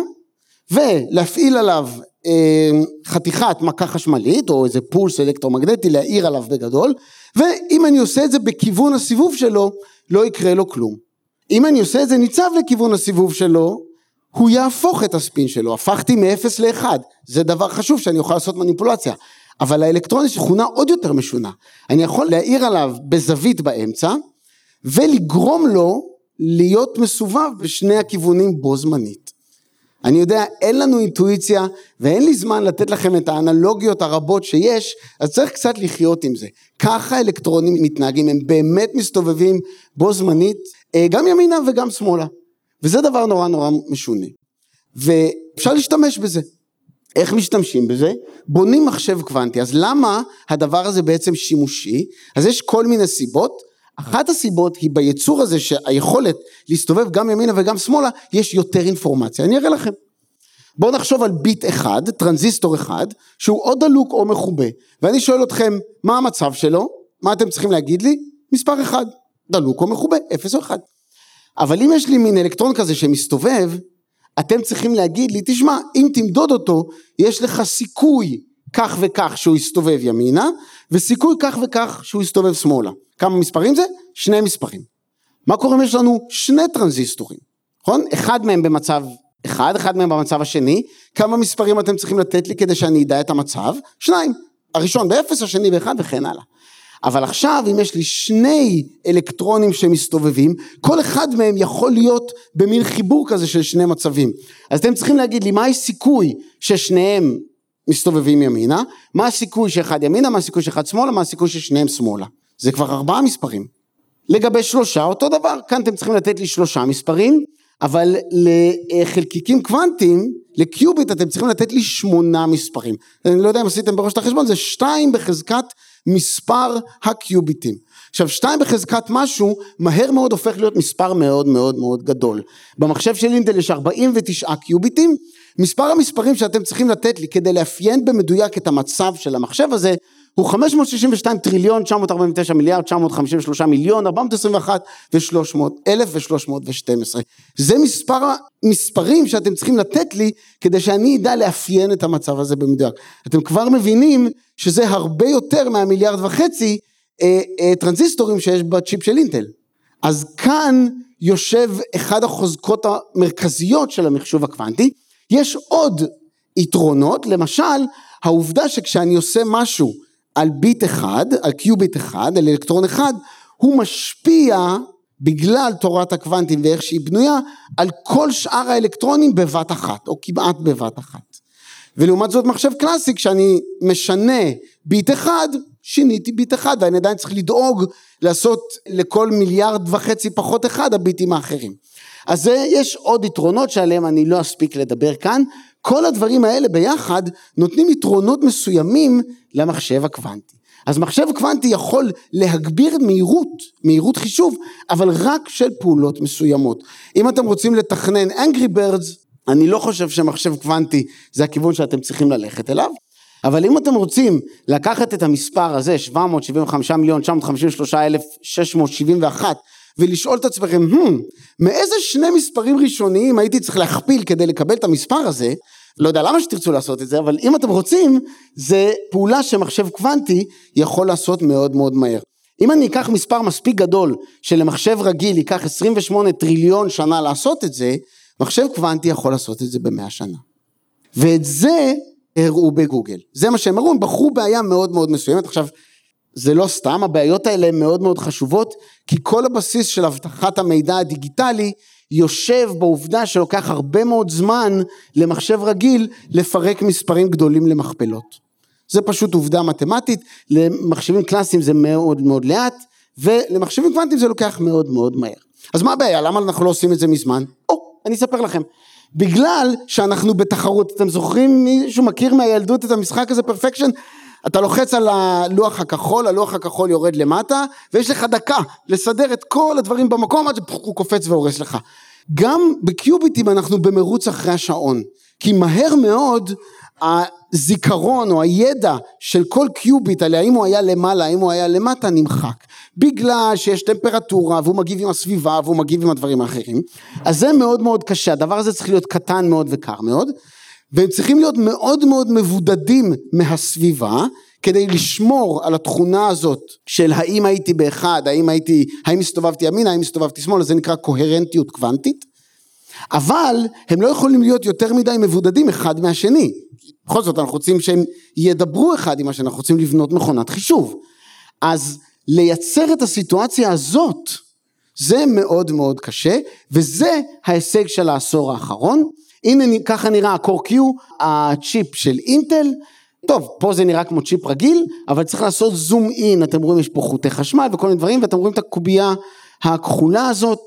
ולהפעיל 0.71 1.57
עליו 1.57 1.89
אה, 2.27 2.71
חתיכת 3.07 3.57
מכה 3.61 3.87
חשמלית 3.87 4.51
או 4.51 4.65
איזה 4.65 4.81
פולס 4.81 5.21
אלקטרומגנטי 5.21 5.91
להעיר 5.91 6.27
עליו 6.27 6.43
בגדול 6.43 6.95
ואם 7.37 7.87
אני 7.87 7.99
עושה 7.99 8.25
את 8.25 8.31
זה 8.31 8.39
בכיוון 8.39 8.93
הסיבוב 8.93 9.37
שלו 9.37 9.71
לא 10.11 10.27
יקרה 10.27 10.55
לו 10.55 10.69
כלום. 10.69 10.97
אם 11.51 11.67
אני 11.67 11.81
עושה 11.81 12.03
את 12.03 12.09
זה 12.09 12.17
ניצב 12.17 12.51
לכיוון 12.59 12.93
הסיבוב 12.93 13.35
שלו 13.35 13.89
הוא 14.31 14.51
יהפוך 14.51 15.05
את 15.05 15.15
הספין 15.15 15.49
שלו, 15.49 15.75
הפכתי 15.75 16.17
מ-0 16.17 16.47
ל-1, 16.59 16.85
זה 17.27 17.43
דבר 17.43 17.69
חשוב 17.69 18.01
שאני 18.01 18.19
אוכל 18.19 18.35
לעשות 18.35 18.57
מניפולציה, 18.57 19.15
אבל 19.61 19.83
האלקטרון 19.83 20.25
יש 20.25 20.35
תכונה 20.35 20.65
עוד 20.65 20.91
יותר 20.91 21.13
משונה, 21.13 21.51
אני 21.91 22.03
יכול 22.03 22.27
להעיר 22.31 22.65
עליו 22.65 22.97
בזווית 23.09 23.61
באמצע, 23.61 24.15
ולגרום 24.85 25.67
לו 25.67 26.08
להיות 26.39 26.99
מסובב 26.99 27.51
בשני 27.59 27.97
הכיוונים 27.97 28.61
בו 28.61 28.77
זמנית. 28.77 29.33
אני 30.05 30.19
יודע, 30.19 30.45
אין 30.61 30.79
לנו 30.79 30.99
אינטואיציה 30.99 31.67
ואין 32.01 32.25
לי 32.25 32.35
זמן 32.35 32.65
לתת 32.65 32.91
לכם 32.91 33.17
את 33.17 33.29
האנלוגיות 33.29 34.03
הרבות 34.03 34.45
שיש, 34.45 34.95
אז 35.21 35.31
צריך 35.31 35.51
קצת 35.51 35.79
לחיות 35.79 36.25
עם 36.25 36.37
זה. 36.37 36.47
ככה 36.79 37.21
אלקטרונים 37.21 37.83
מתנהגים, 37.83 38.29
הם 38.29 38.39
באמת 38.47 38.91
מסתובבים 38.95 39.61
בו 39.97 40.13
זמנית, 40.13 40.57
אה, 40.95 41.07
גם 41.11 41.27
ימינה 41.27 41.59
וגם 41.69 41.91
שמאלה. 41.91 42.27
וזה 42.83 43.01
דבר 43.01 43.27
נורא 43.27 43.49
נורא 43.49 43.71
משונה. 43.89 44.27
ואפשר 44.97 45.75
להשתמש 45.75 46.19
בזה. 46.19 46.41
איך 47.17 47.33
משתמשים 47.33 47.89
בזה? 47.89 48.13
בונים 48.49 48.87
מחשב 48.87 49.23
קוונטי. 49.23 49.61
אז 49.61 49.71
למה 49.75 50.23
הדבר 50.49 50.87
הזה 50.87 51.03
בעצם 51.03 51.35
שימושי? 51.35 52.07
אז 52.37 52.47
יש 52.47 52.63
כל 52.63 52.87
מיני 52.87 53.07
סיבות. 53.07 53.68
אחת 54.01 54.29
הסיבות 54.29 54.77
היא 54.77 54.91
ביצור 54.93 55.43
הזה 55.43 55.61
שהיכולת 55.61 56.37
להסתובב 56.69 57.11
גם 57.11 57.31
ימינה 57.31 57.53
וגם 57.57 57.79
שמאלה, 57.79 58.09
יש 58.33 58.55
יותר 58.55 58.81
אינפורמציה. 58.81 59.45
אני 59.45 59.59
אראה 59.59 59.69
לכם. 59.69 59.91
בואו 60.77 60.93
נחשוב 60.93 61.23
על 61.23 61.31
ביט 61.31 61.65
אחד, 61.65 62.11
טרנזיסטור 62.11 62.75
אחד, 62.75 63.07
שהוא 63.39 63.61
או 63.63 63.75
דלוק 63.75 64.13
או 64.13 64.25
מכובה. 64.25 64.67
ואני 65.03 65.21
שואל 65.21 65.43
אתכם, 65.43 65.79
מה 66.05 66.19
המצב 66.19 66.53
שלו? 66.53 66.89
מה 67.23 67.33
אתם 67.33 67.51
צריכים 67.51 67.71
להגיד 67.73 68.03
לי? 68.03 68.17
מספר 68.53 68.83
אחד, 68.83 69.07
דלוק 69.51 69.81
או 69.81 69.87
מכובה, 69.87 70.17
אפס 70.35 70.55
או 70.55 70.61
אחד. 70.61 70.79
אבל 71.59 71.83
אם 71.83 71.91
יש 71.95 72.09
לי 72.09 72.19
מין 72.19 72.39
אלקטרון 72.39 72.75
כזה 72.75 72.95
שמסתובב, 72.95 73.71
אתם 74.41 74.63
צריכים 74.63 74.95
להגיד 74.95 75.31
לי, 75.31 75.41
תשמע, 75.47 75.79
אם 75.97 76.09
תמדוד 76.15 76.51
אותו, 76.51 76.85
יש 77.19 77.43
לך 77.43 77.63
סיכוי 77.63 78.41
כך 78.73 78.97
וכך 79.01 79.33
שהוא 79.39 79.57
יסתובב 79.57 79.99
ימינה, 80.03 80.49
וסיכוי 80.91 81.35
כך 81.41 81.59
וכך 81.63 82.01
שהוא 82.05 82.23
יסתובב 82.23 82.53
שמאלה. 82.53 82.91
כמה 83.19 83.37
מספרים 83.37 83.75
זה? 83.75 83.83
שני 84.15 84.41
מספרים. 84.41 84.83
מה 85.47 85.57
קורה 85.57 85.77
אם 85.77 85.83
יש 85.83 85.95
לנו 85.95 86.27
שני 86.29 86.63
טרנזיסטורים, 86.75 87.39
נכון? 87.83 88.05
אחד 88.13 88.47
מהם 88.47 88.63
במצב 88.63 89.05
אחד, 89.47 89.77
אחד 89.77 89.97
מהם 89.97 90.09
במצב 90.09 90.41
השני, 90.41 90.83
כמה 91.15 91.37
מספרים 91.37 91.81
אתם 91.81 91.97
צריכים 91.97 92.19
לתת 92.19 92.49
לי 92.49 92.57
כדי 92.57 92.75
שאני 92.75 93.03
אדע 93.03 93.21
את 93.21 93.31
המצב? 93.31 93.75
שניים. 93.99 94.33
הראשון 94.75 95.09
באפס, 95.09 95.43
השני 95.43 95.71
באחד 95.71 95.95
וכן 95.99 96.27
הלאה. 96.27 96.43
אבל 97.05 97.25
עכשיו 97.25 97.65
אם 97.71 97.79
יש 97.79 97.95
לי 97.95 98.03
שני 98.03 98.89
אלקטרונים 99.07 99.73
שמסתובבים, 99.73 100.55
כל 100.81 101.01
אחד 101.01 101.35
מהם 101.35 101.57
יכול 101.57 101.93
להיות 101.93 102.33
במין 102.55 102.85
חיבור 102.85 103.27
כזה 103.29 103.47
של 103.47 103.63
שני 103.63 103.85
מצבים. 103.85 104.33
אז 104.71 104.81
אתם 104.81 104.95
צריכים 104.95 105.17
להגיד 105.17 105.45
לי 105.45 105.51
מה 105.51 105.67
הסיכוי 105.67 106.35
ששניהם 106.61 107.39
מסתובבים 107.91 108.43
ימינה, 108.43 108.83
מה 109.15 109.27
הסיכוי 109.27 109.71
שאחד 109.71 110.03
ימינה, 110.03 110.31
מה 110.31 110.39
הסיכוי 110.39 110.63
שאחד 110.63 110.87
שמאלה, 110.87 111.11
מה 111.11 111.21
הסיכוי 111.21 111.49
ששניהם 111.49 111.89
שמאלה. 111.89 112.27
זה 112.59 112.73
כבר 112.73 112.91
ארבעה 112.91 113.23
מספרים. 113.23 113.67
לגבי 114.29 114.63
שלושה 114.63 115.05
אותו 115.05 115.29
דבר, 115.29 115.59
כאן 115.69 115.83
אתם 115.83 115.97
צריכים 115.97 116.15
לתת 116.15 116.41
לי 116.41 116.47
שלושה 116.47 116.85
מספרים, 116.85 117.45
אבל 117.83 118.17
לחלקיקים 119.01 119.63
קוונטיים, 119.63 120.33
לקיוביט 120.57 121.11
אתם 121.11 121.29
צריכים 121.29 121.49
לתת 121.49 121.73
לי 121.73 121.83
שמונה 121.83 122.47
מספרים. 122.47 122.95
אני 123.25 123.43
לא 123.43 123.49
יודע 123.49 123.61
אם 123.61 123.67
עשיתם 123.67 123.97
בראש 123.97 124.13
את 124.13 124.19
החשבון, 124.19 124.47
זה 124.47 124.57
שתיים 124.57 125.13
בחזקת 125.13 125.65
מספר 126.07 126.77
הקיוביטים. 127.03 127.75
עכשיו 128.11 128.29
שתיים 128.29 128.61
בחזקת 128.61 129.05
משהו 129.09 129.57
מהר 129.79 130.11
מאוד 130.11 130.33
הופך 130.33 130.59
להיות 130.59 130.77
מספר 130.77 131.13
מאוד 131.13 131.49
מאוד 131.49 131.79
מאוד 131.79 132.03
גדול. 132.03 132.43
במחשב 132.79 133.15
של 133.15 133.27
אינטל 133.27 133.59
יש 133.59 133.71
49 133.71 134.55
קיוביטים, 134.57 135.17
מספר 135.59 135.83
המספרים 135.83 136.37
שאתם 136.37 136.63
צריכים 136.63 136.89
לתת 136.89 137.21
לי 137.21 137.29
כדי 137.29 137.53
לאפיין 137.53 138.05
במדויק 138.05 138.59
את 138.59 138.67
המצב 138.67 139.15
של 139.15 139.35
המחשב 139.35 139.69
הזה 139.73 139.95
הוא 140.39 140.47
562 140.47 141.39
טריליון 141.39 141.83
949 141.83 142.55
מיליארד 142.55 142.85
953 142.85 143.61
מיליון 143.61 144.07
421 144.07 144.83
ו-300 145.13 145.59
אלף 145.87 146.09
ו-312 146.13 147.21
זה 147.59 147.79
מספר 147.79 148.21
המספרים 148.65 149.27
שאתם 149.27 149.55
צריכים 149.55 149.77
לתת 149.77 150.15
לי 150.15 150.31
כדי 150.61 150.81
שאני 150.81 151.17
אדע 151.17 151.37
לאפיין 151.37 151.93
את 151.93 152.03
המצב 152.03 152.41
הזה 152.41 152.57
במדויק. 152.57 152.95
אתם 153.27 153.41
כבר 153.41 153.69
מבינים 153.69 154.29
שזה 154.57 154.89
הרבה 154.89 155.29
יותר 155.29 155.69
מהמיליארד 155.69 156.25
וחצי 156.25 156.79
אה, 157.23 157.41
אה, 157.61 157.73
טרנזיסטורים 157.81 158.41
שיש 158.41 158.63
בצ'יפ 158.63 159.03
של 159.03 159.19
אינטל. 159.19 159.45
אז 160.03 160.35
כאן 160.37 160.89
יושב 161.21 161.71
אחד 161.97 162.25
החוזקות 162.25 162.87
המרכזיות 162.87 163.91
של 163.91 164.07
המחשוב 164.07 164.45
הקוונטי. 164.45 164.91
יש 165.31 165.57
עוד 165.69 166.03
יתרונות 166.57 167.27
למשל 167.27 167.63
העובדה 168.25 168.69
שכשאני 168.69 169.15
עושה 169.15 169.41
משהו 169.47 170.08
על 170.39 170.51
ביט 170.51 170.85
אחד, 170.85 171.27
על 171.43 171.53
קיוביט 171.53 171.97
אחד, 171.97 172.39
על 172.39 172.49
אלקטרון 172.49 172.85
אחד, 172.85 173.13
הוא 173.57 173.79
משפיע 173.79 174.77
בגלל 175.21 175.73
תורת 175.81 176.13
הקוונטים 176.13 176.61
ואיך 176.65 176.83
שהיא 176.83 177.01
בנויה 177.01 177.39
על 177.77 177.89
כל 178.05 178.33
שאר 178.33 178.71
האלקטרונים 178.71 179.35
בבת 179.35 179.73
אחת 179.73 180.09
או 180.09 180.19
כמעט 180.23 180.57
בבת 180.57 180.99
אחת. 180.99 181.37
ולעומת 181.97 182.31
זאת 182.31 182.45
מחשב 182.45 182.71
קלאסי 182.79 183.15
כשאני 183.15 183.61
משנה 183.83 184.43
ביט 184.85 185.11
אחד 185.11 185.49
שיניתי 185.83 186.33
ביט 186.33 186.55
אחד 186.55 186.77
ואני 186.81 186.97
עדיין 186.97 187.17
צריך 187.17 187.33
לדאוג 187.33 187.85
לעשות 188.23 188.61
לכל 188.89 189.31
מיליארד 189.31 189.89
וחצי 189.89 190.31
פחות 190.31 190.67
אחד 190.67 190.95
הביטים 190.95 191.33
האחרים. 191.33 191.75
אז 192.27 192.51
יש 192.67 192.97
עוד 192.97 193.25
יתרונות 193.25 193.71
שעליהם 193.71 194.07
אני 194.07 194.25
לא 194.25 194.41
אספיק 194.41 194.77
לדבר 194.77 195.15
כאן 195.15 195.43
כל 195.83 196.05
הדברים 196.05 196.45
האלה 196.45 196.69
ביחד 196.69 197.23
נותנים 197.57 197.91
יתרונות 197.91 198.45
מסוימים 198.45 199.23
למחשב 199.55 200.05
הקוונטי. 200.05 200.59
אז 200.87 200.99
מחשב 200.99 201.27
קוונטי 201.35 201.69
יכול 201.69 202.13
להגביר 202.33 202.99
מהירות, 202.99 203.49
מהירות 203.85 204.17
חישוב, 204.17 204.57
אבל 204.91 205.09
רק 205.15 205.49
של 205.49 205.69
פעולות 205.81 206.21
מסוימות. 206.21 206.83
אם 207.17 207.29
אתם 207.29 207.47
רוצים 207.47 207.75
לתכנן 207.75 208.31
Angry 208.31 208.77
Birds, 208.77 209.29
אני 209.49 209.67
לא 209.67 209.79
חושב 209.79 210.09
שמחשב 210.09 210.57
קוונטי 210.57 211.07
זה 211.33 211.45
הכיוון 211.45 211.75
שאתם 211.75 212.01
צריכים 212.01 212.31
ללכת 212.31 212.71
אליו, 212.71 212.91
אבל 213.45 213.65
אם 213.65 213.79
אתם 213.79 213.95
רוצים 213.95 214.41
לקחת 214.69 215.15
את 215.15 215.23
המספר 215.23 215.77
הזה, 215.77 215.99
775 215.99 216.91
מיליון 216.91 217.21
953 217.21 217.95
אלף 217.95 218.23
671, 218.43 219.57
ולשאול 219.99 220.39
את 220.39 220.45
עצמכם, 220.45 220.83
hmm, 220.93 221.11
מאיזה 221.61 221.95
שני 222.01 222.31
מספרים 222.31 222.79
ראשוניים 222.79 223.39
הייתי 223.39 223.61
צריך 223.61 223.77
להכפיל 223.77 224.23
כדי 224.23 224.47
לקבל 224.47 224.75
את 224.75 224.85
המספר 224.85 225.17
הזה, 225.17 225.55
לא 225.99 226.09
יודע 226.09 226.23
למה 226.23 226.41
שתרצו 226.41 226.73
לעשות 226.73 227.03
את 227.03 227.09
זה, 227.09 227.19
אבל 227.19 227.37
אם 227.43 227.57
אתם 227.57 227.69
רוצים, 227.69 228.21
זה 228.55 228.93
פעולה 229.11 229.43
שמחשב 229.43 229.89
קוונטי 229.89 230.45
יכול 230.77 231.07
לעשות 231.07 231.43
מאוד 231.43 231.77
מאוד 231.77 231.95
מהר. 231.95 232.21
אם 232.61 232.71
אני 232.71 232.87
אקח 232.87 233.09
מספר 233.09 233.43
מספיק 233.43 233.75
גדול 233.75 234.17
שלמחשב 234.43 234.99
רגיל 235.01 235.37
ייקח 235.37 235.65
28 235.65 236.33
טריליון 236.33 236.91
שנה 236.91 237.21
לעשות 237.21 237.65
את 237.65 237.73
זה, 237.73 237.97
מחשב 238.41 238.67
קוונטי 238.75 239.09
יכול 239.09 239.33
לעשות 239.33 239.63
את 239.63 239.71
זה 239.71 239.79
במאה 239.79 240.11
שנה. 240.11 240.39
ואת 241.17 241.45
זה 241.45 241.93
הראו 242.37 242.71
בגוגל. 242.71 243.19
זה 243.33 243.51
מה 243.51 243.59
שהם 243.59 243.79
הראו, 243.79 243.91
הם 243.91 244.01
בחרו 244.01 244.31
בעיה 244.31 244.63
מאוד 244.63 244.93
מאוד 244.93 245.11
מסוימת. 245.11 245.45
עכשיו, 245.45 245.67
זה 246.35 246.55
לא 246.55 246.67
סתם, 246.67 247.05
הבעיות 247.05 247.47
האלה 247.47 247.67
הן 247.67 247.79
מאוד 247.79 248.03
מאוד 248.03 248.19
חשובות, 248.19 248.75
כי 249.07 249.17
כל 249.23 249.47
הבסיס 249.47 249.87
של 249.87 250.05
אבטחת 250.05 250.59
המידע 250.59 250.97
הדיגיטלי 250.97 251.73
יושב 252.11 252.71
בעובדה 252.79 253.27
שלוקח 253.27 253.71
הרבה 253.71 254.05
מאוד 254.05 254.31
זמן 254.31 254.83
למחשב 255.17 255.61
רגיל 255.63 256.09
לפרק 256.31 256.83
מספרים 256.83 257.29
גדולים 257.29 257.67
למכפלות. 257.67 258.49
זה 258.89 259.03
פשוט 259.03 259.35
עובדה 259.35 259.63
מתמטית, 259.63 260.21
למחשבים 260.51 261.23
קלאסיים 261.23 261.63
זה 261.63 261.75
מאוד 261.75 262.23
מאוד 262.23 262.45
לאט, 262.45 262.75
ולמחשבים 263.19 263.93
קוונטיים 263.93 264.21
זה 264.21 264.29
לוקח 264.29 264.61
מאוד 264.61 264.91
מאוד 264.91 265.17
מהר. 265.17 265.33
אז 265.75 265.83
מה 265.83 265.93
הבעיה? 265.93 266.21
למה 266.21 266.41
אנחנו 266.41 266.65
לא 266.65 266.71
עושים 266.71 266.93
את 266.93 266.99
זה 266.99 267.07
מזמן? 267.07 267.45
או, 267.69 267.93
אני 268.07 268.15
אספר 268.15 268.41
לכם. 268.41 268.63
בגלל 269.15 269.75
שאנחנו 269.87 270.35
בתחרות, 270.35 270.93
אתם 270.97 271.09
זוכרים 271.09 271.65
מישהו 271.65 272.05
מכיר 272.05 272.35
מהילדות 272.35 272.85
את 272.85 272.91
המשחק 272.91 273.31
הזה 273.31 273.43
פרפקשן? 273.43 273.91
אתה 274.47 274.61
לוחץ 274.61 274.95
על 274.95 275.09
הלוח 275.09 275.81
הכחול, 275.81 276.27
הלוח 276.27 276.55
הכחול 276.55 276.91
יורד 276.91 277.17
למטה, 277.17 277.65
ויש 277.95 278.11
לך 278.11 278.25
דקה 278.25 278.59
לסדר 278.89 279.33
את 279.33 279.45
כל 279.45 279.79
הדברים 279.79 280.09
במקום 280.09 280.49
עד 280.49 280.61
שהוא 280.71 280.95
קופץ 280.95 281.29
והורס 281.29 281.59
לך. 281.59 281.79
גם 282.35 282.73
בקיוביטים 282.83 283.49
אנחנו 283.49 283.83
במרוץ 283.83 284.29
אחרי 284.29 284.53
השעון, 284.53 285.03
כי 285.41 285.53
מהר 285.53 285.95
מאוד 285.95 286.51
הזיכרון 287.03 288.31
או 288.31 288.43
הידע 288.43 288.97
של 289.21 289.45
כל 289.49 289.67
קיוביט 289.75 290.23
על 290.23 290.35
האם 290.35 290.55
הוא 290.55 290.65
היה 290.65 290.83
למעלה, 290.83 291.25
האם 291.25 291.39
הוא 291.39 291.51
היה 291.51 291.69
למטה, 291.69 292.11
נמחק. 292.11 292.65
בגלל 292.97 293.53
שיש 293.57 293.83
טמפרטורה 293.83 294.61
והוא 294.65 294.77
מגיב 294.77 295.01
עם 295.01 295.09
הסביבה 295.09 295.61
והוא 295.65 295.77
מגיב 295.77 296.03
עם 296.03 296.11
הדברים 296.11 296.41
האחרים. 296.41 296.83
אז 297.25 297.39
זה 297.39 297.53
מאוד 297.53 297.83
מאוד 297.83 298.05
קשה, 298.05 298.33
הדבר 298.33 298.59
הזה 298.59 298.73
צריך 298.73 298.89
להיות 298.89 299.07
קטן 299.07 299.49
מאוד 299.49 299.67
וקר 299.71 300.01
מאוד. 300.01 300.29
והם 300.93 301.09
צריכים 301.09 301.39
להיות 301.39 301.57
מאוד 301.57 302.05
מאוד 302.05 302.31
מבודדים 302.33 303.13
מהסביבה 303.33 304.27
כדי 304.63 304.87
לשמור 304.87 305.65
על 305.65 305.75
התכונה 305.75 306.29
הזאת 306.29 306.63
של 306.87 307.13
האם 307.13 307.47
הייתי 307.47 307.75
באחד, 307.75 308.23
האם 308.27 308.49
הייתי, 308.49 308.85
האם 309.07 309.21
הסתובבתי 309.21 309.65
ימינה, 309.65 309.91
האם 309.91 310.01
הסתובבתי 310.01 310.41
שמאלה, 310.41 310.65
זה 310.65 310.75
נקרא 310.75 310.97
קוהרנטיות 310.97 311.71
קוונטית, 311.71 312.25
אבל 313.13 313.57
הם 313.89 314.03
לא 314.03 314.09
יכולים 314.09 314.43
להיות 314.43 314.65
יותר 314.65 314.95
מדי 314.95 315.17
מבודדים 315.19 315.69
אחד 315.69 316.01
מהשני, 316.01 316.53
בכל 317.07 317.23
זאת 317.23 317.39
אנחנו 317.39 317.53
רוצים 317.53 317.81
שהם 317.81 318.05
ידברו 318.37 318.95
אחד 318.95 319.21
עם 319.21 319.29
השני, 319.29 319.45
אנחנו 319.45 319.59
רוצים 319.59 319.79
לבנות 319.79 320.13
מכונת 320.13 320.51
חישוב, 320.51 321.01
אז 321.61 321.99
לייצר 322.29 322.93
את 322.93 323.03
הסיטואציה 323.03 323.73
הזאת 323.73 324.31
זה 324.97 325.27
מאוד 325.27 325.73
מאוד 325.73 326.01
קשה 326.01 326.39
וזה 326.73 327.21
ההישג 327.45 327.87
של 327.87 328.09
העשור 328.09 328.53
האחרון 328.53 329.11
הנה 329.45 329.65
ככה 329.85 330.11
נראה 330.11 330.31
ה-core 330.31 330.71
Q, 330.71 330.75
הצ'יפ 331.21 331.95
של 331.95 332.19
אינטל, 332.27 332.67
טוב, 333.27 333.49
פה 333.61 333.73
זה 333.73 333.85
נראה 333.85 334.05
כמו 334.05 334.23
צ'יפ 334.23 334.47
רגיל, 334.47 334.87
אבל 335.09 335.25
צריך 335.25 335.43
לעשות 335.43 335.73
zoom 335.77 336.11
in, 336.11 336.43
אתם 336.43 336.63
רואים 336.63 336.81
יש 336.81 336.89
פה 336.89 337.01
חוטי 337.01 337.31
חשמל 337.31 337.69
וכל 337.73 337.87
מיני 337.87 337.99
דברים, 337.99 338.23
ואתם 338.23 338.37
רואים 338.37 338.53
את 338.53 338.59
הקובייה 338.59 339.15
הכחולה 339.63 340.29
הזאת, 340.29 340.59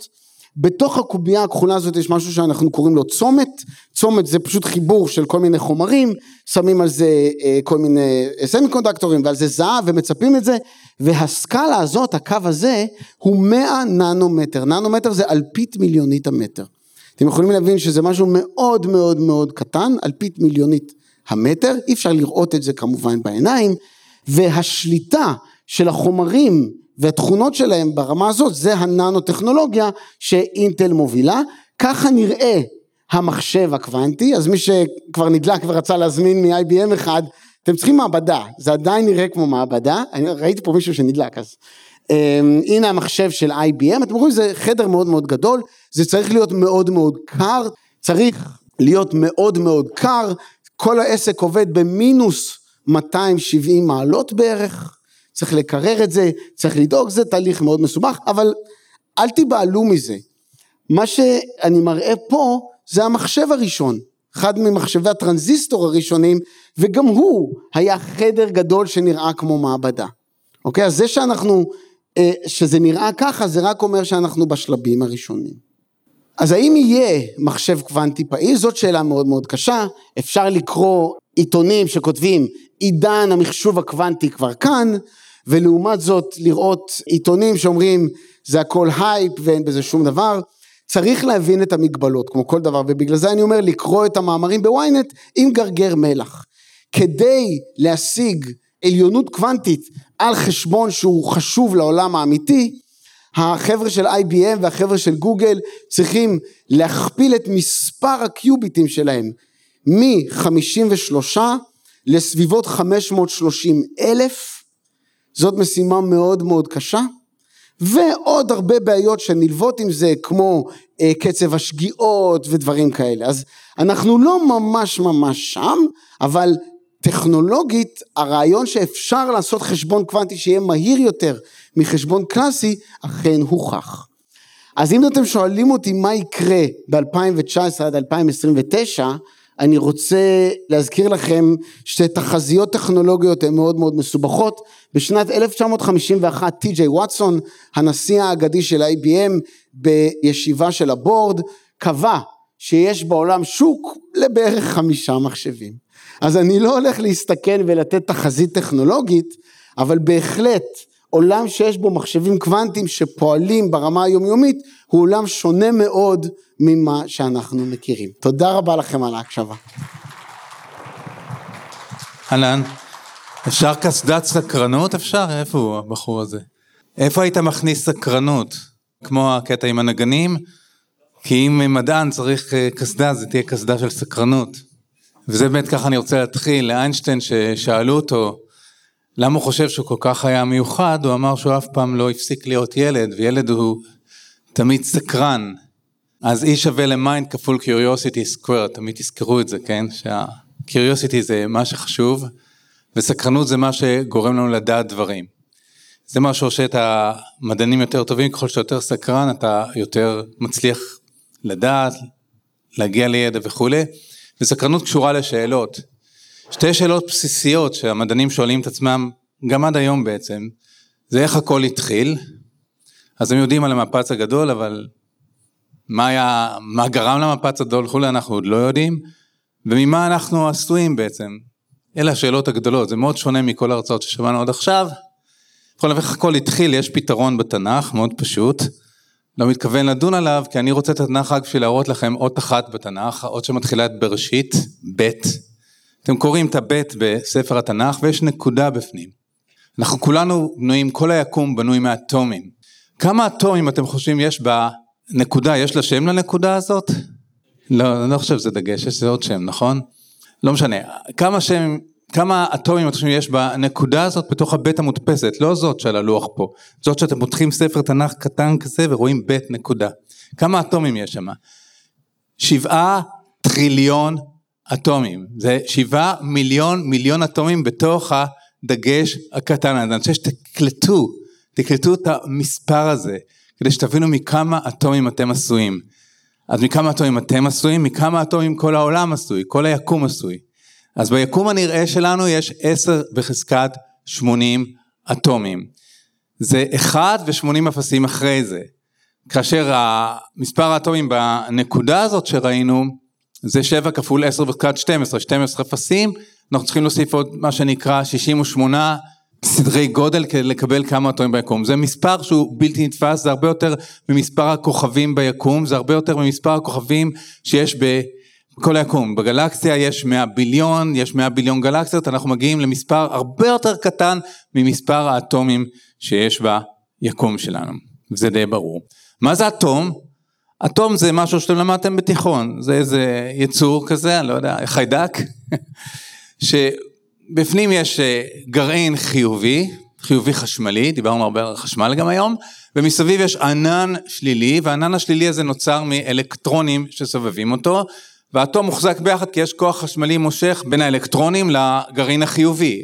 בתוך 0.58 0.98
הקובייה 0.98 1.44
הכחולה 1.44 1.76
הזאת 1.76 1.96
יש 1.96 2.10
משהו 2.10 2.34
שאנחנו 2.34 2.72
קוראים 2.72 2.96
לו 2.96 3.04
צומת, 3.04 3.48
צומת 3.96 4.28
זה 4.28 4.40
פשוט 4.40 4.66
חיבור 4.66 5.08
של 5.08 5.26
כל 5.26 5.40
מיני 5.40 5.60
חומרים, 5.60 6.14
שמים 6.46 6.82
על 6.82 6.88
זה 6.88 7.30
אה, 7.44 7.60
כל 7.64 7.78
מיני 7.78 8.28
semi 8.46 8.70
conductor 8.70 9.12
ים 9.12 9.22
ועל 9.26 9.36
זה 9.36 9.48
זהב 9.48 9.84
ומצפים 9.86 10.36
את 10.36 10.44
זה, 10.44 10.58
והסקאלה 11.00 11.78
הזאת, 11.78 12.14
הקו 12.14 12.38
הזה, 12.44 12.86
הוא 13.18 13.38
100 13.38 13.84
ננומטר, 13.86 14.66
ננומטר 14.66 15.14
זה 15.14 15.24
אלפית 15.30 15.78
מיליונית 15.78 16.28
המטר. 16.28 16.64
אתם 17.22 17.30
יכולים 17.30 17.52
להבין 17.52 17.80
שזה 17.80 18.02
משהו 18.02 18.26
מאוד 18.30 18.88
מאוד 18.88 19.20
מאוד 19.20 19.52
קטן, 19.52 19.94
אלפית 20.06 20.40
מיליונית 20.40 20.94
המטר, 21.28 21.76
אי 21.88 21.94
אפשר 21.94 22.14
לראות 22.14 22.56
את 22.56 22.64
זה 22.64 22.74
כמובן 22.74 23.22
בעיניים, 23.22 23.76
והשליטה 24.28 25.34
של 25.68 25.88
החומרים 25.88 26.72
והתכונות 26.98 27.56
שלהם 27.56 27.96
ברמה 27.96 28.30
הזאת, 28.30 28.56
זה 28.56 28.74
הננו 28.74 29.22
טכנולוגיה 29.22 29.90
שאינטל 30.20 30.94
מובילה, 30.94 31.42
ככה 31.80 32.10
נראה 32.10 32.62
המחשב 33.12 33.74
הקוונטי, 33.74 34.36
אז 34.36 34.48
מי 34.48 34.58
שכבר 34.58 35.30
נדלק 35.30 35.62
ורצה 35.68 35.98
להזמין 35.98 36.42
מ-IBM 36.42 36.94
אחד, 36.94 37.24
אתם 37.64 37.76
צריכים 37.76 37.98
מעבדה, 37.98 38.44
זה 38.60 38.72
עדיין 38.72 39.06
נראה 39.06 39.28
כמו 39.28 39.48
מעבדה, 39.48 40.04
אני 40.14 40.30
ראיתי 40.30 40.62
פה 40.62 40.74
מישהו 40.74 40.94
שנדלק 40.94 41.38
אז. 41.38 41.56
Um, 42.12 42.14
הנה 42.68 42.90
המחשב 42.90 43.32
של 43.32 43.52
IBM, 43.52 44.04
אתם 44.04 44.16
רואים 44.16 44.32
זה 44.32 44.52
חדר 44.54 44.88
מאוד 44.88 45.08
מאוד 45.08 45.28
גדול, 45.28 45.62
זה 45.92 46.06
צריך 46.06 46.32
להיות 46.32 46.52
מאוד 46.52 46.90
מאוד 46.90 47.18
קר, 47.26 47.68
צריך 48.02 48.50
להיות 48.80 49.14
מאוד 49.14 49.58
מאוד 49.58 49.88
קר, 49.96 50.34
כל 50.76 51.00
העסק 51.00 51.42
עובד 51.42 51.74
במינוס 51.74 52.58
270 52.88 53.88
מעלות 53.88 54.34
בערך, 54.34 54.98
צריך 55.34 55.54
לקרר 55.54 56.04
את 56.04 56.12
זה, 56.12 56.32
צריך 56.56 56.78
לדאוג, 56.78 57.10
זה 57.10 57.26
תהליך 57.26 57.62
מאוד 57.62 57.82
מסובך, 57.82 58.18
אבל 58.28 58.54
אל 59.20 59.30
תיבהלו 59.30 59.84
מזה. 59.84 60.16
מה 60.90 61.08
שאני 61.08 61.80
מראה 61.80 62.14
פה 62.30 62.60
זה 62.90 63.04
המחשב 63.04 63.48
הראשון, 63.52 64.00
אחד 64.36 64.60
ממחשבי 64.60 65.10
הטרנזיסטור 65.10 65.86
הראשונים, 65.86 66.40
וגם 66.78 67.06
הוא 67.06 67.54
היה 67.74 68.00
חדר 68.00 68.50
גדול 68.50 68.88
שנראה 68.88 69.34
כמו 69.34 69.58
מעבדה. 69.58 70.06
אוקיי? 70.66 70.86
אז 70.86 70.98
זה 70.98 71.08
שאנחנו, 71.08 71.66
שזה 72.48 72.80
נראה 72.80 73.10
ככה, 73.18 73.48
זה 73.48 73.60
רק 73.62 73.82
אומר 73.82 74.04
שאנחנו 74.04 74.48
בשלבים 74.48 75.02
הראשונים. 75.02 75.72
אז 76.38 76.52
האם 76.52 76.76
יהיה 76.76 77.22
מחשב 77.38 77.82
קוונטי 77.82 78.24
פעיל? 78.26 78.58
זאת 78.58 78.78
שאלה 78.78 79.04
מאוד 79.04 79.28
מאוד 79.28 79.48
קשה. 79.48 79.88
אפשר 80.20 80.50
לקרוא 80.50 81.16
עיתונים 81.36 81.88
שכותבים 81.88 82.48
עידן 82.80 83.30
המחשוב 83.32 83.80
הקוונטי 83.80 84.30
כבר 84.30 84.54
כאן, 84.54 84.94
ולעומת 85.48 86.02
זאת 86.02 86.36
לראות 86.38 87.02
עיתונים 87.06 87.58
שאומרים 87.58 88.10
זה 88.48 88.62
הכל 88.62 88.90
הייפ 89.00 89.34
ואין 89.40 89.66
בזה 89.66 89.82
שום 89.82 90.06
דבר. 90.06 90.40
צריך 90.88 91.26
להבין 91.26 91.62
את 91.62 91.74
המגבלות 91.74 92.30
כמו 92.30 92.48
כל 92.48 92.62
דבר 92.62 92.82
ובגלל 92.88 93.18
זה 93.18 93.32
אני 93.32 93.42
אומר 93.42 93.62
לקרוא 93.62 94.06
את 94.06 94.18
המאמרים 94.18 94.62
בוויינט 94.62 95.14
עם 95.36 95.52
גרגר 95.52 95.96
מלח. 95.96 96.46
כדי 96.92 97.60
להשיג 97.78 98.46
עליונות 98.86 99.30
קוונטית 99.30 99.82
על 100.22 100.36
חשבון 100.36 100.92
שהוא 100.92 101.32
חשוב 101.32 101.76
לעולם 101.76 102.16
האמיתי, 102.16 102.80
החבר'ה 103.36 103.90
של 103.90 104.08
IBM 104.08 104.58
והחבר'ה 104.62 104.98
של 104.98 105.16
גוגל 105.16 105.60
צריכים 105.90 106.40
להכפיל 106.70 107.36
את 107.36 107.48
מספר 107.48 108.08
הקיוביטים 108.08 108.88
שלהם 108.88 109.32
מ-53 109.88 111.38
לסביבות 112.08 112.66
530 112.66 113.84
אלף, 114.00 114.64
זאת 115.34 115.54
משימה 115.54 116.02
מאוד 116.02 116.44
מאוד 116.44 116.68
קשה. 116.68 117.02
ועוד 117.80 118.52
הרבה 118.52 118.80
בעיות 118.80 119.20
שנלוות 119.20 119.80
עם 119.80 119.92
זה 119.92 120.14
כמו 120.24 120.66
אה, 121.02 121.12
קצב 121.20 121.54
השגיאות 121.54 122.48
ודברים 122.50 122.92
כאלה 122.92 123.26
אז 123.26 123.46
אנחנו 123.78 124.18
לא 124.18 124.48
ממש 124.48 125.00
ממש 125.00 125.54
שם 125.54 125.78
אבל 126.22 126.54
טכנולוגית 127.02 128.00
הרעיון 128.16 128.66
שאפשר 128.66 129.32
לעשות 129.32 129.62
חשבון 129.62 130.06
קוונטי 130.06 130.38
שיהיה 130.38 130.60
מהיר 130.60 130.98
יותר 130.98 131.38
מחשבון 131.78 132.26
קלאסי 132.30 132.80
אכן 133.02 133.42
הוכח. 133.42 134.08
אז 134.78 134.94
אם 134.94 135.08
אתם 135.08 135.26
שואלים 135.26 135.72
אותי 135.72 135.94
מה 135.94 136.16
יקרה 136.16 136.66
ב-2019 136.90 137.84
עד 137.84 137.96
2029 137.96 139.12
אני 139.60 139.78
רוצה 139.78 140.50
להזכיר 140.70 141.08
לכם 141.08 141.56
שתחזיות 141.86 142.74
טכנולוגיות 142.74 143.44
הן 143.44 143.54
מאוד 143.54 143.80
מאוד 143.80 143.96
מסובכות. 143.96 144.62
בשנת 144.94 145.32
1951 145.32 146.60
טי.ג'יי 146.60 146.88
וואטסון, 146.88 147.40
הנשיא 147.76 148.24
האגדי 148.24 148.62
של 148.62 148.82
IBM, 148.82 149.32
בישיבה 149.74 150.72
של 150.72 150.90
הבורד, 150.90 151.42
קבע 151.78 152.20
שיש 152.58 153.04
בעולם 153.04 153.44
שוק 153.44 153.98
לבערך 154.16 154.64
חמישה 154.64 155.18
מחשבים. 155.18 155.74
אז 156.22 156.38
אני 156.38 156.60
לא 156.60 156.78
הולך 156.78 157.00
להסתכן 157.00 157.62
ולתת 157.68 158.08
תחזית 158.08 158.54
טכנולוגית, 158.54 159.36
אבל 159.78 160.00
בהחלט 160.00 160.64
עולם 161.10 161.48
שיש 161.48 161.78
בו 161.78 161.90
מחשבים 161.90 162.40
קוונטיים 162.40 162.88
שפועלים 162.88 163.72
ברמה 163.72 164.04
היומיומית, 164.04 164.58
הוא 164.88 165.02
עולם 165.02 165.28
שונה 165.28 165.72
מאוד 165.72 166.28
ממה 166.60 167.04
שאנחנו 167.08 167.66
מכירים. 167.66 168.10
תודה 168.22 168.52
רבה 168.52 168.76
לכם 168.76 169.04
על 169.04 169.16
ההקשבה. 169.16 169.56
אהלן, 172.32 172.62
אפשר 173.48 173.74
קסדת 173.74 174.26
סקרנות? 174.26 174.96
אפשר? 174.96 175.26
איפה 175.40 175.58
הוא 175.58 175.78
הבחור 175.78 176.22
הזה? 176.22 176.40
איפה 176.98 177.22
היית 177.22 177.38
מכניס 177.38 177.86
סקרנות? 177.86 178.56
כמו 179.04 179.36
הקטע 179.36 179.68
עם 179.68 179.80
הנגנים? 179.80 180.38
כי 181.24 181.48
אם 181.48 181.74
מדען 181.74 182.10
צריך 182.10 182.54
אה, 182.54 182.70
קסדה, 182.76 183.14
זה 183.14 183.26
תהיה 183.26 183.44
קסדה 183.44 183.78
של 183.78 183.90
סקרנות. 183.90 184.71
וזה 185.32 185.50
באמת 185.50 185.68
ככה 185.68 185.88
אני 185.88 185.98
רוצה 185.98 186.20
להתחיל, 186.20 186.66
לאיינשטיין 186.66 187.22
ששאלו 187.22 187.96
אותו 187.96 188.40
למה 189.18 189.36
הוא 189.36 189.44
חושב 189.44 189.70
שהוא 189.70 189.86
כל 189.86 189.96
כך 190.00 190.26
היה 190.26 190.46
מיוחד, 190.46 191.06
הוא 191.06 191.14
אמר 191.14 191.36
שהוא 191.36 191.58
אף 191.58 191.68
פעם 191.74 191.96
לא 191.96 192.10
הפסיק 192.10 192.48
להיות 192.48 192.78
ילד, 192.78 193.14
וילד 193.18 193.50
הוא 193.50 193.82
תמיד 194.54 194.84
סקרן. 194.84 195.54
אז 196.24 196.44
E 196.44 196.48
שווה 196.56 196.86
ל 196.86 196.94
mind 196.94 197.28
כפול 197.28 197.58
curiosity 197.62 198.38
square, 198.38 198.68
תמיד 198.74 198.96
תזכרו 198.96 199.40
את 199.40 199.48
זה, 199.48 199.58
כן? 199.66 199.86
שה-curiosity 199.92 201.22
זה 201.22 201.48
מה 201.48 201.66
שחשוב, 201.66 202.26
וסקרנות 202.96 203.48
זה 203.48 203.58
מה 203.58 203.74
שגורם 203.74 204.38
לנו 204.38 204.48
לדעת 204.48 204.88
דברים. 204.88 205.26
זה 206.08 206.20
מה 206.20 206.34
שעושה 206.34 206.66
את 206.66 206.76
המדענים 206.76 207.82
יותר 207.82 208.04
טובים, 208.04 208.32
ככל 208.32 208.48
שאתה 208.48 208.60
יותר 208.60 208.82
סקרן 208.82 209.30
אתה 209.30 209.66
יותר 209.76 210.24
מצליח 210.40 210.80
לדעת, 211.44 211.94
להגיע 212.78 213.08
לידע 213.08 213.40
וכולי, 213.44 213.84
וסקרנות 214.42 214.84
קשורה 214.84 215.14
לשאלות. 215.14 215.80
שתי 216.52 216.74
שאלות 216.74 217.04
בסיסיות 217.08 217.74
שהמדענים 217.74 218.30
שואלים 218.30 218.62
את 218.62 218.68
עצמם, 218.68 219.10
גם 219.48 219.66
עד 219.66 219.78
היום 219.78 220.04
בעצם, 220.04 220.48
זה 221.10 221.24
איך 221.24 221.36
הכל 221.36 221.64
התחיל, 221.64 222.18
אז 223.20 223.32
הם 223.32 223.38
יודעים 223.38 223.64
על 223.64 223.72
המפץ 223.72 224.12
הגדול, 224.12 224.50
אבל 224.50 224.88
מה 225.90 226.08
היה, 226.08 226.58
מה 226.62 226.88
גרם 226.88 227.22
למפץ 227.22 227.62
הגדול 227.62 227.86
וכולי, 227.86 228.10
אנחנו 228.10 228.36
עוד 228.36 228.46
לא 228.46 228.56
יודעים, 228.56 229.00
וממה 229.66 230.08
אנחנו 230.08 230.50
עשויים 230.50 230.96
בעצם. 230.96 231.38
אלה 231.98 232.12
השאלות 232.12 232.48
הגדולות, 232.48 232.90
זה 232.90 232.96
מאוד 232.96 233.18
שונה 233.18 233.42
מכל 233.42 233.72
ההרצאות 233.72 234.02
ששמענו 234.02 234.42
עד 234.42 234.50
עכשיו. 234.50 234.88
בכל 235.78 235.92
אופן, 235.92 236.02
איך 236.02 236.14
הכל 236.14 236.36
התחיל, 236.36 236.74
יש 236.74 236.90
פתרון 236.90 237.38
בתנ"ך, 237.38 237.94
מאוד 237.94 238.14
פשוט. 238.18 238.64
לא 239.38 239.48
מתכוון 239.48 239.86
לדון 239.86 240.14
עליו, 240.14 240.46
כי 240.52 240.60
אני 240.60 240.72
רוצה 240.72 240.92
את 240.92 241.00
התנ"ך 241.00 241.32
רק 241.32 241.44
בשביל 241.44 241.62
להראות 241.62 241.88
לכם 241.88 242.16
אות 242.16 242.40
אחת 242.40 242.70
בתנ"ך, 242.74 243.24
האות 243.24 243.46
שמתחילה 243.46 243.86
את 243.86 244.00
בראשית, 244.00 244.56
ב', 244.96 245.10
אתם 246.04 246.18
קוראים 246.18 246.48
את 246.48 246.56
הבית 246.56 246.94
בספר 246.98 247.58
התנ"ך 247.58 247.98
ויש 248.02 248.22
נקודה 248.22 248.70
בפנים. 248.70 249.10
אנחנו 249.80 250.00
כולנו 250.00 250.56
בנויים, 250.58 250.92
כל 250.92 251.12
היקום 251.12 251.56
בנוי 251.56 251.80
מאטומים. 251.80 252.50
כמה 253.00 253.28
אטומים 253.28 253.70
אתם 253.70 253.86
חושבים 253.86 254.20
יש 254.20 254.42
בנקודה, 254.42 255.58
יש 255.58 255.76
לה 255.76 255.82
שם 255.82 256.08
לנקודה 256.08 256.56
הזאת? 256.56 256.92
לא, 257.70 258.04
אני 258.04 258.12
לא 258.12 258.18
חושב 258.18 258.38
שזה 258.38 258.52
דגש, 258.52 258.86
יש 258.86 259.04
עוד 259.04 259.24
שם, 259.24 259.46
נכון? 259.46 259.82
לא 260.44 260.54
משנה. 260.54 260.76
כמה 261.18 261.42
שם, 261.42 261.78
כמה 262.14 262.48
אטומים 262.56 262.88
אתם 262.88 262.94
חושבים 262.94 263.12
יש 263.12 263.30
בנקודה 263.30 264.04
הזאת 264.04 264.26
בתוך 264.32 264.54
הבית 264.54 264.80
המודפסת, 264.80 265.34
לא 265.42 265.56
זאת 265.56 265.80
של 265.80 265.96
הלוח 265.96 266.28
פה, 266.36 266.48
זאת 266.82 267.00
שאתם 267.00 267.20
פותחים 267.20 267.52
ספר 267.52 267.82
תנ"ך 267.82 268.14
קטן 268.14 268.58
כזה 268.58 268.86
ורואים 268.90 269.26
בית 269.26 269.44
נקודה. 269.52 269.90
כמה 270.38 270.60
אטומים 270.60 270.98
יש 270.98 271.12
שם? 271.12 271.28
שבעה 272.38 273.02
טריליון 273.42 274.16
אטומים, 274.74 275.26
זה 275.38 275.60
שבעה 275.68 276.16
מיליון 276.22 276.90
מיליון 276.90 277.24
אטומים 277.24 277.64
בתוך 277.64 278.12
הדגש 278.12 279.18
הקטן 279.34 279.76
הזה, 279.76 279.84
אני 279.84 279.96
רוצה 279.96 280.14
שתקלטו, 280.14 281.08
תקלטו 281.54 281.94
את 281.94 282.08
המספר 282.08 282.90
הזה, 282.90 283.18
כדי 283.58 283.72
שתבינו 283.72 284.08
מכמה 284.08 284.60
אטומים 284.68 285.08
אתם 285.08 285.32
עשויים. 285.32 285.80
אז 286.50 286.64
מכמה 286.64 286.90
אטומים 286.90 287.18
אתם 287.18 287.48
עשויים, 287.48 287.84
מכמה 287.84 288.22
אטומים 288.22 288.56
כל 288.56 288.76
העולם 288.76 289.14
עשוי, 289.14 289.44
כל 289.48 289.66
היקום 289.66 290.04
עשוי. 290.04 290.38
אז 290.96 291.10
ביקום 291.10 291.48
הנראה 291.48 291.88
שלנו 291.88 292.28
יש 292.28 292.54
עשר 292.62 293.02
בחזקת 293.14 293.72
שמונים 294.06 294.66
אטומים. 295.12 295.66
זה 296.40 296.66
אחד 296.76 297.20
ושמונים 297.26 297.68
אפסים 297.68 298.06
אחרי 298.06 298.44
זה. 298.44 298.62
כאשר 299.30 299.74
מספר 300.38 300.64
האטומים 300.64 301.10
בנקודה 301.10 302.02
הזאת 302.02 302.26
שראינו, 302.26 302.84
זה 303.42 303.64
7 303.64 303.92
כפול 303.92 304.24
10 304.24 304.44
בחזקת 304.44 304.78
12, 304.78 305.20
12 305.20 305.66
אפסים, 305.66 306.14
אנחנו 306.54 306.66
צריכים 306.66 306.84
להוסיף 306.84 307.14
עוד 307.14 307.30
מה 307.34 307.52
שנקרא 307.52 308.04
68 308.04 308.98
סדרי 309.46 309.88
גודל 309.88 310.26
כדי 310.26 310.44
לקבל 310.44 310.86
כמה 310.86 311.10
אטומים 311.10 311.32
ביקום. 311.32 311.66
זה 311.66 311.76
מספר 311.76 312.22
שהוא 312.22 312.56
בלתי 312.60 312.88
נתפס, 312.88 313.24
זה 313.24 313.30
הרבה 313.30 313.48
יותר 313.48 313.76
ממספר 314.10 314.48
הכוכבים 314.48 315.16
ביקום, 315.16 315.66
זה 315.66 315.76
הרבה 315.76 315.94
יותר 315.94 316.18
ממספר 316.18 316.54
הכוכבים 316.54 317.12
שיש 317.44 317.76
בכל 318.58 318.76
היקום. 318.76 319.16
בגלקסיה 319.16 319.78
יש 319.78 320.06
100 320.06 320.26
ביליון, 320.26 320.96
יש 320.96 321.16
100 321.16 321.30
ביליון 321.30 321.62
גלקסיות, 321.62 322.08
אנחנו 322.08 322.30
מגיעים 322.30 322.60
למספר 322.60 323.14
הרבה 323.14 323.48
יותר 323.48 323.76
קטן 323.76 324.20
ממספר 324.56 325.08
האטומים 325.08 325.66
שיש 326.00 326.42
ביקום 327.02 327.38
שלנו, 327.38 327.72
וזה 328.12 328.30
די 328.30 328.46
ברור. 328.46 328.82
מה 329.22 329.36
זה 329.36 329.48
אטום? 329.48 329.92
אטום 330.66 330.98
זה 330.98 331.12
משהו 331.12 331.40
שאתם 331.40 331.56
למדתם 331.56 331.96
בתיכון, 331.96 332.62
זה 332.62 332.74
איזה 332.74 333.32
יצור 333.36 333.88
כזה, 333.88 334.20
אני 334.20 334.28
לא 334.28 334.34
יודע, 334.34 334.58
חיידק, 334.66 335.18
שבפנים 336.46 337.72
יש 337.72 338.00
אה, 338.00 338.24
גרעין 338.50 338.96
חיובי, 338.96 339.72
חיובי 340.00 340.34
חשמלי, 340.34 340.92
דיברנו 340.92 341.24
הרבה 341.24 341.48
על 341.48 341.56
חשמל 341.56 341.96
גם 341.96 342.08
היום, 342.08 342.36
ומסביב 342.76 343.22
יש 343.22 343.36
ענן 343.36 343.94
שלילי, 344.08 344.60
והענן 344.64 344.94
השלילי 344.94 345.28
הזה 345.28 345.44
נוצר 345.44 345.84
מאלקטרונים 345.84 346.86
שסובבים 346.90 347.52
אותו, 347.52 347.86
והאטום 348.34 348.66
מוחזק 348.66 349.00
ביחד 349.00 349.30
כי 349.30 349.40
יש 349.40 349.54
כוח 349.54 349.80
חשמלי 349.80 350.18
מושך 350.18 350.64
בין 350.70 350.82
האלקטרונים 350.82 351.50
לגרעין 351.50 352.24
החיובי. 352.24 352.84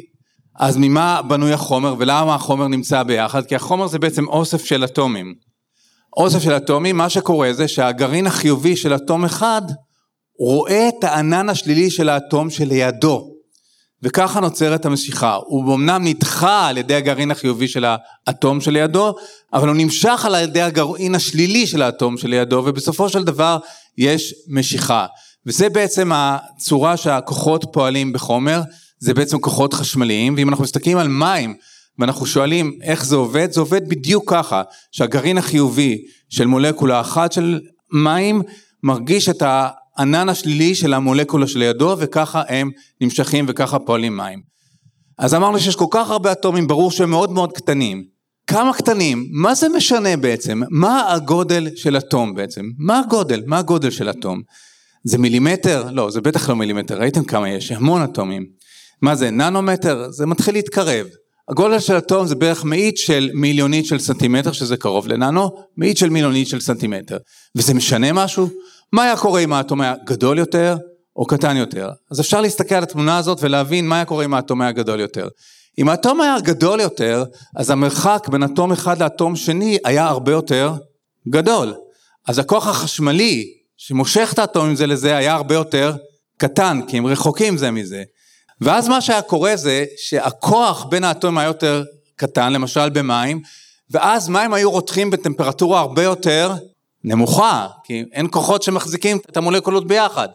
אז 0.58 0.76
ממה 0.76 1.22
בנוי 1.22 1.52
החומר 1.52 1.94
ולמה 1.98 2.34
החומר 2.34 2.68
נמצא 2.68 3.02
ביחד? 3.02 3.46
כי 3.46 3.56
החומר 3.56 3.86
זה 3.86 3.98
בעצם 3.98 4.28
אוסף 4.28 4.64
של 4.64 4.84
אטומים. 4.84 5.34
אוסף 6.16 6.42
של 6.42 6.56
אטומים, 6.56 6.96
מה 6.96 7.08
שקורה 7.08 7.52
זה 7.52 7.68
שהגרעין 7.68 8.26
החיובי 8.26 8.76
של 8.76 8.94
אטום 8.94 9.24
אחד 9.24 9.62
רואה 10.38 10.88
את 10.88 11.04
הענן 11.04 11.48
השלילי 11.48 11.90
של 11.90 12.08
האטום 12.08 12.50
שלידו. 12.50 13.38
וככה 14.02 14.40
נוצרת 14.40 14.86
המשיכה. 14.86 15.38
הוא 15.46 15.74
אמנם 15.74 16.04
נדחה 16.04 16.68
על 16.68 16.78
ידי 16.78 16.94
הגרעין 16.94 17.30
החיובי 17.30 17.68
של 17.68 17.84
האטום 18.26 18.60
שלידו, 18.60 19.14
אבל 19.52 19.68
הוא 19.68 19.76
נמשך 19.76 20.24
על 20.24 20.34
ידי 20.34 20.62
הגרעין 20.62 21.14
השלילי 21.14 21.66
של 21.66 21.82
האטום 21.82 22.18
שלידו, 22.18 22.62
ובסופו 22.66 23.08
של 23.08 23.24
דבר 23.24 23.58
יש 23.98 24.34
משיכה. 24.48 25.06
וזה 25.46 25.68
בעצם 25.68 26.10
הצורה 26.14 26.96
שהכוחות 26.96 27.64
פועלים 27.72 28.12
בחומר, 28.12 28.60
זה 28.98 29.14
בעצם 29.14 29.38
כוחות 29.38 29.74
חשמליים, 29.74 30.34
ואם 30.36 30.48
אנחנו 30.48 30.64
מסתכלים 30.64 30.98
על 30.98 31.08
מים, 31.08 31.54
ואנחנו 31.98 32.26
שואלים 32.26 32.78
איך 32.82 33.04
זה 33.04 33.16
עובד, 33.16 33.52
זה 33.52 33.60
עובד 33.60 33.88
בדיוק 33.88 34.30
ככה, 34.30 34.62
שהגרעין 34.92 35.38
החיובי 35.38 35.98
של 36.28 36.46
מולקולה 36.46 37.00
אחת 37.00 37.32
של 37.32 37.60
מים, 37.92 38.42
מרגיש 38.82 39.28
את 39.28 39.42
הענן 39.42 40.28
השלילי 40.28 40.74
של 40.74 40.94
המולקולה 40.94 41.46
שלידו, 41.46 41.96
וככה 41.98 42.42
הם 42.48 42.70
נמשכים 43.00 43.44
וככה 43.48 43.78
פועלים 43.78 44.16
מים. 44.16 44.40
אז 45.18 45.34
אמרנו 45.34 45.58
שיש 45.60 45.76
כל 45.76 45.86
כך 45.90 46.10
הרבה 46.10 46.32
אטומים, 46.32 46.66
ברור 46.66 46.90
שהם 46.90 47.10
מאוד 47.10 47.32
מאוד 47.32 47.52
קטנים. 47.52 48.04
כמה 48.46 48.74
קטנים? 48.74 49.26
מה 49.30 49.54
זה 49.54 49.68
משנה 49.68 50.16
בעצם? 50.16 50.60
מה 50.70 51.12
הגודל 51.12 51.68
של 51.76 51.96
אטום 51.96 52.34
בעצם? 52.34 52.64
מה 52.78 52.98
הגודל? 52.98 53.42
מה 53.46 53.58
הגודל 53.58 53.90
של 53.90 54.10
אטום? 54.10 54.40
זה 55.04 55.18
מילימטר? 55.18 55.90
לא, 55.92 56.10
זה 56.10 56.20
בטח 56.20 56.48
לא 56.48 56.56
מילימטר, 56.56 56.98
ראיתם 56.98 57.24
כמה 57.24 57.48
יש? 57.48 57.72
המון 57.72 58.02
אטומים. 58.02 58.46
מה 59.02 59.14
זה, 59.14 59.30
ננומטר? 59.30 60.10
זה 60.10 60.26
מתחיל 60.26 60.54
להתקרב. 60.54 61.06
הגודל 61.48 61.78
של 61.78 61.98
אטום 61.98 62.26
זה 62.26 62.34
בערך 62.34 62.64
מאית 62.64 62.98
של 62.98 63.30
מיליונית 63.34 63.86
של 63.86 63.98
סנטימטר, 63.98 64.52
שזה 64.52 64.76
קרוב 64.76 65.08
לננו, 65.08 65.50
מאית 65.76 65.96
של 65.96 66.10
מיליונית 66.10 66.48
של 66.48 66.60
סנטימטר. 66.60 67.16
וזה 67.56 67.74
משנה 67.74 68.12
משהו? 68.12 68.48
מה 68.92 69.04
היה 69.04 69.16
קורה 69.16 69.40
אם 69.40 69.52
האטום 69.52 69.80
היה 69.80 69.94
גדול 70.06 70.38
יותר 70.38 70.76
או 71.16 71.26
קטן 71.26 71.56
יותר? 71.56 71.90
אז 72.10 72.20
אפשר 72.20 72.40
להסתכל 72.40 72.74
על 72.74 72.82
התמונה 72.82 73.18
הזאת 73.18 73.38
ולהבין 73.42 73.88
מה 73.88 73.96
היה 73.96 74.04
קורה 74.04 74.24
אם 74.24 74.34
האטום 74.34 74.60
היה 74.60 74.72
גדול 74.72 75.00
יותר. 75.00 75.28
אם 75.78 75.88
האטום 75.88 76.20
היה 76.20 76.40
גדול 76.40 76.80
יותר, 76.80 77.24
אז 77.56 77.70
המרחק 77.70 78.28
בין 78.30 78.42
אטום 78.42 78.72
אחד 78.72 79.02
לאטום 79.02 79.36
שני 79.36 79.78
היה 79.84 80.06
הרבה 80.06 80.32
יותר 80.32 80.72
גדול. 81.28 81.74
אז 82.28 82.38
הכוח 82.38 82.68
החשמלי 82.68 83.57
שמושך 83.78 84.30
את 84.32 84.38
האטומים 84.38 84.76
זה 84.76 84.86
לזה 84.86 85.16
היה 85.16 85.34
הרבה 85.34 85.54
יותר 85.54 85.96
קטן, 86.36 86.80
כי 86.88 86.98
הם 86.98 87.06
רחוקים 87.06 87.56
זה 87.56 87.70
מזה. 87.70 88.02
ואז 88.60 88.88
מה 88.88 89.00
שהיה 89.00 89.22
קורה 89.22 89.56
זה 89.56 89.84
שהכוח 89.96 90.84
בין 90.84 91.04
האטומים 91.04 91.38
היה 91.38 91.46
יותר 91.46 91.84
קטן, 92.16 92.52
למשל 92.52 92.88
במים, 92.88 93.42
ואז 93.90 94.28
מים 94.28 94.54
היו 94.54 94.70
רותחים 94.70 95.10
בטמפרטורה 95.10 95.80
הרבה 95.80 96.02
יותר 96.02 96.54
נמוכה, 97.04 97.66
כי 97.84 98.04
אין 98.12 98.26
כוחות 98.30 98.62
שמחזיקים 98.62 99.18
את 99.30 99.36
המולקולות 99.36 99.86
ביחד. 99.86 100.28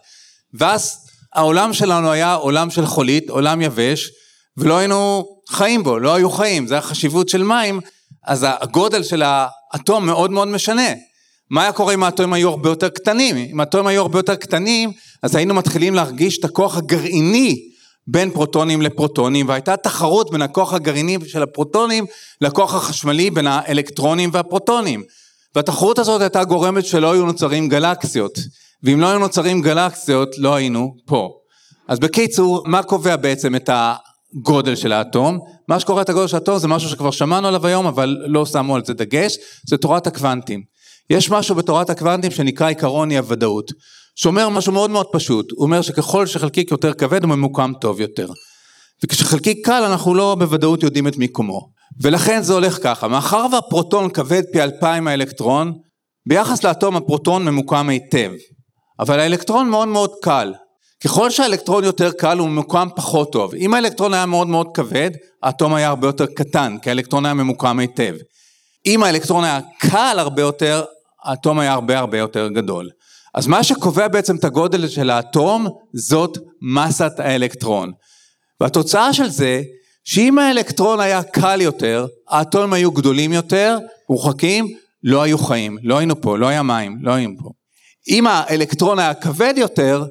ואז 0.54 1.06
העולם 1.34 1.72
שלנו 1.72 2.10
היה 2.10 2.34
עולם 2.34 2.70
של 2.70 2.86
חולית, 2.86 3.30
עולם 3.30 3.62
יבש, 3.62 4.10
ולא 4.56 4.78
היינו 4.78 5.26
חיים 5.48 5.84
בו, 5.84 5.98
לא 5.98 6.14
היו 6.14 6.30
חיים, 6.30 6.66
זה 6.66 6.78
החשיבות 6.78 7.28
של 7.28 7.42
מים, 7.42 7.80
אז 8.24 8.46
הגודל 8.48 9.02
של 9.02 9.22
האטום 9.24 10.06
מאוד 10.06 10.30
מאוד 10.30 10.48
משנה. 10.48 10.88
מה 11.50 11.62
היה 11.62 11.72
קורה 11.72 11.94
אם 11.94 12.02
האטומים 12.02 12.32
היו 12.32 12.48
הרבה 12.48 12.68
יותר 12.68 12.88
קטנים? 12.88 13.36
אם 13.36 13.60
האטומים 13.60 13.86
היו 13.86 14.02
הרבה 14.02 14.18
יותר 14.18 14.34
קטנים, 14.34 14.92
אז 15.22 15.34
היינו 15.36 15.54
מתחילים 15.54 15.94
להרגיש 15.94 16.38
את 16.38 16.44
הכוח 16.44 16.76
הגרעיני 16.76 17.56
בין 18.06 18.30
פרוטונים 18.30 18.82
לפרוטונים, 18.82 19.48
והייתה 19.48 19.76
תחרות 19.76 20.30
בין 20.30 20.42
הכוח 20.42 20.74
הגרעיני 20.74 21.18
של 21.26 21.42
הפרוטונים 21.42 22.04
לכוח 22.40 22.74
החשמלי 22.74 23.30
בין 23.30 23.46
האלקטרונים 23.46 24.30
והפרוטונים. 24.32 25.02
והתחרות 25.54 25.98
הזאת 25.98 26.20
הייתה 26.20 26.44
גורמת 26.44 26.84
שלא 26.84 27.12
היו 27.12 27.26
נוצרים 27.26 27.68
גלקסיות, 27.68 28.38
ואם 28.82 29.00
לא 29.00 29.06
היו 29.06 29.18
נוצרים 29.18 29.62
גלקסיות 29.62 30.38
לא 30.38 30.54
היינו 30.54 30.94
פה. 31.06 31.30
אז 31.88 31.98
בקיצור, 31.98 32.62
מה 32.66 32.82
קובע 32.82 33.16
בעצם 33.16 33.54
את 33.54 33.70
הגודל 33.72 34.76
של 34.76 34.92
האטום? 34.92 35.38
מה 35.68 35.80
שקורה 35.80 36.02
את 36.02 36.08
הגודל 36.08 36.26
של 36.26 36.36
האטום 36.36 36.58
זה 36.58 36.68
משהו 36.68 36.90
שכבר 36.90 37.10
שמענו 37.10 37.48
עליו 37.48 37.66
היום, 37.66 37.86
אבל 37.86 38.16
לא 38.26 38.46
שמו 38.46 38.76
על 38.76 38.84
זה 38.84 38.94
דגש, 38.94 39.36
זה 39.66 39.76
תורת 39.76 40.06
הקוונטים. 40.06 40.73
יש 41.10 41.30
משהו 41.30 41.54
בתורת 41.54 41.90
הקוונטים 41.90 42.30
שנקרא 42.30 42.68
עיקרון 42.68 43.10
אי 43.10 43.18
הוודאות, 43.18 43.70
שאומר 44.16 44.48
משהו 44.48 44.72
מאוד 44.72 44.90
מאוד 44.90 45.06
פשוט, 45.12 45.50
הוא 45.50 45.62
אומר 45.62 45.82
שככל 45.82 46.26
שחלקיק 46.26 46.70
יותר 46.70 46.94
כבד 46.94 47.24
הוא 47.24 47.28
ממוקם 47.28 47.72
טוב 47.80 48.00
יותר. 48.00 48.28
וכשחלקיק 49.04 49.66
קל 49.66 49.82
אנחנו 49.82 50.14
לא 50.14 50.36
בוודאות 50.38 50.82
יודעים 50.82 51.08
את 51.08 51.16
מיקומו. 51.16 51.68
ולכן 52.02 52.42
זה 52.42 52.52
הולך 52.52 52.78
ככה, 52.82 53.08
מאחר 53.08 53.46
והפרוטון 53.52 54.10
כבד 54.10 54.42
פי 54.52 54.62
אלפיים 54.62 55.08
האלקטרון, 55.08 55.72
ביחס 56.28 56.64
לאטום 56.64 56.96
הפרוטון 56.96 57.44
ממוקם 57.44 57.88
היטב. 57.88 58.30
אבל 59.00 59.20
האלקטרון 59.20 59.68
מאוד 59.68 59.88
מאוד 59.88 60.10
קל. 60.22 60.52
ככל 61.04 61.30
שהאלקטרון 61.30 61.84
יותר 61.84 62.12
קל 62.12 62.38
הוא 62.38 62.48
ממוקם 62.48 62.88
פחות 62.96 63.32
טוב. 63.32 63.54
אם 63.54 63.74
האלקטרון 63.74 64.14
היה 64.14 64.26
מאוד 64.26 64.46
מאוד 64.46 64.66
כבד, 64.74 65.10
האטום 65.42 65.74
היה 65.74 65.88
הרבה 65.88 66.08
יותר 66.08 66.26
קטן, 66.26 66.76
כי 66.82 66.90
האלקטרון 66.90 67.24
היה 67.24 67.34
ממוקם 67.34 67.78
היטב. 67.78 68.14
אם 68.86 69.02
האלקטרון 69.02 69.44
היה 69.44 69.60
קל 69.78 70.16
הרבה 70.18 70.42
יותר, 70.42 70.84
האטום 71.24 71.58
היה 71.58 71.72
הרבה 71.72 71.98
הרבה 71.98 72.18
יותר 72.18 72.48
גדול. 72.48 72.90
אז 73.34 73.46
מה 73.46 73.64
שקובע 73.64 74.08
בעצם 74.08 74.36
את 74.36 74.44
הגודל 74.44 74.88
של 74.88 75.10
האטום 75.10 75.68
זאת 75.94 76.38
מסת 76.74 77.20
האלקטרון. 77.20 77.92
והתוצאה 78.60 79.12
של 79.12 79.28
זה 79.28 79.62
שאם 80.04 80.38
האלקטרון 80.38 81.00
היה 81.00 81.22
קל 81.22 81.60
יותר, 81.60 82.06
האטומים 82.28 82.72
היו 82.72 82.92
גדולים 82.92 83.32
יותר, 83.32 83.78
מורחקים, 84.10 84.68
לא 85.02 85.22
היו 85.22 85.38
חיים, 85.38 85.78
לא 85.82 85.98
היינו 85.98 86.20
פה, 86.20 86.38
לא 86.38 86.46
היה 86.46 86.62
מים, 86.62 86.98
לא 87.02 87.12
היינו 87.12 87.34
פה. 87.42 87.50
אם 88.08 88.26
האלקטרון 88.26 88.98
היה 88.98 89.14
כבד 89.14 89.54
יותר, 89.56 90.04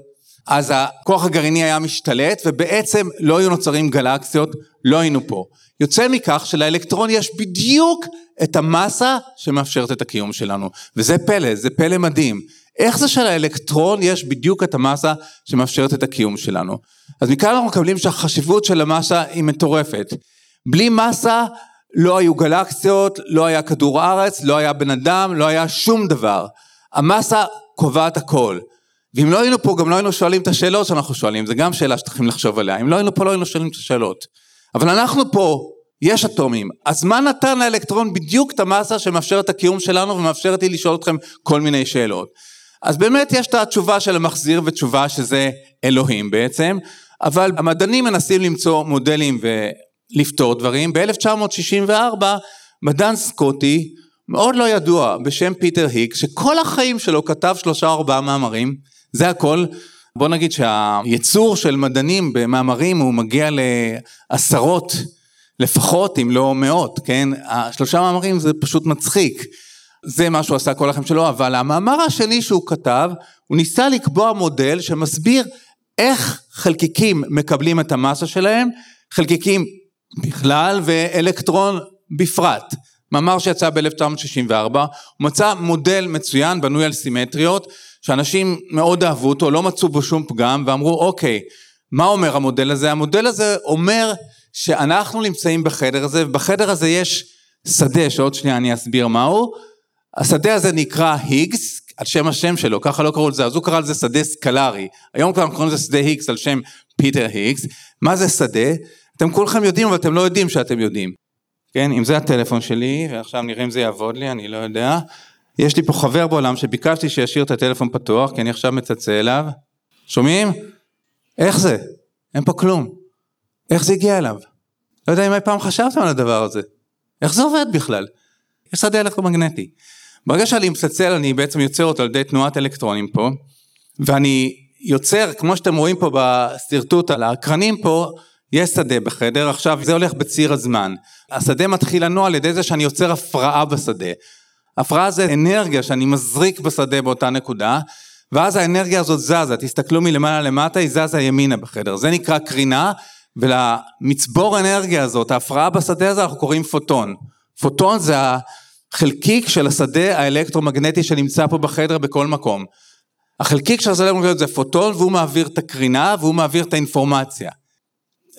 אז 0.48 0.74
הכוח 0.76 1.26
הגרעיני 1.26 1.64
היה 1.64 1.80
משתלט 1.80 2.42
ובעצם 2.46 3.08
לא 3.20 3.38
היו 3.38 3.50
נוצרים 3.50 3.90
גלקסיות, 3.90 4.50
לא 4.86 4.98
היינו 4.98 5.28
פה. 5.28 5.46
יוצא 5.80 6.08
מכך 6.08 6.44
שלאלקטרון 6.46 7.10
יש 7.10 7.32
בדיוק 7.38 8.06
את 8.44 8.56
המסה 8.56 9.18
שמאפשרת 9.38 9.92
את 9.92 10.02
הקיום 10.02 10.34
שלנו. 10.34 10.70
וזה 10.98 11.18
פלא, 11.18 11.56
זה 11.56 11.70
פלא 11.70 11.98
מדהים. 11.98 12.42
איך 12.80 12.98
זה 12.98 13.08
שלאלקטרון 13.08 14.00
יש 14.02 14.24
בדיוק 14.26 14.64
את 14.64 14.74
המסה 14.74 15.14
שמאפשרת 15.46 15.94
את 15.94 16.04
הקיום 16.04 16.38
שלנו? 16.38 16.78
אז 17.22 17.30
מכאן 17.30 17.50
אנחנו 17.50 17.68
מקבלים 17.68 17.98
שהחשיבות 17.98 18.64
של 18.66 18.82
המסה 18.82 19.22
היא 19.22 19.44
מטורפת. 19.44 20.14
בלי 20.66 20.90
מסה 20.90 21.46
לא 21.94 22.18
היו 22.18 22.36
גלקסיות, 22.36 23.20
לא 23.26 23.46
היה 23.46 23.62
כדור 23.62 24.02
הארץ, 24.02 24.44
לא 24.44 24.58
היה 24.58 24.74
בן 24.74 24.90
אדם, 24.90 25.34
לא 25.36 25.48
היה 25.48 25.68
שום 25.70 26.08
דבר. 26.08 26.48
המסה 26.94 27.44
קובעת 27.76 28.18
הכל. 28.18 28.60
ואם 29.16 29.32
לא 29.32 29.40
היינו 29.40 29.62
פה, 29.62 29.76
גם 29.80 29.90
לא 29.90 29.96
היינו 29.96 30.12
שואלים 30.12 30.42
את 30.42 30.48
השאלות 30.48 30.88
שאנחנו 30.88 31.14
שואלים, 31.14 31.46
זו 31.46 31.54
גם 31.56 31.74
שאלה 31.74 31.98
שצריכים 31.98 32.28
לחשוב 32.28 32.60
עליה. 32.60 32.82
אם 32.82 32.90
לא 32.90 32.96
היינו 32.96 33.14
פה, 33.14 33.26
לא 33.26 33.30
היינו 33.30 33.46
שואלים 33.46 33.70
את 33.70 33.76
השאלות. 33.76 34.26
אבל 34.76 34.90
אנחנו 34.90 35.32
פה, 35.32 35.60
יש 36.02 36.26
אטומים. 36.26 36.70
אז 36.86 37.04
מה 37.04 37.20
נתן 37.20 37.60
לאלקטרון 37.60 38.14
בדיוק 38.14 38.52
את 38.52 38.60
המסה 38.60 39.00
שמאפשרת 39.00 39.46
את 39.46 39.50
הקיום 39.50 39.80
שלנו 39.80 40.18
ומאפשרת 40.18 40.64
לי 40.64 40.70
לשאול 40.70 40.96
אתכם 40.96 41.16
כל 41.44 41.62
מיני 41.62 41.86
שאלות. 41.86 42.30
אז 42.84 42.98
באמת 42.98 43.34
יש 43.34 43.48
את 43.48 43.54
התשובה 43.54 44.00
של 44.00 44.16
המחזיר 44.16 44.62
ותשובה 44.66 45.10
שזה 45.10 45.50
אלוהים 45.84 46.32
בעצם, 46.32 46.78
אבל 47.22 47.52
המדענים 47.58 48.04
מנסים 48.04 48.42
למצוא 48.42 48.84
מודלים 48.84 49.40
ולפתור 50.16 50.56
דברים. 50.56 50.94
ב-1964 50.94 52.26
מדען 52.84 53.16
סקוטי 53.16 53.94
מאוד 54.28 54.56
לא 54.56 54.70
ידוע 54.70 55.18
בשם 55.26 55.54
פיטר 55.54 55.88
היק, 55.94 56.16
שכל 56.16 56.60
החיים 56.60 57.00
שלו 57.00 57.26
כתב 57.26 57.56
שלושה 57.60 57.88
ארבעה 57.88 58.22
מאמרים, 58.22 58.76
זה 59.14 59.30
הכל. 59.30 59.66
בוא 60.16 60.28
נגיד 60.28 60.52
שהייצור 60.52 61.56
של 61.56 61.76
מדענים 61.76 62.34
במאמרים 62.34 63.00
הוא 63.00 63.14
מגיע 63.14 63.50
לעשרות 64.32 64.96
לפחות 65.60 66.20
אם 66.20 66.32
לא 66.32 66.56
מאות, 66.56 67.00
כן? 67.06 67.30
השלושה 67.46 68.02
מאמרים 68.02 68.40
זה 68.40 68.52
פשוט 68.62 68.86
מצחיק. 68.86 69.44
זה 70.06 70.30
מה 70.30 70.44
שהוא 70.44 70.56
עשה 70.56 70.74
כל 70.74 70.90
החיים 70.90 71.06
שלו, 71.06 71.30
אבל 71.30 71.56
המאמר 71.56 72.02
השני 72.02 72.42
שהוא 72.42 72.68
כתב, 72.68 73.12
הוא 73.48 73.58
ניסה 73.58 73.90
לקבוע 73.90 74.34
מודל 74.34 74.82
שמסביר 74.82 75.46
איך 75.98 76.42
חלקיקים 76.52 77.24
מקבלים 77.30 77.80
את 77.80 77.92
המסה 77.92 78.28
שלהם, 78.28 78.70
חלקיקים 79.12 79.66
בכלל 80.24 80.82
ואלקטרון 80.84 81.80
בפרט. 82.18 82.74
מאמר 83.12 83.40
שיצא 83.40 83.70
ב-1964, 83.70 84.78
הוא 84.78 84.88
מצא 85.20 85.54
מודל 85.54 86.08
מצוין 86.08 86.62
בנוי 86.62 86.86
על 86.86 86.94
סימטריות, 86.94 87.68
שאנשים 88.06 88.60
מאוד 88.72 89.04
אהבו 89.04 89.30
אותו, 89.30 89.52
לא 89.52 89.64
מצאו 89.64 89.90
בו 89.90 90.02
שום 90.02 90.24
פגם, 90.28 90.64
ואמרו 90.68 91.06
אוקיי, 91.06 91.40
מה 91.92 92.06
אומר 92.06 92.36
המודל 92.36 92.72
הזה? 92.72 92.92
המודל 92.92 93.28
הזה 93.28 93.56
אומר 93.66 94.14
שאנחנו 94.54 95.22
נמצאים 95.22 95.64
בחדר 95.64 96.04
הזה, 96.04 96.28
ובחדר 96.28 96.70
הזה 96.70 96.90
יש 96.90 97.26
שדה, 97.68 98.10
שעוד 98.10 98.34
שנייה 98.34 98.58
אני 98.58 98.74
אסביר 98.74 99.08
מהו, 99.08 99.52
השדה 100.18 100.54
הזה 100.54 100.72
נקרא 100.72 101.18
היגס, 101.24 101.82
על 101.98 102.06
שם 102.06 102.28
השם 102.28 102.58
שלו, 102.58 102.82
ככה 102.82 103.04
לא 103.04 103.12
קראו 103.12 103.30
לזה, 103.30 103.46
אז 103.46 103.56
הוא 103.56 103.64
קרא 103.64 103.80
לזה 103.80 103.94
שדה 103.94 104.24
סקלרי, 104.24 104.88
היום 105.14 105.34
כבר 105.34 105.48
קוראים 105.50 105.68
לזה 105.68 105.78
שדה 105.78 105.98
היגס 105.98 106.30
על 106.30 106.38
שם 106.38 106.60
פיטר 106.98 107.28
היגס, 107.34 107.66
מה 108.02 108.16
זה 108.16 108.30
שדה? 108.30 108.74
אתם 109.18 109.32
כולכם 109.32 109.64
יודעים 109.64 109.88
אבל 109.88 109.96
אתם 109.96 110.14
לא 110.14 110.22
יודעים 110.22 110.50
שאתם 110.50 110.80
יודעים, 110.80 111.14
כן, 111.74 111.92
אם 111.92 112.04
זה 112.04 112.18
הטלפון 112.18 112.62
שלי, 112.62 113.08
ועכשיו 113.12 113.42
נראה 113.42 113.64
אם 113.64 113.70
זה 113.70 113.80
יעבוד 113.80 114.18
לי, 114.18 114.32
אני 114.32 114.48
לא 114.48 114.58
יודע, 114.58 115.00
יש 115.60 115.78
לי 115.78 115.84
פה 115.84 115.94
חבר 115.94 116.28
בעולם 116.28 116.56
שביקשתי 116.56 117.10
שישאיר 117.10 117.44
את 117.44 117.52
הטלפון 117.52 117.90
פתוח, 117.90 118.32
כי 118.36 118.42
אני 118.42 118.50
עכשיו 118.50 118.72
מצלצל 118.72 119.12
אליו, 119.12 119.46
שומעים? 120.08 120.52
איך 121.38 121.60
זה? 121.60 121.78
אין 122.36 122.44
פה 122.44 122.54
כלום. 122.54 122.90
איך 123.70 123.84
זה 123.84 123.94
הגיע 123.94 124.18
אליו? 124.18 124.36
לא 125.08 125.14
יודע 125.14 125.28
אם 125.28 125.34
אי 125.34 125.40
פעם 125.40 125.60
חשבתם 125.60 126.02
על 126.02 126.08
הדבר 126.08 126.44
הזה. 126.44 126.62
איך 127.22 127.34
זה 127.34 127.44
עובד 127.44 127.66
בכלל? 127.74 128.08
יש 128.74 128.80
שדה 128.80 129.02
אלקטרומגנטי. 129.02 129.70
ברגע 130.28 130.46
שאני 130.46 130.70
מצלצל 130.70 131.12
אני 131.12 131.34
בעצם 131.34 131.60
יוצר 131.60 131.86
אותו 131.86 132.04
על 132.04 132.10
ידי 132.10 132.24
תנועת 132.24 132.58
אלקטרונים 132.58 133.08
פה, 133.08 133.30
ואני 134.00 134.56
יוצר, 134.86 135.32
כמו 135.38 135.58
שאתם 135.58 135.76
רואים 135.76 135.96
פה 135.96 136.12
בשרטוט 136.14 137.12
על 137.12 137.24
הקרנים 137.24 137.82
פה, 137.82 138.12
יש 138.52 138.70
שדה 138.70 139.00
בחדר, 139.00 139.50
עכשיו 139.50 139.80
זה 139.84 139.94
הולך 139.94 140.14
בציר 140.14 140.54
הזמן. 140.54 140.96
השדה 141.32 141.68
מתחיל 141.68 142.06
לנוע 142.06 142.28
על 142.28 142.36
ידי 142.36 142.54
זה 142.54 142.64
שאני 142.64 142.84
יוצר 142.84 143.12
הפרעה 143.12 143.66
בשדה. 143.66 144.12
הפרעה 144.78 145.12
זה 145.12 145.34
אנרגיה 145.34 145.84
שאני 145.84 146.06
מזריק 146.06 146.60
בשדה 146.60 147.02
באותה 147.02 147.30
נקודה, 147.30 147.80
ואז 148.32 148.56
האנרגיה 148.56 149.00
הזאת 149.00 149.20
זזה, 149.20 149.58
תסתכלו 149.60 150.02
מלמעלה 150.02 150.42
למטה, 150.42 150.80
היא 150.80 150.90
זזה 150.90 151.22
ימינה 151.22 151.58
בחדר. 151.58 151.96
זה 151.96 152.12
נקרא 152.12 152.40
קרינה, 152.40 152.92
ולמצבור 153.36 154.58
האנרגיה 154.58 155.04
הזאת, 155.04 155.32
ההפרעה 155.32 155.70
בשדה 155.70 156.10
הזה, 156.10 156.24
אנחנו 156.24 156.38
קוראים 156.38 156.64
פוטון. 156.64 157.16
פוטון 157.60 158.00
זה 158.00 158.16
החלקיק 158.94 159.50
של 159.50 159.68
השדה 159.68 160.20
האלקטרומגנטי 160.20 161.04
שנמצא 161.04 161.48
פה 161.48 161.58
בחדר 161.58 161.98
בכל 161.98 162.28
מקום. 162.28 162.66
החלקיק 163.40 163.82
של 163.82 163.92
השדה 163.92 164.04
האלקטרומגנטי 164.04 164.40
זה 164.40 164.54
פוטון, 164.54 164.94
והוא 164.94 165.12
מעביר 165.12 165.48
את 165.48 165.58
הקרינה, 165.58 166.16
והוא 166.20 166.36
מעביר 166.36 166.64
את 166.64 166.74
האינפורמציה. 166.74 167.52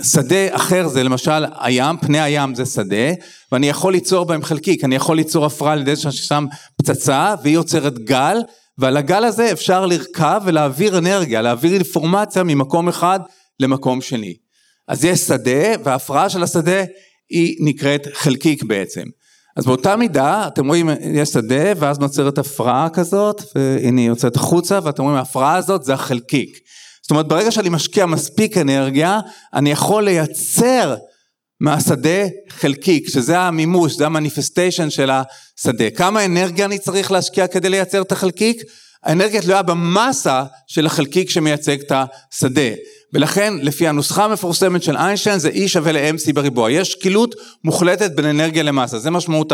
שדה 0.02 0.56
אחר 0.56 0.88
זה 0.88 1.02
למשל 1.02 1.44
הים, 1.60 1.96
פני 2.00 2.20
הים 2.20 2.54
זה 2.54 2.66
שדה, 2.66 3.12
ואני 3.52 3.68
יכול 3.68 3.92
ליצור 3.92 4.24
בהם 4.24 4.42
חלקיק, 4.42 4.84
אני 4.84 4.94
יכול 4.94 5.16
ליצור 5.16 5.46
הפרעה 5.46 5.72
על 5.72 5.80
ידי 5.80 5.96
שאני 5.96 6.12
שם 6.12 6.46
פצצה, 6.76 7.34
והיא 7.42 7.54
יוצרת 7.54 7.98
גל, 7.98 8.38
ועל 8.78 8.96
הגל 8.96 9.24
הזה 9.24 9.52
אפשר 9.52 9.86
לרכב 9.86 10.40
ולהעביר 10.44 10.98
אנרגיה, 10.98 11.42
להעביר 11.42 11.74
אינפורמציה 11.74 12.42
ממקום 12.42 12.88
אחד 12.88 13.20
למקום 13.60 14.00
שני. 14.00 14.34
אז 14.88 15.04
יש 15.04 15.20
שדה, 15.20 15.82
וההפרעה 15.84 16.28
של 16.28 16.42
השדה 16.42 16.84
היא 17.30 17.56
נקראת 17.60 18.06
חלקיק 18.14 18.62
בעצם. 18.62 19.02
אז 19.56 19.66
באותה 19.66 19.96
מידה, 19.96 20.46
אתם 20.46 20.68
רואים, 20.68 20.90
יש 21.00 21.28
שדה, 21.28 21.72
ואז 21.76 21.98
נוצרת 21.98 22.38
הפרעה 22.38 22.88
כזאת, 22.92 23.42
והנה 23.54 24.00
היא 24.00 24.08
יוצאת 24.08 24.36
החוצה, 24.36 24.78
ואתם 24.82 25.02
רואים, 25.02 25.16
ההפרעה 25.16 25.56
הזאת 25.56 25.84
זה 25.84 25.94
החלקיק. 25.94 26.58
זאת 27.04 27.10
אומרת, 27.10 27.28
ברגע 27.28 27.50
שאני 27.50 27.68
משקיע 27.68 28.06
מספיק 28.06 28.58
אנרגיה, 28.58 29.20
אני 29.54 29.70
יכול 29.70 30.04
לייצר 30.04 30.96
מהשדה 31.60 32.26
חלקיק, 32.48 33.08
שזה 33.08 33.38
המימוש, 33.38 33.92
זה 33.96 34.06
המניפסטיישן 34.06 34.90
של 34.90 35.10
השדה. 35.10 35.90
כמה 35.90 36.24
אנרגיה 36.24 36.64
אני 36.64 36.78
צריך 36.78 37.12
להשקיע 37.12 37.46
כדי 37.46 37.68
לייצר 37.68 38.02
את 38.02 38.12
החלקיק? 38.12 38.62
האנרגיה 39.02 39.42
תלויה 39.42 39.62
במסה 39.62 40.44
של 40.66 40.86
החלקיק 40.86 41.30
שמייצג 41.30 41.80
את 41.80 41.92
השדה. 41.92 42.70
ולכן 43.12 43.54
לפי 43.62 43.88
הנוסחה 43.88 44.24
המפורסמת 44.24 44.82
של 44.82 44.96
איינשטיין 44.96 45.38
זה 45.38 45.50
E 45.50 45.68
שווה 45.68 45.92
ל-MC 45.92 46.32
בריבוע. 46.34 46.70
יש 46.70 46.92
שקילות 46.92 47.34
מוחלטת 47.64 48.10
בין 48.10 48.24
אנרגיה 48.24 48.62
למסה, 48.62 48.98
זה 48.98 49.10
משמעות 49.10 49.52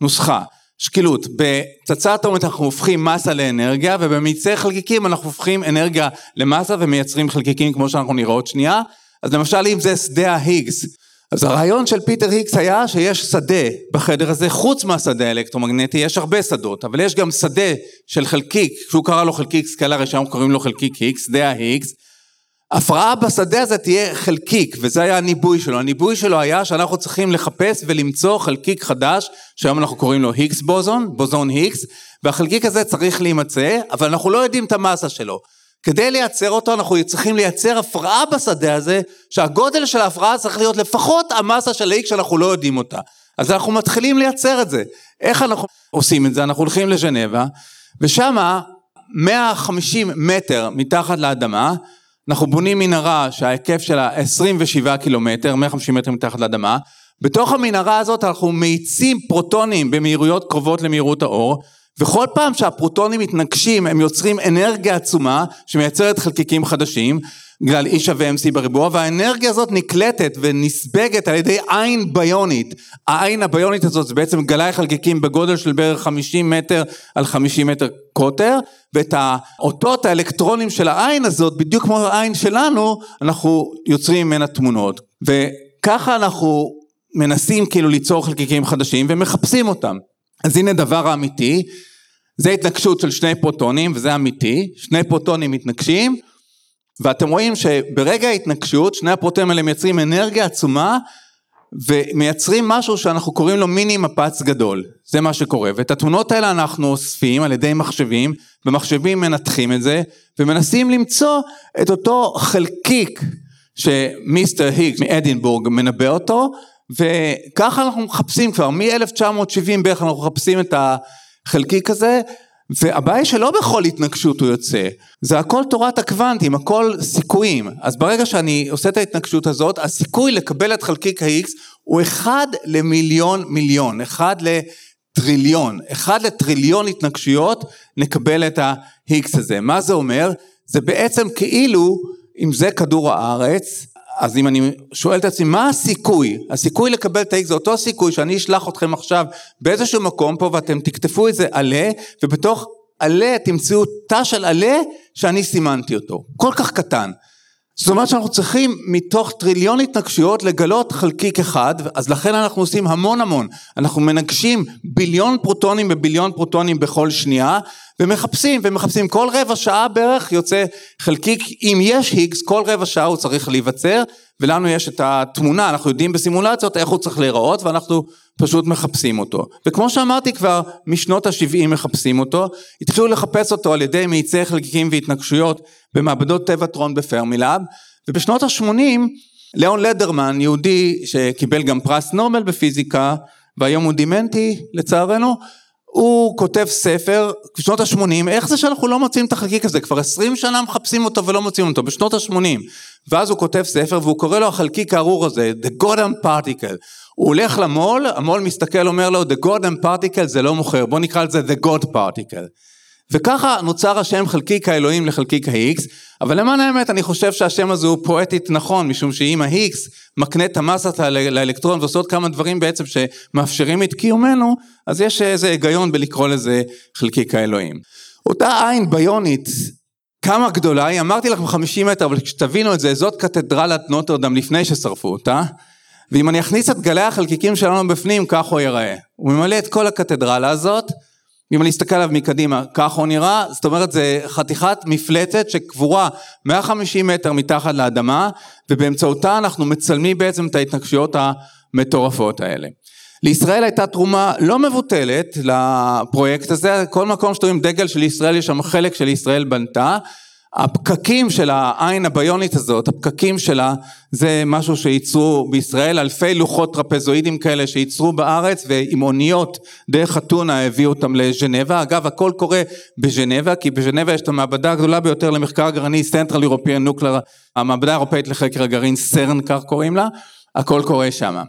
הנוסחה. 0.00 0.42
שקילות, 0.78 1.26
בפצצה 1.36 2.14
אטומית 2.14 2.44
אנחנו 2.44 2.64
הופכים 2.64 3.04
מסה 3.04 3.34
לאנרגיה 3.34 3.96
ובמאיצי 4.00 4.56
חלקיקים 4.56 5.06
אנחנו 5.06 5.24
הופכים 5.24 5.64
אנרגיה 5.64 6.08
למסה 6.36 6.76
ומייצרים 6.78 7.30
חלקיקים 7.30 7.72
כמו 7.72 7.88
שאנחנו 7.88 8.12
נראה 8.14 8.32
עוד 8.32 8.46
שנייה. 8.46 8.82
אז 9.22 9.32
למשל 9.32 9.66
אם 9.66 9.80
זה 9.80 9.96
שדה 9.96 10.32
ההיגס, 10.32 10.84
אז 11.32 11.44
הרעיון 11.44 11.86
של 11.86 12.00
פיטר 12.00 12.30
היגס 12.30 12.54
היה 12.54 12.88
שיש 12.88 13.22
שדה 13.22 13.68
בחדר 13.92 14.30
הזה, 14.30 14.50
חוץ 14.50 14.84
מהשדה 14.84 15.28
האלקטרומגנטי, 15.28 15.98
יש 15.98 16.18
הרבה 16.18 16.42
שדות, 16.42 16.84
אבל 16.84 17.00
יש 17.00 17.14
גם 17.14 17.30
שדה 17.30 17.74
של 18.06 18.26
חלקיק, 18.26 18.72
שהוא 18.90 19.04
קרא 19.04 19.24
לו 19.24 19.32
חלקיק 19.32 19.66
סקלרי, 19.66 20.06
שם 20.06 20.24
קוראים 20.30 20.50
לו 20.50 20.60
חלקיק 20.60 20.96
היגס, 20.96 21.26
שדה 21.26 21.48
ההיגס, 21.48 21.92
הפרעה 22.72 23.14
בשדה 23.14 23.62
הזה 23.62 23.78
תהיה 23.78 24.14
חלקיק, 24.14 24.76
וזה 24.80 25.02
היה 25.02 25.16
הניבוי 25.16 25.60
שלו. 25.60 25.78
הניבוי 25.78 26.16
שלו 26.16 26.40
היה 26.40 26.64
שאנחנו 26.64 26.96
צריכים 26.96 27.32
לחפש 27.32 27.84
ולמצוא 27.86 28.38
חלקיק 28.38 28.84
חדש, 28.84 29.30
שהיום 29.56 29.78
אנחנו 29.78 29.96
קוראים 29.96 30.22
לו 30.22 30.32
היגס 30.32 30.62
בוזון, 30.62 31.16
בוזון 31.16 31.48
היגס, 31.48 31.84
והחלקיק 32.22 32.64
הזה 32.64 32.84
צריך 32.84 33.22
להימצא, 33.22 33.78
אבל 33.92 34.08
אנחנו 34.08 34.30
לא 34.30 34.38
יודעים 34.38 34.64
את 34.64 34.72
המסה 34.72 35.08
שלו. 35.08 35.40
כדי 35.82 36.10
לייצר 36.10 36.50
אותו 36.50 36.74
אנחנו 36.74 36.96
צריכים 37.06 37.36
לייצר 37.36 37.78
הפרעה 37.78 38.24
בשדה 38.32 38.74
הזה, 38.74 39.00
שהגודל 39.30 39.86
של 39.86 39.98
ההפרעה 39.98 40.38
צריך 40.38 40.58
להיות 40.58 40.76
לפחות 40.76 41.32
המסה 41.32 41.74
של 41.74 41.92
ה-X 41.92 42.06
שאנחנו 42.06 42.38
לא 42.38 42.46
יודעים 42.46 42.76
אותה. 42.76 43.00
אז 43.38 43.50
אנחנו 43.50 43.72
מתחילים 43.72 44.18
לייצר 44.18 44.62
את 44.62 44.70
זה. 44.70 44.82
איך 45.20 45.42
אנחנו 45.42 45.66
עושים 45.90 46.26
את 46.26 46.34
זה? 46.34 46.42
אנחנו 46.42 46.62
הולכים 46.62 46.88
לז'נבה, 46.88 47.44
ושמה 48.00 48.60
150 49.14 50.10
מטר 50.16 50.70
מתחת 50.70 51.18
לאדמה, 51.18 51.74
אנחנו 52.28 52.46
בונים 52.46 52.78
מנהרה 52.78 53.32
שההיקף 53.32 53.78
שלה 53.78 54.08
27 54.08 54.96
קילומטר, 54.96 55.54
150 55.54 55.94
מטר 55.94 56.10
מתחת 56.10 56.40
לאדמה, 56.40 56.78
בתוך 57.22 57.52
המנהרה 57.52 57.98
הזאת 57.98 58.24
אנחנו 58.24 58.52
מאיצים 58.52 59.20
פרוטונים 59.28 59.90
במהירויות 59.90 60.50
קרובות 60.50 60.82
למהירות 60.82 61.22
האור, 61.22 61.62
וכל 62.00 62.26
פעם 62.34 62.54
שהפרוטונים 62.54 63.20
מתנגשים 63.20 63.86
הם 63.86 64.00
יוצרים 64.00 64.40
אנרגיה 64.40 64.96
עצומה 64.96 65.44
שמייצרת 65.66 66.18
חלקיקים 66.18 66.64
חדשים, 66.64 67.20
בגלל 67.60 67.86
E 67.86 67.98
שווה 67.98 68.30
MC 68.30 68.52
בריבוע, 68.52 68.88
והאנרגיה 68.92 69.50
הזאת 69.50 69.72
נקלטת 69.72 70.32
ונספגת 70.40 71.28
על 71.28 71.34
ידי 71.34 71.58
עין 71.68 72.12
ביונית. 72.12 72.74
העין 73.08 73.42
הביונית 73.42 73.84
הזאת 73.84 74.06
זה 74.06 74.14
בעצם 74.14 74.42
גלאי 74.42 74.72
חלקיקים 74.72 75.20
בגודל 75.20 75.56
של 75.56 75.72
בערך 75.72 76.00
50 76.00 76.50
מטר 76.50 76.82
על 77.14 77.24
50 77.24 77.66
מטר 77.66 77.88
קוטר, 78.12 78.58
ואת 78.94 79.14
האותות 79.16 80.06
האלקטרונים 80.06 80.70
של 80.70 80.88
העין 80.88 81.24
הזאת, 81.24 81.56
בדיוק 81.56 81.82
כמו 81.82 81.98
העין 81.98 82.34
שלנו, 82.34 82.98
אנחנו 83.22 83.72
יוצרים 83.88 84.26
ממנה 84.26 84.46
תמונות. 84.46 85.00
וככה 85.26 86.16
אנחנו 86.16 86.70
מנסים 87.14 87.66
כאילו 87.66 87.88
ליצור 87.88 88.26
חלקיקים 88.26 88.64
חדשים 88.64 89.06
ומחפשים 89.08 89.68
אותם. 89.68 89.96
אז 90.44 90.56
הנה 90.56 90.72
דבר 90.72 91.08
האמיתי, 91.08 91.62
זה 92.36 92.50
התנגשות 92.50 93.00
של 93.00 93.10
שני 93.10 93.34
פרוטונים 93.34 93.92
וזה 93.94 94.14
אמיתי, 94.14 94.72
שני 94.76 95.04
פרוטונים 95.04 95.50
מתנגשים 95.50 96.16
ואתם 97.00 97.28
רואים 97.28 97.56
שברגע 97.56 98.28
ההתנגשות 98.28 98.94
שני 98.94 99.10
הפרוטונים 99.10 99.50
האלה 99.50 99.62
מייצרים 99.62 99.98
אנרגיה 99.98 100.44
עצומה 100.44 100.98
ומייצרים 101.88 102.68
משהו 102.68 102.98
שאנחנו 102.98 103.32
קוראים 103.32 103.58
לו 103.58 103.66
מיני 103.66 103.96
מפץ 103.96 104.42
גדול, 104.42 104.84
זה 105.10 105.20
מה 105.20 105.32
שקורה. 105.32 105.70
ואת 105.76 105.90
התמונות 105.90 106.32
האלה 106.32 106.50
אנחנו 106.50 106.86
אוספים 106.86 107.42
על 107.42 107.52
ידי 107.52 107.74
מחשבים 107.74 108.34
ומחשבים 108.66 109.20
מנתחים 109.20 109.72
את 109.72 109.82
זה 109.82 110.02
ומנסים 110.38 110.90
למצוא 110.90 111.40
את 111.82 111.90
אותו 111.90 112.32
חלקיק 112.36 113.20
שמיסטר 113.74 114.70
היגס 114.76 115.00
מאדינבורג 115.00 115.68
מנבא 115.68 116.08
אותו 116.08 116.50
וככה 116.90 117.82
אנחנו 117.82 118.02
מחפשים 118.02 118.52
כבר 118.52 118.70
מ-1970 118.70 119.82
בערך 119.82 120.02
אנחנו 120.02 120.22
מחפשים 120.22 120.60
את 120.60 120.74
החלקיק 121.46 121.90
הזה 121.90 122.20
והבעיה 122.82 123.24
שלא 123.24 123.50
בכל 123.50 123.84
התנגשות 123.84 124.40
הוא 124.40 124.48
יוצא, 124.48 124.88
זה 125.20 125.38
הכל 125.38 125.62
תורת 125.70 125.98
הקוונטים, 125.98 126.54
הכל 126.54 126.94
סיכויים. 127.00 127.70
אז 127.82 127.96
ברגע 127.96 128.26
שאני 128.26 128.68
עושה 128.68 128.88
את 128.88 128.96
ההתנגשות 128.96 129.46
הזאת, 129.46 129.78
הסיכוי 129.78 130.32
לקבל 130.32 130.74
את 130.74 130.82
חלקיק 130.82 131.22
ה-X 131.22 131.48
הוא 131.82 132.02
אחד 132.02 132.46
למיליון 132.64 133.44
מיליון, 133.48 134.00
אחד 134.00 134.36
לטריליון, 134.40 135.78
אחד 135.92 136.22
לטריליון 136.22 136.88
התנגשויות 136.88 137.64
נקבל 137.96 138.46
את 138.46 138.58
ה-X 138.58 139.38
הזה. 139.38 139.60
מה 139.60 139.80
זה 139.80 139.92
אומר? 139.92 140.30
זה 140.66 140.80
בעצם 140.80 141.28
כאילו 141.36 141.98
אם 142.38 142.52
זה 142.52 142.70
כדור 142.70 143.12
הארץ, 143.12 143.86
אז 144.18 144.36
אם 144.36 144.46
אני 144.48 144.70
שואל 144.92 145.18
את 145.18 145.24
עצמי 145.24 145.46
מה 145.46 145.68
הסיכוי, 145.68 146.38
הסיכוי 146.50 146.90
לקבל 146.90 147.20
את 147.20 147.32
ה-X 147.32 147.44
זה 147.46 147.54
אותו 147.54 147.78
סיכוי 147.78 148.12
שאני 148.12 148.36
אשלח 148.36 148.68
אתכם 148.68 148.94
עכשיו 148.94 149.26
באיזשהו 149.60 150.00
מקום 150.00 150.36
פה 150.36 150.50
ואתם 150.52 150.80
תכתפו 150.80 151.26
איזה 151.26 151.46
עלה 151.50 151.90
ובתוך 152.24 152.66
עלה 152.98 153.36
תמצאו 153.44 153.84
תא 154.08 154.24
של 154.24 154.44
עלה 154.44 154.76
שאני 155.14 155.44
סימנתי 155.44 155.94
אותו, 155.94 156.24
כל 156.36 156.52
כך 156.56 156.70
קטן. 156.72 157.10
זאת 157.80 157.88
אומרת 157.88 158.08
שאנחנו 158.08 158.28
צריכים 158.28 158.78
מתוך 158.86 159.32
טריליון 159.38 159.80
התנגשויות 159.80 160.42
לגלות 160.42 160.92
חלקיק 160.92 161.40
אחד, 161.40 161.74
אז 161.94 162.08
לכן 162.08 162.34
אנחנו 162.34 162.62
עושים 162.62 162.86
המון 162.86 163.20
המון. 163.20 163.48
אנחנו 163.76 164.00
מנגשים 164.00 164.64
ביליון 164.84 165.36
פרוטונים 165.42 165.88
בביליון 165.88 166.32
פרוטונים 166.32 166.78
בכל 166.78 167.10
שנייה, 167.10 167.58
ומחפשים 168.00 168.60
ומחפשים. 168.64 169.08
כל 169.08 169.28
רבע 169.32 169.56
שעה 169.56 169.88
בערך 169.88 170.32
יוצא 170.32 170.64
חלקיק, 171.02 171.42
אם 171.62 171.78
יש 171.82 172.12
היגס, 172.12 172.42
כל 172.42 172.62
רבע 172.66 172.86
שעה 172.86 173.04
הוא 173.04 173.16
צריך 173.16 173.48
להיווצר, 173.48 174.02
ולנו 174.40 174.68
יש 174.68 174.88
את 174.88 175.00
התמונה, 175.04 175.70
אנחנו 175.70 175.90
יודעים 175.90 176.12
בסימולציות 176.12 176.76
איך 176.76 176.88
הוא 176.88 176.98
צריך 176.98 177.18
להיראות, 177.18 177.62
ואנחנו 177.62 178.06
פשוט 178.38 178.66
מחפשים 178.66 179.18
אותו. 179.18 179.46
וכמו 179.66 179.90
שאמרתי 179.90 180.32
כבר, 180.32 180.62
משנות 180.86 181.26
ה-70 181.26 181.66
מחפשים 181.66 182.18
אותו, 182.18 182.48
התחילו 182.82 183.06
לחפש 183.06 183.52
אותו 183.52 183.72
על 183.72 183.82
ידי 183.82 184.06
מאיצי 184.06 184.44
חלקיקים 184.44 184.88
והתנגשויות 184.92 185.60
במעבדות 185.94 186.46
טבטרון 186.46 186.94
בפרמילאב, 186.94 187.60
ובשנות 188.08 188.42
ה-80 188.42 189.00
ליאון 189.54 189.80
לדרמן, 189.80 190.40
יהודי 190.40 191.06
שקיבל 191.06 191.62
גם 191.62 191.80
פרס 191.80 192.12
נובל 192.12 192.42
בפיזיקה, 192.42 193.14
והיום 193.58 193.84
הוא 193.84 193.92
דימנטי 193.92 194.60
לצערנו, 194.74 195.36
הוא 195.92 196.36
כותב 196.36 196.64
ספר 196.68 197.32
בשנות 197.58 197.80
ה-80, 197.80 198.28
איך 198.28 198.48
זה 198.48 198.56
שאנחנו 198.56 198.88
לא 198.88 198.98
מוצאים 198.98 199.26
את 199.26 199.32
החלקיק 199.32 199.64
הזה, 199.64 199.80
כבר 199.80 199.98
20 199.98 200.36
שנה 200.36 200.62
מחפשים 200.62 201.04
אותו 201.04 201.26
ולא 201.26 201.42
מוצאים 201.42 201.66
אותו, 201.66 201.82
בשנות 201.82 202.14
ה-80. 202.14 202.60
ואז 203.10 203.30
הוא 203.30 203.38
כותב 203.38 203.62
ספר 203.62 204.00
והוא 204.02 204.18
קורא 204.18 204.38
לו 204.38 204.46
החלקיק 204.46 204.94
הארור 204.94 205.26
הזה, 205.26 205.52
The 205.62 205.84
Goddam 205.84 206.24
Particle. 206.24 206.76
הוא 207.14 207.26
הולך 207.26 207.58
למו"ל, 207.58 208.06
המו"ל 208.06 208.40
מסתכל 208.40 208.88
אומר 208.88 209.10
לו, 209.10 209.22
The 209.22 209.46
Goddam 209.46 209.84
Particle 209.84 210.26
זה 210.26 210.42
לא 210.42 210.54
מוכר, 210.54 210.86
בוא 210.86 211.00
נקרא 211.00 211.24
לזה 211.24 211.40
The 211.40 211.66
God 211.66 211.84
Particle. 211.84 212.48
וככה 213.12 213.58
נוצר 213.62 213.98
השם 213.98 214.26
חלקיק 214.26 214.68
האלוהים 214.68 215.06
לחלקיק 215.06 215.48
ה-X, 215.48 215.82
אבל 216.20 216.40
למען 216.40 216.60
האמת 216.60 216.90
אני 216.90 217.02
חושב 217.02 217.32
שהשם 217.32 217.70
הזה 217.70 217.86
הוא 217.86 217.98
פואטית 218.04 218.50
נכון, 218.50 218.88
משום 218.88 219.12
שאם 219.12 219.42
ה-X 219.42 219.76
מקנה 220.16 220.44
את 220.44 220.56
המסה 220.56 221.10
לאלקטרון 221.10 221.78
ועושה 221.78 221.98
עוד 221.98 222.06
כמה 222.06 222.28
דברים 222.28 222.60
בעצם 222.60 222.84
שמאפשרים 222.86 223.82
את 223.82 223.94
קיומנו, 223.94 224.56
אז 224.86 225.00
יש 225.00 225.22
איזה 225.22 225.50
היגיון 225.50 225.92
בלקרוא 225.92 226.28
לזה 226.28 226.62
חלקיק 226.96 227.34
האלוהים. 227.34 227.76
אותה 228.26 228.68
עין 228.68 228.90
ביונית, 228.90 229.48
כמה 230.22 230.50
גדולה 230.50 230.86
היא, 230.86 231.00
אמרתי 231.00 231.28
לכם 231.28 231.46
50 231.46 231.86
מטר, 231.86 232.04
אבל 232.04 232.20
כשתבינו 232.20 232.74
את 232.74 232.80
זה, 232.80 232.94
זאת 232.94 233.20
קתדרלת 233.20 233.90
נוטרדם 233.90 234.36
לפני 234.36 234.64
ששרפו 234.64 235.08
אותה, 235.08 235.42
ואם 236.12 236.28
אני 236.28 236.40
אכניס 236.40 236.70
את 236.70 236.80
גלי 236.80 237.00
החלקיקים 237.00 237.56
שלנו 237.56 237.88
בפנים, 237.88 238.26
כך 238.26 238.46
הוא 238.46 238.60
ייראה. 238.60 238.96
הוא 239.16 239.32
ממלא 239.32 239.58
את 239.58 239.68
כל 239.68 239.86
הקתדרלה 239.86 240.50
הזאת, 240.50 240.84
אם 241.52 241.62
אני 241.62 241.70
אסתכל 241.70 241.94
עליו 241.94 242.08
מקדימה, 242.12 242.64
כך 242.74 242.92
הוא 242.92 243.06
נראה, 243.06 243.46
זאת 243.50 243.64
אומרת 243.64 243.92
זה 243.92 244.20
חתיכת 244.26 244.78
מפלטת 244.86 245.50
שקבורה 245.50 246.08
150 246.44 247.06
מטר 247.06 247.32
מתחת 247.32 247.74
לאדמה, 247.74 248.30
ובאמצעותה 248.70 249.38
אנחנו 249.38 249.64
מצלמים 249.64 250.18
בעצם 250.18 250.46
את 250.46 250.54
ההתנגשויות 250.54 251.16
המטורפות 251.74 252.40
האלה. 252.40 252.68
לישראל 253.22 253.64
הייתה 253.64 253.86
תרומה 253.86 254.34
לא 254.38 254.58
מבוטלת 254.58 255.26
לפרויקט 255.44 256.50
הזה, 256.50 256.84
כל 256.90 257.06
מקום 257.06 257.34
שאתם 257.34 257.46
רואים 257.46 257.60
דגל 257.60 257.86
של 257.86 258.02
ישראל 258.02 258.36
יש 258.36 258.46
שם 258.46 258.62
חלק 258.62 258.94
של 258.94 259.08
ישראל 259.08 259.44
בנתה, 259.44 259.98
הפקקים 260.54 261.30
של 261.30 261.50
העין 261.50 262.06
הביונית 262.06 262.54
הזאת, 262.54 262.88
הפקקים 262.88 263.38
שלה, 263.38 263.74
זה 264.10 264.42
משהו 264.46 264.76
שייצרו 264.76 265.48
בישראל, 265.50 265.98
אלפי 265.98 266.34
לוחות 266.34 266.74
טרפזואידים 266.74 267.38
כאלה 267.38 267.66
שייצרו 267.66 268.12
בארץ 268.12 268.64
ועם 268.68 269.02
אוניות 269.02 269.58
דרך 269.90 270.16
אתונה 270.16 270.66
הביאו 270.66 270.90
אותם 270.90 271.16
לז'נבה, 271.16 271.82
אגב 271.82 272.06
הכל 272.06 272.32
קורה 272.36 272.62
בז'נבה, 272.98 273.54
כי 273.54 273.70
בז'נבה 273.70 274.14
יש 274.14 274.20
את 274.20 274.28
המעבדה 274.28 274.72
הגדולה 274.72 275.00
ביותר 275.00 275.30
למחקר 275.30 275.70
גרעיני, 275.70 276.02
Central 276.12 276.42
European 276.42 276.88
Nuclear, 276.88 277.20
המעבדה 277.56 277.92
האירופאית 277.92 278.28
לחקר 278.28 278.62
הגרעין, 278.62 278.96
סרן 278.96 279.40
כך 279.40 279.64
קוראים 279.64 279.96
לה, 279.96 280.08
הכל 280.54 280.82
קורה 280.86 281.10
שם. 281.10 281.42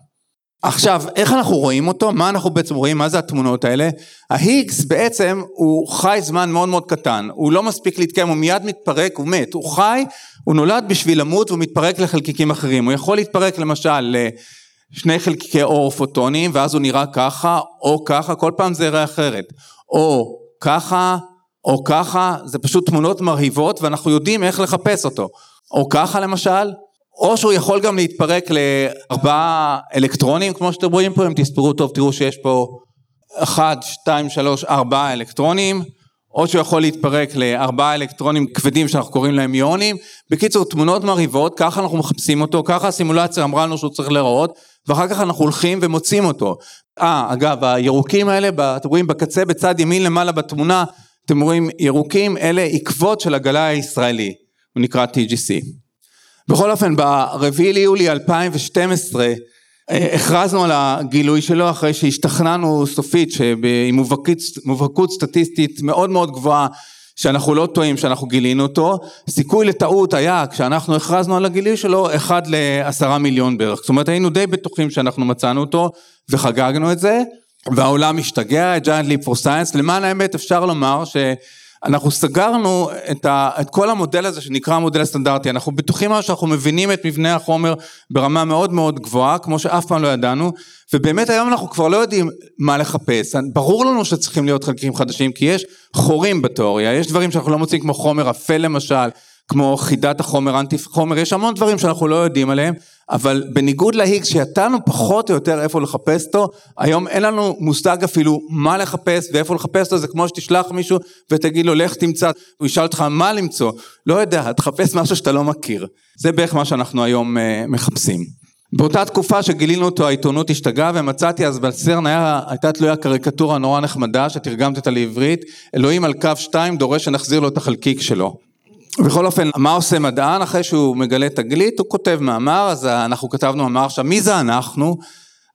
עכשיו, 0.62 1.04
איך 1.16 1.34
אנחנו 1.34 1.58
רואים 1.58 1.88
אותו? 1.88 2.12
מה 2.12 2.30
אנחנו 2.30 2.50
בעצם 2.50 2.76
רואים? 2.76 2.98
מה 2.98 3.10
זה 3.10 3.20
התמונות 3.20 3.66
האלה? 3.66 3.90
ההיגס 4.30 4.86
בעצם 4.86 5.42
הוא 5.56 5.88
חי 5.88 6.20
זמן 6.22 6.52
מאוד 6.52 6.70
מאוד 6.70 6.86
קטן, 6.86 7.28
הוא 7.34 7.52
לא 7.52 7.64
מספיק 7.64 8.00
להתקיים, 8.00 8.28
הוא 8.28 8.38
מיד 8.38 8.66
מתפרק, 8.66 9.18
הוא 9.18 9.28
מת, 9.28 9.54
הוא 9.54 9.70
חי, 9.70 10.06
הוא 10.44 10.56
נולד 10.56 10.86
בשביל 10.88 11.20
למות 11.20 11.52
והוא 11.52 11.60
מתפרק 11.60 12.00
לחלקיקים 12.00 12.52
אחרים, 12.52 12.86
הוא 12.86 12.94
יכול 12.94 13.18
להתפרק 13.18 13.58
למשל 13.58 14.16
לשני 14.92 15.20
חלקיקי 15.20 15.64
אור 15.64 15.90
פוטונים 15.92 16.52
ואז 16.54 16.74
הוא 16.74 16.82
נראה 16.82 17.06
ככה 17.06 17.60
או 17.82 18.06
ככה, 18.06 18.36
כל 18.36 18.52
פעם 18.58 18.74
זה 18.74 18.86
יראה 18.86 19.04
אחרת, 19.04 19.46
או 19.90 20.38
ככה 20.62 21.18
או 21.66 21.84
ככה, 21.84 22.36
זה 22.46 22.60
פשוט 22.60 22.86
תמונות 22.90 23.22
מרהיבות 23.22 23.82
ואנחנו 23.82 24.12
יודעים 24.12 24.44
איך 24.44 24.60
לחפש 24.60 25.06
אותו, 25.06 25.30
או 25.72 25.90
ככה 25.90 26.20
למשל, 26.20 26.72
או 27.20 27.38
שהוא 27.38 27.54
יכול 27.54 27.80
גם 27.80 27.96
להתפרק 27.96 28.44
לארבעה 28.50 29.80
אלקטרונים, 29.96 30.54
כמו 30.54 30.74
שאתם 30.74 30.92
רואים 30.92 31.14
פה, 31.14 31.28
אם 31.28 31.34
תספרו 31.34 31.74
טוב 31.74 31.92
תראו 31.94 32.14
שיש 32.14 32.38
פה 32.44 32.68
אחד, 33.36 33.78
שתיים, 33.82 34.30
שלוש, 34.30 34.64
ארבעה 34.64 35.14
אלקטרונים, 35.14 35.84
או 36.34 36.48
שהוא 36.48 36.62
יכול 36.62 36.82
להתפרק 36.82 37.36
לארבעה 37.36 37.96
אלקטרונים 37.96 38.48
כבדים 38.54 38.88
שאנחנו 38.88 39.12
קוראים 39.12 39.34
להם 39.34 39.54
איונים. 39.54 39.96
בקיצור, 40.32 40.66
תמונות 40.66 41.04
מרהיבות, 41.04 41.54
ככה 41.58 41.82
אנחנו 41.82 41.98
מחפשים 41.98 42.42
אותו, 42.42 42.64
ככה 42.66 42.88
הסימולציה 42.88 43.44
אמרה 43.44 43.66
לנו 43.66 43.78
שהוא 43.78 43.92
צריך 43.92 44.12
להיראות, 44.12 44.60
ואחר 44.88 45.08
כך 45.08 45.20
אנחנו 45.20 45.44
הולכים 45.44 45.80
ומוצאים 45.82 46.26
אותו. 46.26 46.56
אה, 47.02 47.34
אגב, 47.34 47.64
הירוקים 47.64 48.30
האלה, 48.30 48.78
אתם 48.78 48.90
רואים 48.90 49.08
בקצה 49.08 49.46
בצד 49.46 49.80
ימין 49.80 50.04
למעלה 50.04 50.32
בתמונה, 50.32 50.84
אתם 51.26 51.42
רואים 51.42 51.70
ירוקים, 51.80 52.38
אלה 52.38 52.62
עקבות 52.62 53.22
של 53.22 53.34
הגלאי 53.34 53.62
הישראלי, 53.62 54.34
הוא 54.76 54.84
נקרא 54.84 55.06
TGC. 55.06 55.79
בכל 56.50 56.72
אופן 56.72 56.96
ברביעי 56.96 57.74
ליולי 57.74 58.10
2012 58.10 59.34
אה, 59.92 60.16
הכרזנו 60.16 60.64
על 60.64 60.72
הגילוי 60.74 61.42
שלו 61.42 61.70
אחרי 61.70 61.94
שהשתכנענו 61.94 62.88
סופית 62.88 63.32
שעם 63.32 63.62
מובהקות 64.66 65.12
סטטיסטית 65.12 65.82
מאוד 65.82 66.10
מאוד 66.10 66.32
גבוהה 66.32 66.68
שאנחנו 67.16 67.56
לא 67.56 67.66
טועים 67.74 67.98
שאנחנו 67.98 68.28
גילינו 68.28 68.64
אותו, 68.64 69.00
סיכוי 69.30 69.66
לטעות 69.66 70.14
היה 70.14 70.46
כשאנחנו 70.52 70.96
הכרזנו 70.96 71.38
על 71.38 71.46
הגילוי 71.46 71.78
שלו 71.78 72.16
אחד 72.16 72.42
לעשרה 72.48 73.18
מיליון 73.18 73.58
בערך, 73.58 73.80
זאת 73.80 73.90
אומרת 73.90 74.10
היינו 74.10 74.30
די 74.30 74.48
בטוחים 74.48 74.90
שאנחנו 74.90 75.26
מצאנו 75.26 75.62
אותו 75.62 75.92
וחגגנו 76.30 76.92
את 76.92 77.00
זה. 77.00 77.22
והעולם 77.76 78.18
השתגע, 78.18 78.78
giant 78.78 79.06
leap 79.06 79.26
for 79.26 79.44
science, 79.44 79.78
למען 79.78 80.04
האמת 80.04 80.36
אפשר 80.36 80.66
לומר 80.66 81.06
ש... 81.06 81.18
אנחנו 81.86 82.12
סגרנו 82.12 82.90
את, 83.12 83.26
ה, 83.26 83.50
את 83.62 83.70
כל 83.70 83.90
המודל 83.90 84.26
הזה 84.26 84.42
שנקרא 84.42 84.76
המודל 84.76 85.02
הסטנדרטי, 85.02 85.50
אנחנו 85.50 85.72
בטוחים 85.72 86.10
מאוד 86.10 86.24
שאנחנו 86.24 86.48
מבינים 86.48 86.92
את 86.92 87.06
מבנה 87.06 87.36
החומר 87.36 87.74
ברמה 88.10 88.46
מאוד 88.46 88.74
מאוד 88.74 89.00
גבוהה, 89.00 89.38
כמו 89.38 89.60
שאף 89.60 89.86
פעם 89.86 90.02
לא 90.02 90.08
ידענו, 90.08 90.52
ובאמת 90.94 91.30
היום 91.30 91.48
אנחנו 91.48 91.70
כבר 91.70 91.88
לא 91.88 91.98
יודעים 91.98 92.30
מה 92.60 92.78
לחפש, 92.78 93.36
ברור 93.54 93.86
לנו 93.86 94.06
שצריכים 94.06 94.46
להיות 94.46 94.64
חלקים 94.64 94.96
חדשים, 94.96 95.32
כי 95.32 95.46
יש 95.46 95.66
חורים 95.96 96.42
בתיאוריה, 96.42 96.94
יש 96.94 97.08
דברים 97.08 97.32
שאנחנו 97.32 97.52
לא 97.52 97.58
מוצאים 97.58 97.82
כמו 97.82 97.94
חומר 97.94 98.30
אפל 98.30 98.58
למשל, 98.58 99.10
כמו 99.50 99.78
חידת 99.78 100.20
החומר, 100.20 100.60
אנטי 100.60 100.78
חומר, 100.84 101.18
יש 101.18 101.34
המון 101.34 101.54
דברים 101.54 101.78
שאנחנו 101.78 102.08
לא 102.08 102.16
יודעים 102.16 102.50
עליהם, 102.50 102.74
אבל 103.10 103.44
בניגוד 103.54 103.96
להיגס 103.96 104.28
שידענו 104.28 104.78
פחות 104.86 105.30
או 105.30 105.36
יותר 105.36 105.62
איפה 105.62 105.82
לחפש 105.82 106.26
אותו, 106.26 106.50
היום 106.78 107.08
אין 107.08 107.24
לנו 107.24 107.56
מושג 107.60 108.04
אפילו 108.04 108.40
מה 108.50 108.78
לחפש 108.78 109.30
ואיפה 109.34 109.56
לחפש 109.56 109.86
אותו, 109.86 109.98
זה 109.98 110.08
כמו 110.08 110.28
שתשלח 110.28 110.72
מישהו 110.72 110.98
ותגיד 111.32 111.66
לו 111.66 111.76
לך 111.76 111.96
תמצא, 111.96 112.32
הוא 112.58 112.66
ישאל 112.66 112.84
אותך 112.84 113.02
מה 113.02 113.34
למצוא, 113.34 113.72
לא 114.06 114.14
יודע, 114.14 114.54
תחפש 114.54 114.96
משהו 114.96 115.16
שאתה 115.16 115.32
לא 115.32 115.44
מכיר, 115.44 115.88
זה 116.18 116.32
בערך 116.32 116.56
מה 116.56 116.66
שאנחנו 116.66 117.04
היום 117.04 117.38
uh, 117.38 117.40
מחפשים. 117.68 118.26
באותה 118.74 119.06
תקופה 119.06 119.44
שגילינו 119.44 119.86
אותו 119.86 120.08
העיתונות 120.08 120.50
השתגעה 120.50 120.92
ומצאתי 120.96 121.46
אז 121.46 121.60
בסרן 121.60 122.08
היה, 122.08 122.42
הייתה 122.48 122.72
תלויה 122.72 122.96
קריקטורה 122.96 123.58
נורא 123.58 123.82
נחמדה 123.82 124.30
שתרגמתי 124.30 124.80
אותה 124.80 124.92
לעברית, 124.92 125.42
אלוהים 125.76 126.04
על 126.04 126.14
קו 126.14 126.30
2 126.36 126.78
דורש 126.78 127.06
שנחזיר 127.06 127.40
לו 127.40 127.48
את 127.48 127.58
החלקיק 127.58 128.02
שלו. 128.02 128.49
בכל 128.98 129.26
אופן, 129.26 129.50
מה 129.56 129.72
עושה 129.72 130.00
מדען 130.00 130.42
אחרי 130.42 130.64
שהוא 130.64 130.98
מגלה 130.98 131.30
תגלית? 131.30 131.80
הוא 131.80 131.90
כותב 131.90 132.18
מאמר, 132.22 132.70
אז 132.70 132.86
אנחנו 132.86 133.30
כתבנו 133.30 133.64
מאמר 133.64 133.86
עכשיו, 133.86 134.06
מי 134.06 134.22
זה 134.22 134.40
אנחנו? 134.40 134.98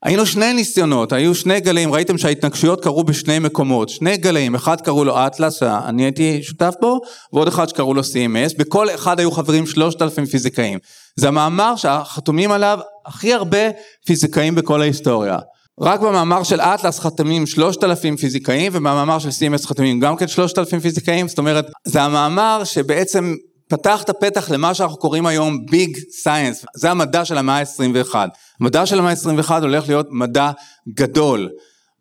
היינו 0.02 0.26
שני 0.26 0.52
ניסיונות, 0.52 1.12
היו 1.12 1.34
שני 1.34 1.60
גלים, 1.60 1.92
ראיתם 1.92 2.18
שההתנגשויות 2.18 2.82
קרו 2.82 3.04
בשני 3.04 3.38
מקומות, 3.38 3.88
שני 3.88 4.16
גלים, 4.16 4.54
אחד 4.54 4.80
קראו 4.80 5.04
לו 5.04 5.26
אטלס, 5.26 5.54
שאני 5.54 6.04
הייתי 6.04 6.42
שותף 6.42 6.74
בו, 6.80 7.00
ועוד 7.32 7.48
אחד 7.48 7.68
שקראו 7.68 7.94
לו 7.94 8.02
CMS, 8.02 8.58
בכל 8.58 8.90
אחד 8.90 9.20
היו 9.20 9.30
חברים 9.30 9.66
שלושת 9.66 10.02
אלפים 10.02 10.26
פיזיקאים. 10.26 10.78
זה 11.16 11.28
המאמר 11.28 11.76
שחתומים 11.76 12.52
עליו 12.52 12.78
הכי 13.06 13.34
הרבה 13.34 13.58
פיזיקאים 14.06 14.54
בכל 14.54 14.80
ההיסטוריה. 14.80 15.38
רק 15.80 16.00
במאמר 16.00 16.42
של 16.42 16.60
אטלס 16.60 17.00
חתמים 17.00 17.46
שלושת 17.46 17.84
אלפים 17.84 18.16
פיזיקאים 18.16 18.72
ובמאמר 18.74 19.18
של 19.18 19.28
CMS 19.28 19.66
חתמים 19.66 20.00
גם 20.00 20.16
כן 20.16 20.28
שלושת 20.28 20.58
אלפים 20.58 20.80
פיזיקאים, 20.80 21.28
זאת 21.28 21.38
אומרת 21.38 21.66
זה 21.84 22.02
המאמר 22.02 22.64
שבעצם 22.64 23.34
פתח 23.68 24.02
את 24.02 24.10
הפתח 24.10 24.50
למה 24.50 24.74
שאנחנו 24.74 24.96
קוראים 24.96 25.26
היום 25.26 25.66
ביג 25.70 25.98
סייאנס, 26.10 26.64
זה 26.76 26.90
המדע 26.90 27.24
של 27.24 27.38
המאה 27.38 27.58
ה-21. 27.58 28.14
המדע 28.60 28.86
של 28.86 28.98
המאה 28.98 29.10
ה-21 29.10 29.50
הולך 29.50 29.88
להיות 29.88 30.06
מדע 30.10 30.50
גדול, 30.94 31.48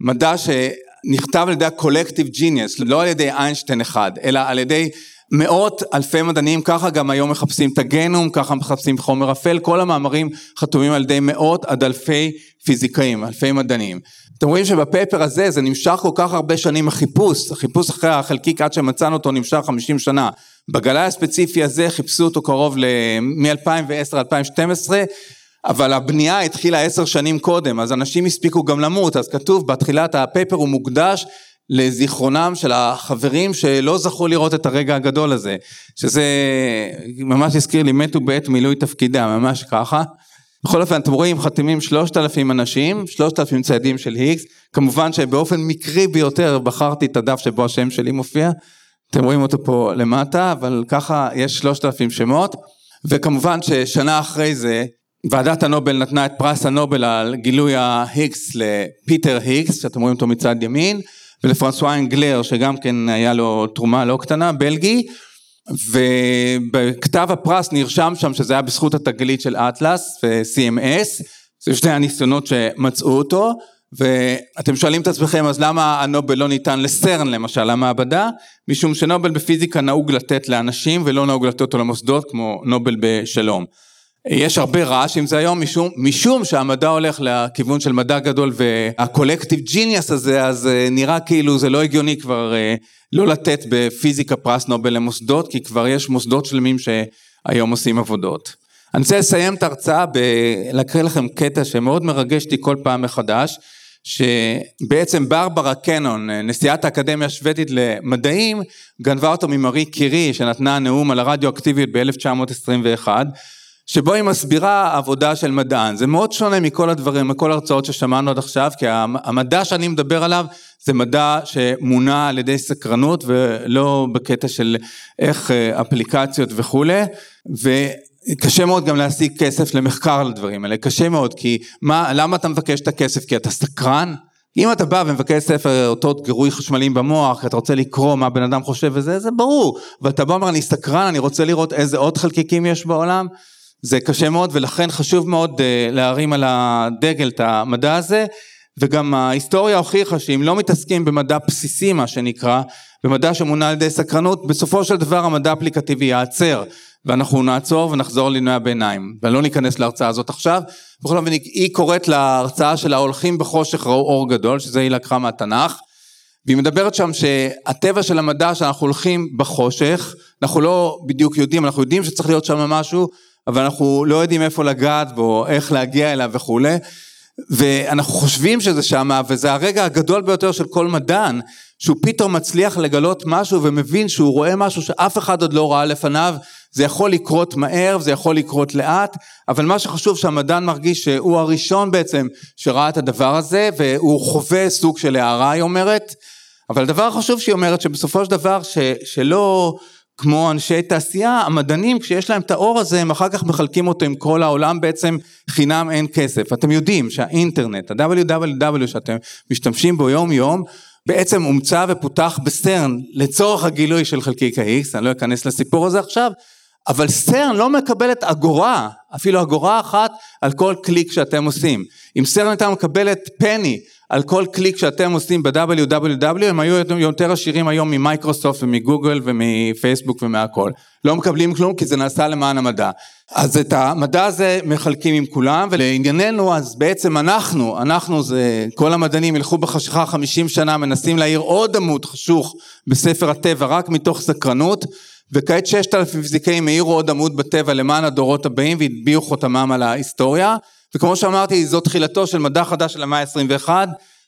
מדע 0.01 0.34
שנכתב 0.38 1.45
על 1.47 1.53
ידי 1.53 1.65
ה-collective 1.65 2.36
genius, 2.36 2.84
לא 2.86 3.01
על 3.01 3.07
ידי 3.07 3.32
איינשטיין 3.32 3.82
אחד, 3.82 4.11
אלא 4.24 4.39
על 4.39 4.59
ידי 4.59 4.89
מאות 5.34 5.84
אלפי 5.93 6.21
מדענים, 6.21 6.61
ככה 6.61 6.89
גם 6.89 7.09
היום 7.09 7.31
מחפשים 7.31 7.69
את 7.73 7.77
הגנום, 7.77 8.29
ככה 8.29 8.55
מחפשים 8.55 8.97
חומר 8.97 9.31
אפל, 9.31 9.59
כל 9.59 9.79
המאמרים 9.79 10.29
חתומים 10.57 10.91
על 10.91 11.01
ידי 11.01 11.19
מאות 11.19 11.65
עד 11.65 11.84
אלפי 11.84 12.31
פיזיקאים, 12.65 13.23
אלפי 13.23 13.51
מדענים. 13.51 13.99
אתם 14.38 14.47
רואים 14.47 14.65
שבפייפר 14.65 15.23
הזה 15.23 15.51
זה 15.51 15.61
נמשך 15.61 15.95
כל 16.01 16.11
כך 16.15 16.34
הרבה 16.34 16.57
שנים 16.57 16.88
החיפוש, 16.88 17.51
החיפוש 17.51 17.89
אחרי 17.89 18.09
החלקיק 18.09 18.61
עד 18.61 18.73
שמצאנו 18.73 19.15
אותו 19.15 19.31
נמשך 19.31 19.59
50 19.65 19.99
שנה. 19.99 20.29
בגלאי 20.69 21.05
הספציפי 21.05 21.63
הזה 21.63 21.89
חיפשו 21.89 22.23
אותו 22.23 22.41
קרוב 22.41 22.77
מ-2010 23.21 24.17
2012 24.17 25.03
אבל 25.65 25.93
הבנייה 25.93 26.39
התחילה 26.39 26.81
עשר 26.81 27.05
שנים 27.05 27.39
קודם, 27.39 27.79
אז 27.79 27.91
אנשים 27.91 28.25
הספיקו 28.25 28.63
גם 28.63 28.79
למות, 28.79 29.15
אז 29.15 29.27
כתוב 29.27 29.67
בתחילת 29.67 30.15
הפייפר 30.15 30.55
הוא 30.55 30.69
מוקדש 30.69 31.25
לזיכרונם 31.70 32.51
של 32.55 32.72
החברים 32.72 33.53
שלא 33.53 33.97
זכו 33.97 34.28
לראות 34.28 34.53
את 34.53 34.66
הרגע 34.66 34.95
הגדול 34.95 35.32
הזה, 35.32 35.55
שזה 35.95 36.24
ממש 37.18 37.55
הזכיר 37.55 37.84
לי, 37.84 37.91
מתו 37.91 38.20
בעת 38.22 38.49
מילוי 38.49 38.76
תפקידם, 38.76 39.39
ממש 39.39 39.64
ככה. 39.64 40.03
בכל 40.66 40.82
אופן, 40.82 41.01
אתם 41.01 41.11
רואים, 41.11 41.39
חתימים 41.39 41.82
שלושת 41.82 42.18
אלפים 42.18 42.51
אנשים, 42.51 43.07
שלושת 43.07 43.39
אלפים 43.39 43.61
צעדים 43.61 43.97
של 43.97 44.14
היגס, 44.14 44.43
כמובן 44.74 45.14
שבאופן 45.14 45.59
מקרי 45.59 46.07
ביותר 46.07 46.59
בחרתי 46.59 47.05
את 47.05 47.18
הדף 47.18 47.39
שבו 47.39 47.66
השם 47.66 47.89
שלי 47.89 48.11
מופיע, 48.11 48.51
אתם 49.11 49.24
רואים 49.24 49.41
אותו 49.41 49.64
פה 49.64 49.93
למטה, 49.95 50.51
אבל 50.51 50.84
ככה 50.88 51.30
יש 51.36 51.57
שלושת 51.57 51.86
אלפים 51.86 52.11
שמות, 52.11 52.55
וכמובן 53.09 53.61
ששנה 53.61 54.20
אחרי 54.20 54.55
זה, 54.55 54.86
ועדת 55.32 55.64
הנובל 55.64 55.97
נתנה 55.97 56.26
את 56.26 56.32
פרס 56.38 56.66
הנובל 56.66 57.03
על 57.03 57.36
גילוי 57.36 57.76
ההיגס 57.76 58.51
לפיטר 58.55 59.39
היגס, 59.43 59.82
שאתם 59.82 60.01
רואים 60.01 60.16
אותו 60.16 60.28
מצד 60.28 60.64
ימין, 60.64 61.01
ולפרנסואה 61.44 61.96
אנגלר 61.96 62.41
שגם 62.41 62.78
כן 62.78 63.10
היה 63.10 63.34
לו 63.34 63.68
תרומה 63.68 64.06
לא 64.06 64.18
קטנה, 64.22 64.52
בלגי, 64.52 65.06
ובכתב 65.91 67.28
הפרס 67.32 67.72
נרשם 67.72 68.14
שם 68.16 68.34
שזה 68.34 68.54
היה 68.54 68.62
בזכות 68.62 68.94
התגלית 68.94 69.41
של 69.41 69.56
אטלס 69.56 70.20
ו-CMS, 70.24 71.24
זה 71.66 71.76
שני 71.76 71.91
הניסיונות 71.91 72.48
שמצאו 72.48 73.12
אותו, 73.12 73.54
ואתם 73.98 74.76
שואלים 74.76 75.02
את 75.02 75.08
עצמכם 75.08 75.46
אז 75.46 75.60
למה 75.60 76.04
הנובל 76.04 76.38
לא 76.38 76.48
ניתן 76.48 76.80
לסרן 76.80 77.28
למשל, 77.28 77.64
למעבדה? 77.64 78.30
משום 78.68 78.96
שנובל 78.96 79.32
בפיזיקה 79.32 79.82
נהוג 79.82 80.12
לתת 80.12 80.50
לאנשים 80.50 81.02
ולא 81.06 81.26
נהוג 81.26 81.46
לתת 81.46 81.62
אותו 81.62 81.78
למוסדות 81.78 82.32
כמו 82.32 82.62
נובל 82.66 82.96
בשלום. 83.00 83.66
יש 84.30 84.57
הרבה 84.57 84.84
רעש 84.84 85.17
עם 85.17 85.26
זה 85.26 85.38
היום 85.38 85.61
משום, 85.61 85.89
משום 85.97 86.45
שהמדע 86.45 86.88
הולך 86.88 87.21
לכיוון 87.21 87.80
של 87.80 87.91
מדע 87.91 88.19
גדול 88.19 88.53
והקולקטיב 88.55 89.59
ג'יניאס 89.59 90.11
הזה 90.11 90.45
אז 90.45 90.67
אה, 90.67 90.88
נראה 90.91 91.19
כאילו 91.19 91.57
זה 91.57 91.69
לא 91.69 91.82
הגיוני 91.82 92.17
כבר 92.17 92.53
אה, 92.53 92.76
לא 93.13 93.28
לתת 93.28 93.59
בפיזיקה 93.69 94.36
פרס 94.36 94.67
נובל 94.67 94.93
למוסדות 94.93 95.51
כי 95.51 95.63
כבר 95.63 95.88
יש 95.88 96.09
מוסדות 96.09 96.45
שלמים 96.45 96.76
שהיום 96.80 97.71
עושים 97.71 97.99
עבודות. 97.99 98.55
אני 98.93 99.01
רוצה 99.01 99.17
לסיים 99.17 99.53
את 99.53 99.63
ההרצאה 99.63 100.05
בלהקריא 100.05 101.03
לכם 101.03 101.28
קטע 101.28 101.65
שמאוד 101.65 102.03
מרגש 102.03 102.45
אותי 102.45 102.57
כל 102.59 102.76
פעם 102.84 103.01
מחדש 103.01 103.59
שבעצם 104.03 105.30
ברברה 105.30 105.76
קנון 105.76 106.30
נשיאת 106.30 106.86
האקדמיה 106.86 107.28
השוודית 107.28 107.67
למדעים 107.71 108.61
גנבה 109.01 109.32
אותו 109.32 109.47
ממרי 109.47 109.86
קירי 109.86 110.34
שנתנה 110.34 110.80
נאום 110.80 111.11
על 111.11 111.19
הרדיואקטיביות 111.19 111.89
ב-1921 111.91 113.07
שבו 113.86 114.13
היא 114.13 114.23
מסבירה 114.23 114.97
עבודה 114.97 115.36
של 115.36 115.51
מדען. 115.51 115.95
זה 115.95 116.07
מאוד 116.07 116.31
שונה 116.31 116.59
מכל 116.59 116.89
הדברים, 116.89 117.27
מכל 117.27 117.51
ההרצאות 117.51 117.86
ששמענו 117.86 118.31
עד 118.31 118.38
עכשיו, 118.38 118.71
כי 118.77 118.86
המדע 119.23 119.65
שאני 119.65 119.88
מדבר 119.88 120.23
עליו 120.23 120.45
זה 120.86 120.93
מדע 120.93 121.39
שמונע 121.45 122.27
על 122.27 122.38
ידי 122.38 122.57
סקרנות 122.57 123.23
ולא 123.27 124.07
בקטע 124.11 124.47
של 124.47 124.77
איך 125.19 125.51
אה, 125.51 125.81
אפליקציות 125.81 126.49
וכולי, 126.55 127.01
וקשה 127.61 128.65
מאוד 128.65 128.86
גם 128.86 128.95
להשיג 128.95 129.38
כסף 129.39 129.73
למחקר 129.73 130.19
על 130.19 130.27
הדברים 130.27 130.63
האלה, 130.63 130.77
קשה 130.77 131.09
מאוד, 131.09 131.34
כי 131.34 131.57
מה, 131.81 132.13
למה 132.13 132.36
אתה 132.36 132.47
מבקש 132.47 132.81
את 132.81 132.88
הכסף? 132.88 133.25
כי 133.25 133.36
אתה 133.36 133.49
סקרן? 133.49 134.13
אם 134.57 134.71
אתה 134.71 134.86
בא 134.86 135.03
ומבקש 135.07 135.43
ספר 135.43 135.88
אותות 135.88 136.25
גירוי 136.25 136.51
חשמליים 136.51 136.93
במוח, 136.93 137.45
אתה 137.45 137.55
רוצה 137.55 137.75
לקרוא 137.75 138.15
מה 138.15 138.29
בן 138.29 138.43
אדם 138.43 138.63
חושב 138.63 138.91
וזה, 138.93 139.19
זה 139.19 139.29
ברור, 139.31 139.79
ואתה 140.01 140.25
בא 140.25 140.31
ואומר 140.31 140.49
אני 140.49 140.61
סקרן, 140.61 141.07
אני 141.07 141.19
רוצה 141.19 141.45
לראות 141.45 141.73
איזה 141.73 141.97
עוד 141.97 142.17
חלקיקים 142.17 142.65
יש 142.65 142.86
בעולם, 142.86 143.27
זה 143.86 143.99
קשה 143.99 144.29
מאוד 144.29 144.49
ולכן 144.53 144.91
חשוב 144.91 145.29
מאוד 145.29 145.61
אה, 145.61 145.88
להרים 145.91 146.34
על 146.34 146.43
הדגל 146.47 147.27
את 147.27 147.39
המדע 147.39 147.95
הזה. 147.95 148.25
וגם 148.77 149.13
ההיסטוריה 149.13 149.77
הוכיחה 149.77 150.19
שאם 150.19 150.43
לא 150.43 150.55
מתעסקים 150.55 151.05
במדע 151.05 151.38
בסיסי 151.47 151.93
מה 151.93 152.07
שנקרא, 152.07 152.61
במדע 153.03 153.34
שמונע 153.34 153.67
על 153.67 153.73
ידי 153.73 153.89
סקרנות, 153.89 154.47
בסופו 154.47 154.84
של 154.84 154.95
דבר 154.95 155.25
המדע 155.25 155.49
האפליקטיבי 155.49 156.05
ייעצר. 156.05 156.63
ואנחנו 157.05 157.43
נעצור 157.43 157.91
ונחזור 157.91 158.29
לימי 158.29 158.51
הביניים. 158.51 159.17
ולא 159.23 159.41
ניכנס 159.41 159.79
להרצאה 159.79 160.07
הזאת 160.07 160.29
עכשיו. 160.29 160.61
בכל 161.03 161.17
אופן 161.17 161.31
היא 161.31 161.73
קוראת 161.73 162.07
להרצאה 162.07 162.77
של 162.77 162.93
ההולכים 162.93 163.38
בחושך 163.38 163.88
ראו 163.88 164.01
אור 164.01 164.29
גדול 164.29 164.59
שזה 164.59 164.79
היא 164.79 164.91
לקחה 164.91 165.17
מהתנ"ך. 165.17 165.79
והיא 166.45 166.57
מדברת 166.57 166.95
שם 166.95 167.13
שהטבע 167.13 168.03
של 168.03 168.19
המדע 168.19 168.55
שאנחנו 168.55 168.86
הולכים 168.86 169.29
בחושך 169.38 170.15
אנחנו 170.43 170.61
לא 170.61 170.99
בדיוק 171.07 171.38
יודעים 171.38 171.65
אנחנו 171.65 171.81
יודעים 171.81 172.03
שצריך 172.03 172.29
להיות 172.29 172.45
שם 172.45 172.57
משהו 172.57 173.07
אבל 173.48 173.62
אנחנו 173.62 174.06
לא 174.06 174.16
יודעים 174.16 174.41
איפה 174.41 174.64
לגעת 174.64 175.16
בו, 175.16 175.48
איך 175.48 175.72
להגיע 175.72 176.14
אליו 176.14 176.30
וכולי, 176.34 176.76
ואנחנו 177.50 178.14
חושבים 178.14 178.62
שזה 178.62 178.84
שמה, 178.84 179.22
וזה 179.28 179.54
הרגע 179.54 179.86
הגדול 179.86 180.22
ביותר 180.22 180.52
של 180.52 180.66
כל 180.70 180.88
מדען, 180.88 181.39
שהוא 181.80 181.98
פתאום 182.02 182.34
מצליח 182.34 182.78
לגלות 182.78 183.24
משהו 183.26 183.64
ומבין 183.64 184.10
שהוא 184.10 184.34
רואה 184.34 184.56
משהו 184.56 184.82
שאף 184.82 185.18
אחד 185.18 185.41
עוד 185.41 185.54
לא 185.54 185.74
ראה 185.74 185.86
לפניו, 185.86 186.36
זה 186.72 186.84
יכול 186.84 187.12
לקרות 187.12 187.56
מהר, 187.56 188.00
זה 188.00 188.12
יכול 188.12 188.36
לקרות 188.36 188.76
לאט, 188.76 189.18
אבל 189.50 189.66
מה 189.66 189.80
שחשוב 189.80 190.18
שהמדען 190.18 190.64
מרגיש 190.64 191.04
שהוא 191.04 191.38
הראשון 191.38 191.91
בעצם 191.91 192.28
שראה 192.56 192.89
את 192.89 192.98
הדבר 192.98 193.36
הזה, 193.36 193.70
והוא 193.78 194.22
חווה 194.22 194.70
סוג 194.70 194.98
של 194.98 195.16
הערה, 195.16 195.52
היא 195.52 195.62
אומרת, 195.62 196.16
אבל 196.70 196.84
הדבר 196.84 197.04
החשוב 197.04 197.39
שהיא 197.39 197.54
אומרת, 197.54 197.82
שבסופו 197.82 198.26
של 198.26 198.32
דבר 198.32 198.64
ש, 198.64 198.78
שלא 199.06 199.76
כמו 200.18 200.51
אנשי 200.51 200.82
תעשייה, 200.82 201.41
המדענים 201.45 201.99
כשיש 201.99 202.30
להם 202.30 202.41
את 202.41 202.51
האור 202.51 202.80
הזה 202.80 203.01
הם 203.01 203.11
אחר 203.11 203.30
כך 203.30 203.43
מחלקים 203.43 203.88
אותו 203.88 204.05
עם 204.05 204.16
כל 204.16 204.43
העולם 204.43 204.82
בעצם 204.82 205.18
חינם 205.49 205.89
אין 205.91 206.07
כסף. 206.14 206.53
אתם 206.53 206.72
יודעים 206.72 207.09
שהאינטרנט, 207.09 207.91
ה-www 207.91 208.88
שאתם 208.88 209.16
משתמשים 209.51 209.97
בו 209.97 210.09
יום 210.09 210.32
יום, 210.32 210.64
בעצם 211.05 211.43
הומצא 211.43 211.86
ופותח 211.89 212.39
בסרן 212.43 212.97
לצורך 213.14 213.64
הגילוי 213.64 214.05
של 214.05 214.22
חלקיק 214.22 214.59
ה-X, 214.59 214.97
אני 214.97 215.05
לא 215.05 215.11
אכנס 215.11 215.45
לסיפור 215.45 215.88
הזה 215.88 215.99
עכשיו, 215.99 216.32
אבל 216.88 217.07
סרן 217.07 217.55
לא 217.55 217.70
מקבלת 217.70 218.24
אגורה, 218.24 218.89
אפילו 219.16 219.41
אגורה 219.41 219.80
אחת 219.80 220.11
על 220.41 220.51
כל 220.51 220.76
קליק 220.84 221.11
שאתם 221.11 221.45
עושים. 221.45 221.84
אם 222.18 222.26
סרן 222.26 222.47
הייתה 222.47 222.70
מקבלת 222.70 223.20
penny 223.39 223.80
על 224.14 224.24
כל 224.24 224.45
קליק 224.51 224.78
שאתם 224.78 225.11
עושים 225.11 225.43
ב-www 225.43 226.45
הם 226.45 226.59
היו 226.59 226.76
יותר 226.97 227.32
עשירים 227.32 227.68
היום 227.68 227.91
ממייקרוסופט 227.91 228.64
ומגוגל 228.64 229.22
ומפייסבוק 229.24 230.22
ומהכל. 230.22 230.72
לא 231.05 231.16
מקבלים 231.16 231.53
כלום 231.53 231.74
כי 231.74 231.86
זה 231.86 231.97
נעשה 231.97 232.28
למען 232.28 232.57
המדע. 232.57 232.91
אז 233.32 233.57
את 233.57 233.74
המדע 233.74 234.26
הזה 234.26 234.59
מחלקים 234.66 235.16
עם 235.16 235.26
כולם 235.26 235.68
ולענייננו 235.72 236.55
אז 236.55 236.76
בעצם 236.76 237.18
אנחנו, 237.18 237.82
אנחנו 237.82 238.24
זה 238.24 238.68
כל 238.76 238.93
המדענים 238.93 239.36
הלכו 239.36 239.57
בחשיכה 239.57 240.05
50 240.05 240.49
שנה 240.49 240.78
מנסים 240.78 241.18
להעיר 241.18 241.39
עוד 241.39 241.76
עמוד 241.76 242.05
חשוך 242.05 242.55
בספר 242.88 243.30
הטבע 243.30 243.66
רק 243.66 243.89
מתוך 243.89 244.22
סקרנות 244.22 244.86
וכעת 245.32 245.66
ששת 245.66 245.95
אלפים 245.95 246.22
פיזיקאים 246.22 246.68
העירו 246.68 246.93
עוד 246.93 247.09
עמוד 247.09 247.38
בטבע 247.38 247.74
למען 247.74 248.03
הדורות 248.03 248.45
הבאים 248.45 248.78
והטביעו 248.80 249.22
חותמם 249.22 249.72
על 249.72 249.84
ההיסטוריה 249.84 250.57
וכמו 250.96 251.16
שאמרתי 251.16 251.66
זו 251.66 251.80
תחילתו 251.80 252.28
של 252.28 252.38
מדע 252.38 252.64
חדש 252.64 252.94
של 252.94 253.04
המאה 253.04 253.20
ה-21 253.20 253.70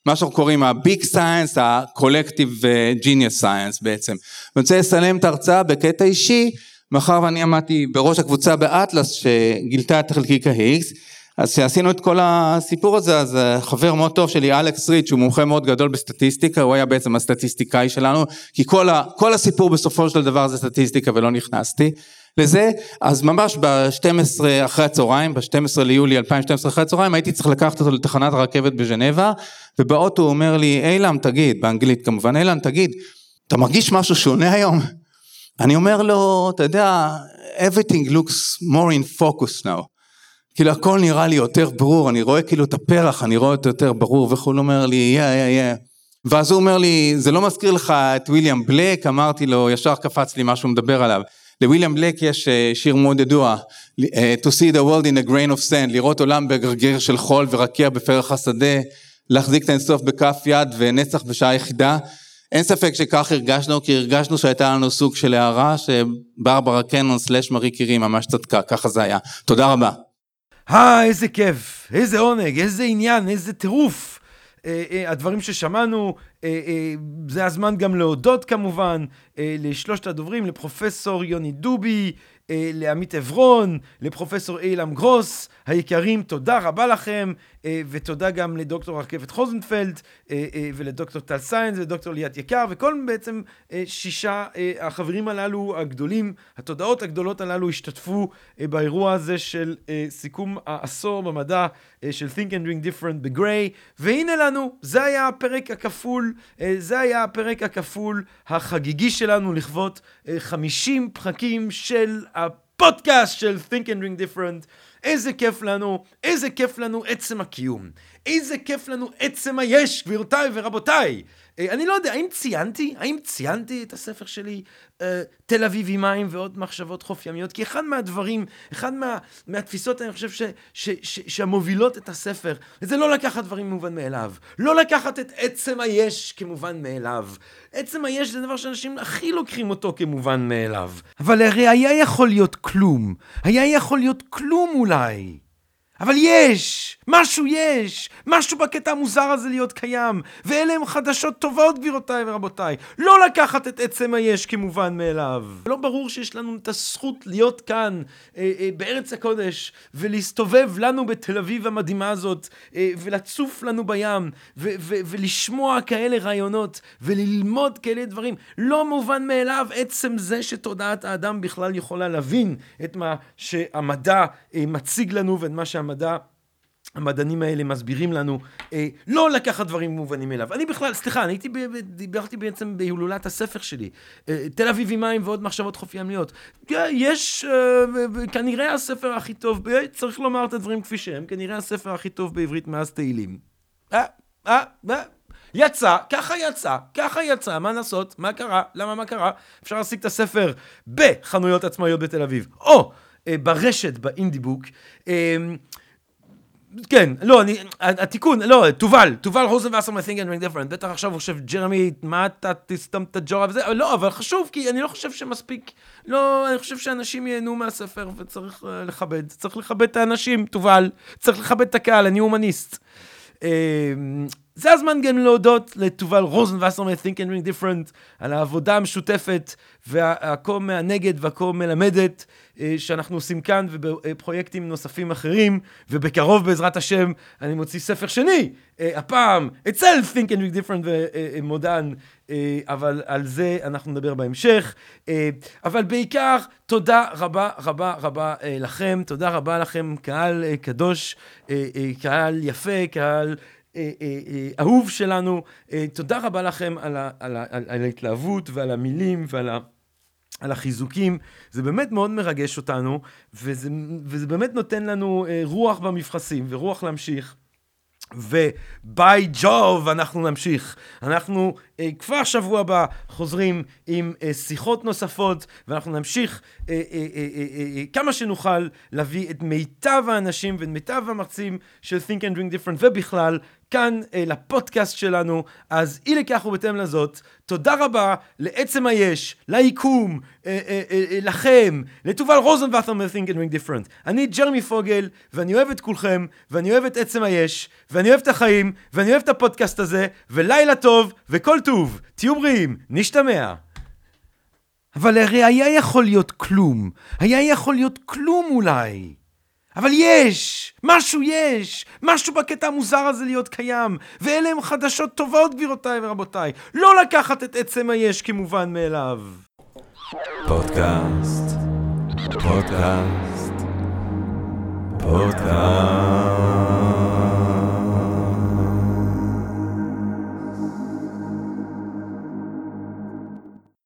מה 0.06 0.16
שאנחנו 0.16 0.36
קוראים 0.36 0.64
ה-Big 0.64 1.04
Science, 1.14 1.60
ה-Collective 1.60 2.64
Genius 3.04 3.42
Science 3.42 3.78
בעצם. 3.82 4.12
אני 4.56 4.62
רוצה 4.62 4.80
לסיים 4.80 5.18
את 5.18 5.24
ההרצאה 5.24 5.64
בקטע 5.64 6.06
אישי, 6.06 6.52
מאחר 6.92 7.20
ואני 7.24 7.42
עמדתי 7.42 7.88
בראש 7.88 8.20
הקבוצה 8.20 8.56
באטלס 8.56 9.12
שגילתה 9.12 10.00
את 10.00 10.12
חלקיק 10.12 10.48
ה-Higgs, 10.48 10.96
אז 11.38 11.52
כשעשינו 11.52 11.92
את 11.92 12.00
כל 12.00 12.18
הסיפור 12.22 12.98
הזה, 12.98 13.20
אז 13.20 13.38
חבר 13.62 13.94
מאוד 13.94 14.12
טוב 14.12 14.30
שלי, 14.30 14.60
אלכס 14.60 14.90
ריץ', 14.90 15.08
שהוא 15.08 15.20
מומחה 15.20 15.46
מאוד 15.46 15.66
גדול 15.66 15.90
בסטטיסטיקה, 15.90 16.62
הוא 16.62 16.74
היה 16.74 16.86
בעצם 16.86 17.16
הסטטיסטיקאי 17.16 17.90
שלנו, 17.90 18.26
כי 18.54 18.64
כל, 18.66 18.90
ה, 18.90 19.04
כל 19.18 19.34
הסיפור 19.34 19.70
בסופו 19.70 20.10
של 20.10 20.24
דבר 20.24 20.48
זה 20.48 20.58
סטטיסטיקה 20.58 21.12
ולא 21.16 21.32
נכנסתי. 21.32 21.92
לזה, 22.38 22.72
אז 23.02 23.22
ממש 23.22 23.58
ב-12 23.60 24.46
אחרי 24.66 24.86
הצהריים, 24.86 25.34
ב-12 25.34 25.84
ליולי 25.84 26.18
2012 26.18 26.72
אחרי 26.72 26.82
הצהריים, 26.82 27.14
הייתי 27.14 27.32
צריך 27.32 27.48
לקחת 27.48 27.80
אותו 27.80 27.92
לתחנת 27.92 28.34
הרכבת 28.34 28.74
בז'נבה, 28.74 29.32
ובאוטו 29.80 30.22
הוא 30.22 30.30
אומר 30.30 30.58
לי, 30.58 30.82
אילם 30.84 31.18
תגיד, 31.22 31.62
באנגלית 31.62 32.06
כמובן, 32.06 32.38
אילם 32.38 32.60
תגיד, 32.60 32.92
אתה 33.48 33.58
מרגיש 33.58 33.92
משהו 33.92 34.16
שונה 34.16 34.52
היום? 34.52 34.82
אני 35.60 35.76
אומר 35.76 36.02
לו, 36.02 36.52
אתה 36.56 36.64
יודע, 36.64 37.10
everything 37.58 38.10
looks 38.10 38.64
more 38.64 38.92
in 38.92 39.22
focus 39.22 39.66
now. 39.66 39.82
כאילו 40.56 40.72
הכל 40.72 41.00
נראה 41.00 41.28
לי 41.28 41.36
יותר 41.36 41.70
ברור, 41.70 42.10
אני 42.10 42.22
רואה 42.22 42.42
כאילו 42.42 42.64
את 42.64 42.74
הפרח, 42.74 43.24
אני 43.24 43.38
רואה 43.38 43.52
אותו 43.52 43.70
יותר 43.70 43.94
ברור 43.94 44.34
וכו', 44.34 44.52
אומר 44.58 44.86
לי, 44.86 45.18
yeah, 45.18 45.20
yeah, 45.20 45.80
yeah. 45.80 45.86
ואז 46.26 46.52
הוא 46.52 46.60
אומר 46.60 46.78
לי, 46.78 47.14
זה 47.18 47.32
לא 47.32 47.42
מזכיר 47.42 47.72
לך 47.72 47.92
את 47.92 48.30
ויליאם 48.30 48.66
בלק? 48.66 49.08
אמרתי 49.08 49.46
לו, 49.46 49.70
ישר 49.70 49.96
קפץ 49.96 50.38
לי 50.38 50.44
מה 50.44 50.56
שהוא 50.56 50.72
מדבר 50.72 51.04
עליו. 51.04 51.22
לוויליאם 51.62 51.96
בלק 51.96 52.22
יש 52.22 52.48
אה, 52.48 52.72
שיר 52.74 52.96
מאוד 52.96 53.20
ידוע, 53.20 53.58
אה, 54.16 54.36
To 54.44 54.48
see 54.48 54.74
the 54.74 54.80
world 54.80 55.06
in 55.06 55.26
a 55.26 55.30
grain 55.30 55.58
of 55.58 55.70
sand, 55.70 55.92
לראות 55.92 56.20
עולם 56.20 56.48
בגרגר 56.48 57.00
של 57.00 57.18
חול 57.18 57.48
ורקיע 57.50 57.90
בפרח 57.90 58.32
השדה, 58.32 58.80
להחזיק 59.30 59.64
את 59.64 59.70
האינסוף 59.70 60.02
בכף 60.02 60.38
יד 60.46 60.68
ונצח 60.78 61.24
בשעה 61.24 61.56
יחידה. 61.56 61.98
אין 62.52 62.64
ספק 62.64 62.94
שכך 62.94 63.32
הרגשנו, 63.32 63.84
כי 63.84 63.96
הרגשנו 63.96 64.38
שהייתה 64.38 64.74
לנו 64.74 64.92
סוג 64.92 65.16
של 65.16 65.34
הערה 65.34 65.76
שברברה 65.78 66.84
קנון 66.84 67.20
סלאש 67.20 67.52
מארי 67.52 67.72
קירי 67.72 67.98
ממש 67.98 68.26
צדקה, 68.26 68.62
ככה 68.62 68.90
זה 68.90 69.04
היה. 69.04 69.18
תודה 69.46 69.72
רבה. 69.72 69.92
אה, 70.70 71.04
איזה 71.04 71.28
כיף, 71.28 71.88
איזה 71.94 72.20
עונג, 72.20 72.60
איזה 72.60 72.84
עניין, 72.84 73.30
איזה 73.30 73.54
טירוף. 73.54 74.20
אה, 74.66 74.84
אה, 74.92 75.12
הדברים 75.12 75.42
ששמענו, 75.42 76.16
אה, 76.44 76.94
זה 77.28 77.46
הזמן 77.46 77.76
גם 77.78 77.96
להודות 77.96 78.46
כמובן 78.46 79.06
לשלושת 79.38 80.08
הדוברים, 80.08 80.46
לפרופסור 80.46 81.24
יוני 81.24 81.52
דובי, 81.52 82.12
אה, 82.50 82.72
לעמית 82.74 83.16
עברון, 83.16 83.80
לפרופסור 84.02 84.60
אילם 84.60 84.94
גרוס, 84.94 85.50
היקרים, 85.66 86.24
תודה 86.24 86.60
רבה 86.60 86.88
לכם, 86.88 87.34
אה, 87.66 87.82
ותודה 87.90 88.32
גם 88.32 88.58
לדוקטור 88.58 89.00
רכבת 89.00 89.32
חוזנפלד, 89.32 90.02
אה, 90.32 90.48
ולדוקטור 90.74 91.22
טל 91.22 91.38
סיינס 91.38 91.78
ודוקטור 91.80 92.14
ליאת 92.14 92.38
יקר, 92.38 92.66
וכל 92.70 92.94
בעצם 93.08 93.42
שישה 93.86 94.46
החברים 94.80 95.28
הללו 95.28 95.76
הגדולים, 95.78 96.34
התודעות 96.58 97.02
הגדולות 97.02 97.42
הללו 97.42 97.70
השתתפו 97.70 98.30
באירוע 98.58 99.14
הזה 99.14 99.38
של 99.38 99.76
סיכום 100.10 100.58
העשור 100.66 101.24
במדע 101.24 101.68
של 102.12 102.28
Think 102.28 102.50
and 102.50 102.68
Drink 102.68 102.86
Different 102.86 103.18
בגריי, 103.22 103.70
והנה 104.00 104.36
לנו, 104.36 104.78
זה 104.82 105.04
היה 105.04 105.28
הפרק 105.28 105.72
הכפול, 105.72 106.34
זה 106.78 107.00
היה 107.00 107.24
הפרק 107.24 107.64
הכפול 107.64 108.24
החגיגי 108.48 109.10
שלנו 109.10 109.54
לכבוד 109.54 110.00
אה, 110.28 110.40
50 110.40 111.10
פרקים 111.14 111.72
של 111.72 112.20
הפודקאסט 112.76 113.40
של 113.40 113.58
Think 113.70 113.86
and 113.86 114.02
Drink 114.02 114.20
Different. 114.20 114.66
איזה 115.04 115.34
כיף 115.34 115.62
לנו, 115.62 116.04
איזה 116.24 116.50
כיף 116.50 116.78
לנו 116.78 117.04
עצם 117.08 117.42
הקיום. 117.42 117.90
איזה 118.26 118.58
כיף 118.58 118.88
לנו 118.88 119.10
עצם 119.20 119.60
היש, 119.60 120.04
גבירותיי 120.04 120.50
ורבותיי. 120.54 121.24
אה, 121.60 121.74
אני 121.74 121.86
לא 121.86 121.94
יודע, 121.94 122.12
האם 122.12 122.26
ציינתי? 122.32 122.96
האם 122.98 123.18
ציינתי 123.24 123.84
את 123.84 123.94
הספר 123.94 124.26
שלי, 124.26 124.64
אה, 125.02 125.22
תל 125.46 125.64
אביב 125.64 125.86
עם 125.90 126.02
מים 126.02 126.28
ועוד 126.30 126.60
מחשבות 126.60 127.04
חוף 127.04 127.26
ימיות? 127.26 127.54
כי 127.54 127.64
אחד 127.64 127.84
מהדברים, 127.84 128.46
אחד 128.72 128.94
מה, 128.94 129.18
מהתפיסות, 129.48 130.02
אני 130.02 130.12
חושב, 130.12 130.30
ש, 130.30 130.42
ש, 130.74 130.90
ש, 131.02 131.20
שהמובילות 131.28 131.98
את 131.98 132.10
הספר, 132.10 132.54
זה 132.82 132.98
לא 132.98 133.12
לקחת 133.12 133.44
דברים 133.44 133.70
מובן 133.70 133.96
מאליו. 133.96 134.34
לא 134.60 134.76
לקחת 134.76 135.20
את 135.20 135.32
עצם 135.38 135.80
היש 135.80 136.32
כמובן 136.32 136.82
מאליו. 136.82 137.30
עצם 137.74 138.06
היש 138.06 138.30
זה 138.32 138.42
דבר 138.42 138.58
שאנשים 138.58 138.98
הכי 138.98 139.32
לוקחים 139.32 139.70
אותו 139.70 139.94
כמובן 139.98 140.48
מאליו. 140.48 140.92
אבל 141.20 141.42
הרי 141.42 141.68
היה 141.68 142.00
יכול 142.00 142.30
להיות 142.30 142.56
כלום. 142.56 143.16
היה 143.44 143.66
יכול 143.66 144.00
להיות 144.00 144.24
כלום 144.30 144.72
אולי. 144.76 145.45
אבל 146.00 146.14
יש! 146.18 146.98
משהו 147.08 147.46
יש! 147.48 148.10
משהו 148.28 148.58
בקטע 148.58 148.92
המוזר 148.92 149.22
הזה 149.22 149.50
להיות 149.50 149.74
קיים. 149.74 150.22
ואלה 150.46 150.74
הם 150.74 150.86
חדשות 150.86 151.40
טובות, 151.40 151.80
גבירותיי 151.80 152.24
ורבותיי. 152.24 152.76
לא 152.98 153.26
לקחת 153.26 153.68
את 153.68 153.80
עצם 153.80 154.14
היש 154.14 154.46
כמובן 154.46 154.98
מאליו. 154.98 155.46
לא 155.66 155.76
ברור 155.76 156.10
שיש 156.10 156.36
לנו 156.36 156.56
את 156.56 156.68
הזכות 156.68 157.16
להיות 157.26 157.62
כאן, 157.62 158.02
אה, 158.38 158.52
אה, 158.60 158.70
בארץ 158.78 159.14
הקודש, 159.14 159.74
ולהסתובב 159.94 160.72
לנו 160.78 161.06
בתל 161.06 161.38
אביב 161.38 161.68
המדהימה 161.68 162.10
הזאת, 162.10 162.48
אה, 162.76 162.92
ולצוף 162.98 163.64
לנו 163.64 163.84
בים, 163.84 164.32
ו- 164.58 164.70
ו- 164.80 165.00
ולשמוע 165.06 165.82
כאלה 165.82 166.18
רעיונות, 166.18 166.82
וללמוד 167.02 167.80
כאלה 167.80 168.06
דברים. 168.06 168.36
לא 168.58 168.90
מובן 168.90 169.28
מאליו 169.28 169.68
עצם 169.76 170.18
זה 170.18 170.44
שתודעת 170.44 171.06
האדם 171.06 171.42
בכלל 171.42 171.76
יכולה 171.76 172.08
להבין 172.08 172.56
את 172.84 172.96
מה 172.96 173.16
שהמדע 173.38 174.26
אה, 174.56 174.64
מציג 174.68 175.14
לנו, 175.14 175.40
ואת 175.40 175.52
מה 175.52 175.66
שהמדע... 175.86 176.18
המדענים 176.96 177.42
האלה 177.42 177.64
מסבירים 177.64 178.14
לנו 178.14 178.40
אה, 178.74 178.88
לא 179.08 179.30
לקחת 179.32 179.68
דברים 179.68 179.92
מובנים 179.92 180.30
מאליו. 180.30 180.54
אני 180.54 180.66
בכלל, 180.66 180.94
סליחה, 180.94 181.24
אני 181.24 181.34
הייתי, 181.34 181.50
ב- 181.50 181.58
ב- 181.58 181.80
דיברתי 181.80 182.38
בעצם 182.38 182.78
בהילולת 182.78 183.26
הספר 183.26 183.60
שלי, 183.60 183.90
אה, 184.30 184.46
תל 184.56 184.68
אביב 184.68 184.92
עם 184.92 185.00
מים 185.00 185.22
ועוד 185.26 185.44
מחשבות 185.44 185.76
חוף 185.76 185.96
ימיות. 185.96 186.32
אה, 186.72 186.90
יש 186.92 187.46
אה, 187.46 188.28
כנראה 188.32 188.74
הספר 188.74 189.12
הכי 189.12 189.34
טוב, 189.34 189.68
אה, 189.68 189.88
צריך 189.88 190.20
לומר 190.20 190.46
את 190.46 190.54
הדברים 190.54 190.82
כפי 190.82 190.98
שהם, 190.98 191.26
כנראה 191.26 191.58
הספר 191.58 191.94
הכי 191.94 192.10
טוב 192.10 192.36
בעברית 192.36 192.68
מאז 192.68 192.92
תהילים. 192.92 193.38
אה, 193.94 194.04
אה, 194.48 194.64
אה. 194.90 195.04
יצא, 195.54 195.98
ככה 196.10 196.34
יצא, 196.38 196.78
ככה 196.94 197.24
יצא, 197.24 197.60
מה 197.60 197.72
לעשות, 197.72 198.20
מה 198.20 198.34
קרה, 198.34 198.64
למה 198.76 198.96
מה 198.96 199.06
קרה? 199.06 199.32
אפשר 199.64 199.78
להשיג 199.78 200.00
את 200.00 200.06
הספר 200.06 200.54
בחנויות 200.88 201.64
עצמאיות 201.64 202.00
בתל 202.00 202.22
אביב, 202.22 202.48
או 202.62 202.92
ברשת, 203.44 203.98
באינדיבוק. 203.98 204.66
אה, 205.08 205.38
כן, 206.90 207.14
לא, 207.22 207.42
אני, 207.42 207.58
התיקון, 207.80 208.42
לא, 208.42 208.72
תובל, 208.72 209.16
תובל 209.22 209.46
רוזנבסר 209.46 209.92
מ-Think 209.92 210.00
and 210.00 210.42
Ring 210.42 210.44
Different, 210.44 210.68
בטח 210.68 210.88
עכשיו 210.88 211.12
הוא 211.12 211.20
חושב, 211.20 211.40
ג'רמי, 211.40 211.92
מה 212.04 212.26
אתה 212.26 212.52
תסתם 212.66 213.04
את 213.04 213.16
הג'ורה 213.16 213.48
וזה, 213.50 213.74
לא, 213.74 213.94
אבל 213.94 214.10
חשוב, 214.10 214.50
כי 214.52 214.70
אני 214.70 214.82
לא 214.82 214.88
חושב 214.88 215.12
שמספיק, 215.12 215.72
לא, 216.06 216.50
אני 216.50 216.58
חושב 216.58 216.78
שאנשים 216.78 217.28
ייהנו 217.28 217.56
מהספר 217.56 218.10
וצריך 218.18 218.64
לכבד, 218.88 219.28
צריך 219.28 219.58
לכבד 219.58 219.90
את 219.90 219.98
האנשים, 219.98 220.46
תובל, 220.46 220.90
צריך 221.20 221.40
לכבד 221.40 221.68
את 221.68 221.76
הקהל, 221.76 222.06
אני 222.06 222.20
הומניסט. 222.20 222.80
זה 224.56 224.72
הזמן 224.72 225.02
גם 225.02 225.18
להודות 225.18 225.78
לתובל 225.78 226.24
רוזנבסר 226.24 226.84
מ-Think 226.84 227.18
and 227.18 227.30
Ring 227.30 227.48
Different 227.48 227.92
על 228.20 228.34
העבודה 228.34 228.78
המשותפת 228.78 229.56
והכה 229.88 230.60
מהנגד 230.60 231.14
והכה 231.26 231.52
מלמדת 231.52 232.26
אה, 232.60 232.76
שאנחנו 232.78 233.18
עושים 233.18 233.42
כאן 233.42 233.68
ובפרויקטים 233.72 234.70
נוספים 234.70 235.12
אחרים, 235.12 235.60
ובקרוב 235.90 236.46
בעזרת 236.46 236.78
השם 236.78 237.12
אני 237.42 237.54
מוציא 237.54 237.80
ספר 237.80 238.08
שני, 238.08 238.52
אה, 238.80 238.92
הפעם 238.96 239.50
אצל 239.70 240.00
Think 240.14 240.30
and 240.30 240.38
Ring 240.38 240.58
Different 240.58 240.86
ומודען, 240.86 241.94
אה, 242.30 242.60
אבל 242.68 243.02
על 243.06 243.26
זה 243.26 243.58
אנחנו 243.64 243.92
נדבר 243.92 244.14
בהמשך. 244.14 244.76
אבל 245.66 245.84
בעיקר, 245.84 246.38
תודה 246.66 247.06
רבה 247.18 247.50
רבה 247.58 247.96
רבה 248.02 248.36
לכם, 248.44 249.02
תודה 249.06 249.30
רבה 249.30 249.60
לכם, 249.60 249.96
קהל 250.02 250.44
קדוש, 250.62 251.16
קהל 252.02 252.40
יפה, 252.44 252.88
קהל... 252.92 253.36
אה, 253.76 253.92
אה, 254.02 254.20
אה, 254.28 254.50
אהוב 254.60 254.90
שלנו, 254.90 255.44
תודה 255.94 256.20
רבה 256.28 256.42
לכם 256.42 256.76
על, 256.82 256.98
ה, 256.98 257.10
על, 257.20 257.38
ה, 257.38 257.46
על, 257.50 257.64
על 257.68 257.82
ההתלהבות 257.82 258.50
ועל 258.50 258.72
המילים 258.72 259.26
ועל 259.30 259.50
ה... 259.50 259.60
על 260.40 260.52
החיזוקים, 260.52 261.18
זה 261.52 261.64
באמת 261.64 261.92
מאוד 261.92 262.12
מרגש 262.12 262.58
אותנו, 262.58 263.02
וזה, 263.34 263.70
וזה 264.06 264.28
באמת 264.28 264.54
נותן 264.54 264.84
לנו 264.84 265.26
רוח 265.44 265.80
במבחסים 265.80 266.46
ורוח 266.50 266.84
להמשיך. 266.84 267.36
וביי 268.14 269.30
ג'וב 269.42 269.90
אנחנו 269.90 270.30
נמשיך. 270.30 270.76
אנחנו 271.04 271.56
אה, 271.80 271.90
כבר 272.00 272.24
שבוע 272.24 272.60
הבא 272.60 272.86
חוזרים 273.08 273.64
עם 273.88 274.14
אה, 274.24 274.34
שיחות 274.34 274.84
נוספות, 274.84 275.46
ואנחנו 275.68 275.92
נמשיך 275.92 276.42
אה, 276.70 276.82
אה, 276.92 277.08
אה, 277.16 277.28
אה, 277.36 277.78
אה, 277.78 277.84
כמה 277.94 278.14
שנוכל 278.14 278.68
להביא 278.92 279.30
את 279.30 279.44
מיטב 279.44 280.04
האנשים 280.08 280.56
ואת 280.60 280.68
מיטב 280.68 281.04
המרצים 281.08 281.58
של 281.82 281.98
Think 281.98 282.22
and 282.22 282.36
Drink 282.38 282.54
Different, 282.54 282.78
ובכלל, 282.80 283.40
כאן 283.72 284.00
אה, 284.14 284.24
לפודקאסט 284.28 284.98
שלנו. 284.98 285.44
אז 285.70 286.00
אי 286.06 286.16
לכך 286.16 286.46
ובהתאם 286.46 286.76
לזאת, 286.76 287.20
תודה 287.46 287.76
רבה 287.86 288.16
לעצם 288.40 288.86
היש, 288.86 289.36
ליקום, 289.48 290.20
אה, 290.46 290.60
אה, 290.68 290.82
אה, 290.92 291.06
אה, 291.12 291.20
לכם, 291.22 291.82
לתובל 292.06 292.36
רוזנבטר 292.36 292.94
מ-Think 292.94 293.28
and 293.28 293.34
Drink 293.34 293.54
Different. 293.54 293.90
אני 294.08 294.28
ג'רמי 294.28 294.62
פוגל, 294.62 295.10
ואני 295.34 295.56
אוהב 295.56 295.70
את 295.70 295.82
כולכם, 295.82 296.26
ואני 296.52 296.72
אוהב 296.72 296.86
את 296.86 296.98
עצם 296.98 297.24
היש, 297.24 297.70
ואני 297.92 298.10
אוהב 298.10 298.20
את 298.22 298.28
החיים, 298.28 298.72
ואני 298.94 299.12
אוהב 299.12 299.22
את 299.22 299.30
הפודקאסט 299.30 299.80
הזה, 299.80 300.08
ולילה 300.30 300.76
טוב, 300.76 301.14
וכל 301.30 301.60
טוב. 301.66 302.02
תהיו 302.16 302.36
בריאים, 302.36 302.78
נשתמע. 302.90 303.54
אבל 304.96 305.18
הרי 305.18 305.44
היה 305.44 305.76
יכול 305.76 306.04
להיות 306.04 306.32
כלום. 306.32 306.90
היה 307.20 307.42
יכול 307.42 307.76
להיות 307.76 308.00
כלום 308.06 308.46
אולי. 308.52 309.25
אבל 309.76 309.90
יש! 309.94 310.74
משהו 310.84 311.22
יש! 311.22 311.86
משהו 312.04 312.34
בקטע 312.34 312.68
המוזר 312.68 312.98
הזה 312.98 313.26
להיות 313.26 313.48
קיים. 313.50 313.98
ואלה 314.22 314.50
הם 314.50 314.62
חדשות 314.62 315.16
טובות, 315.16 315.56
גבירותיי 315.56 316.00
ורבותיי. 316.04 316.52
לא 316.74 317.02
לקחת 317.02 317.44
את 317.44 317.56
עצם 317.56 317.90
היש 317.90 318.22
כמובן 318.22 318.74
מאליו. 318.74 319.20
פודקאסט, 320.48 321.58
פודקאסט, 322.44 323.54
פודקאסט. 325.00 326.75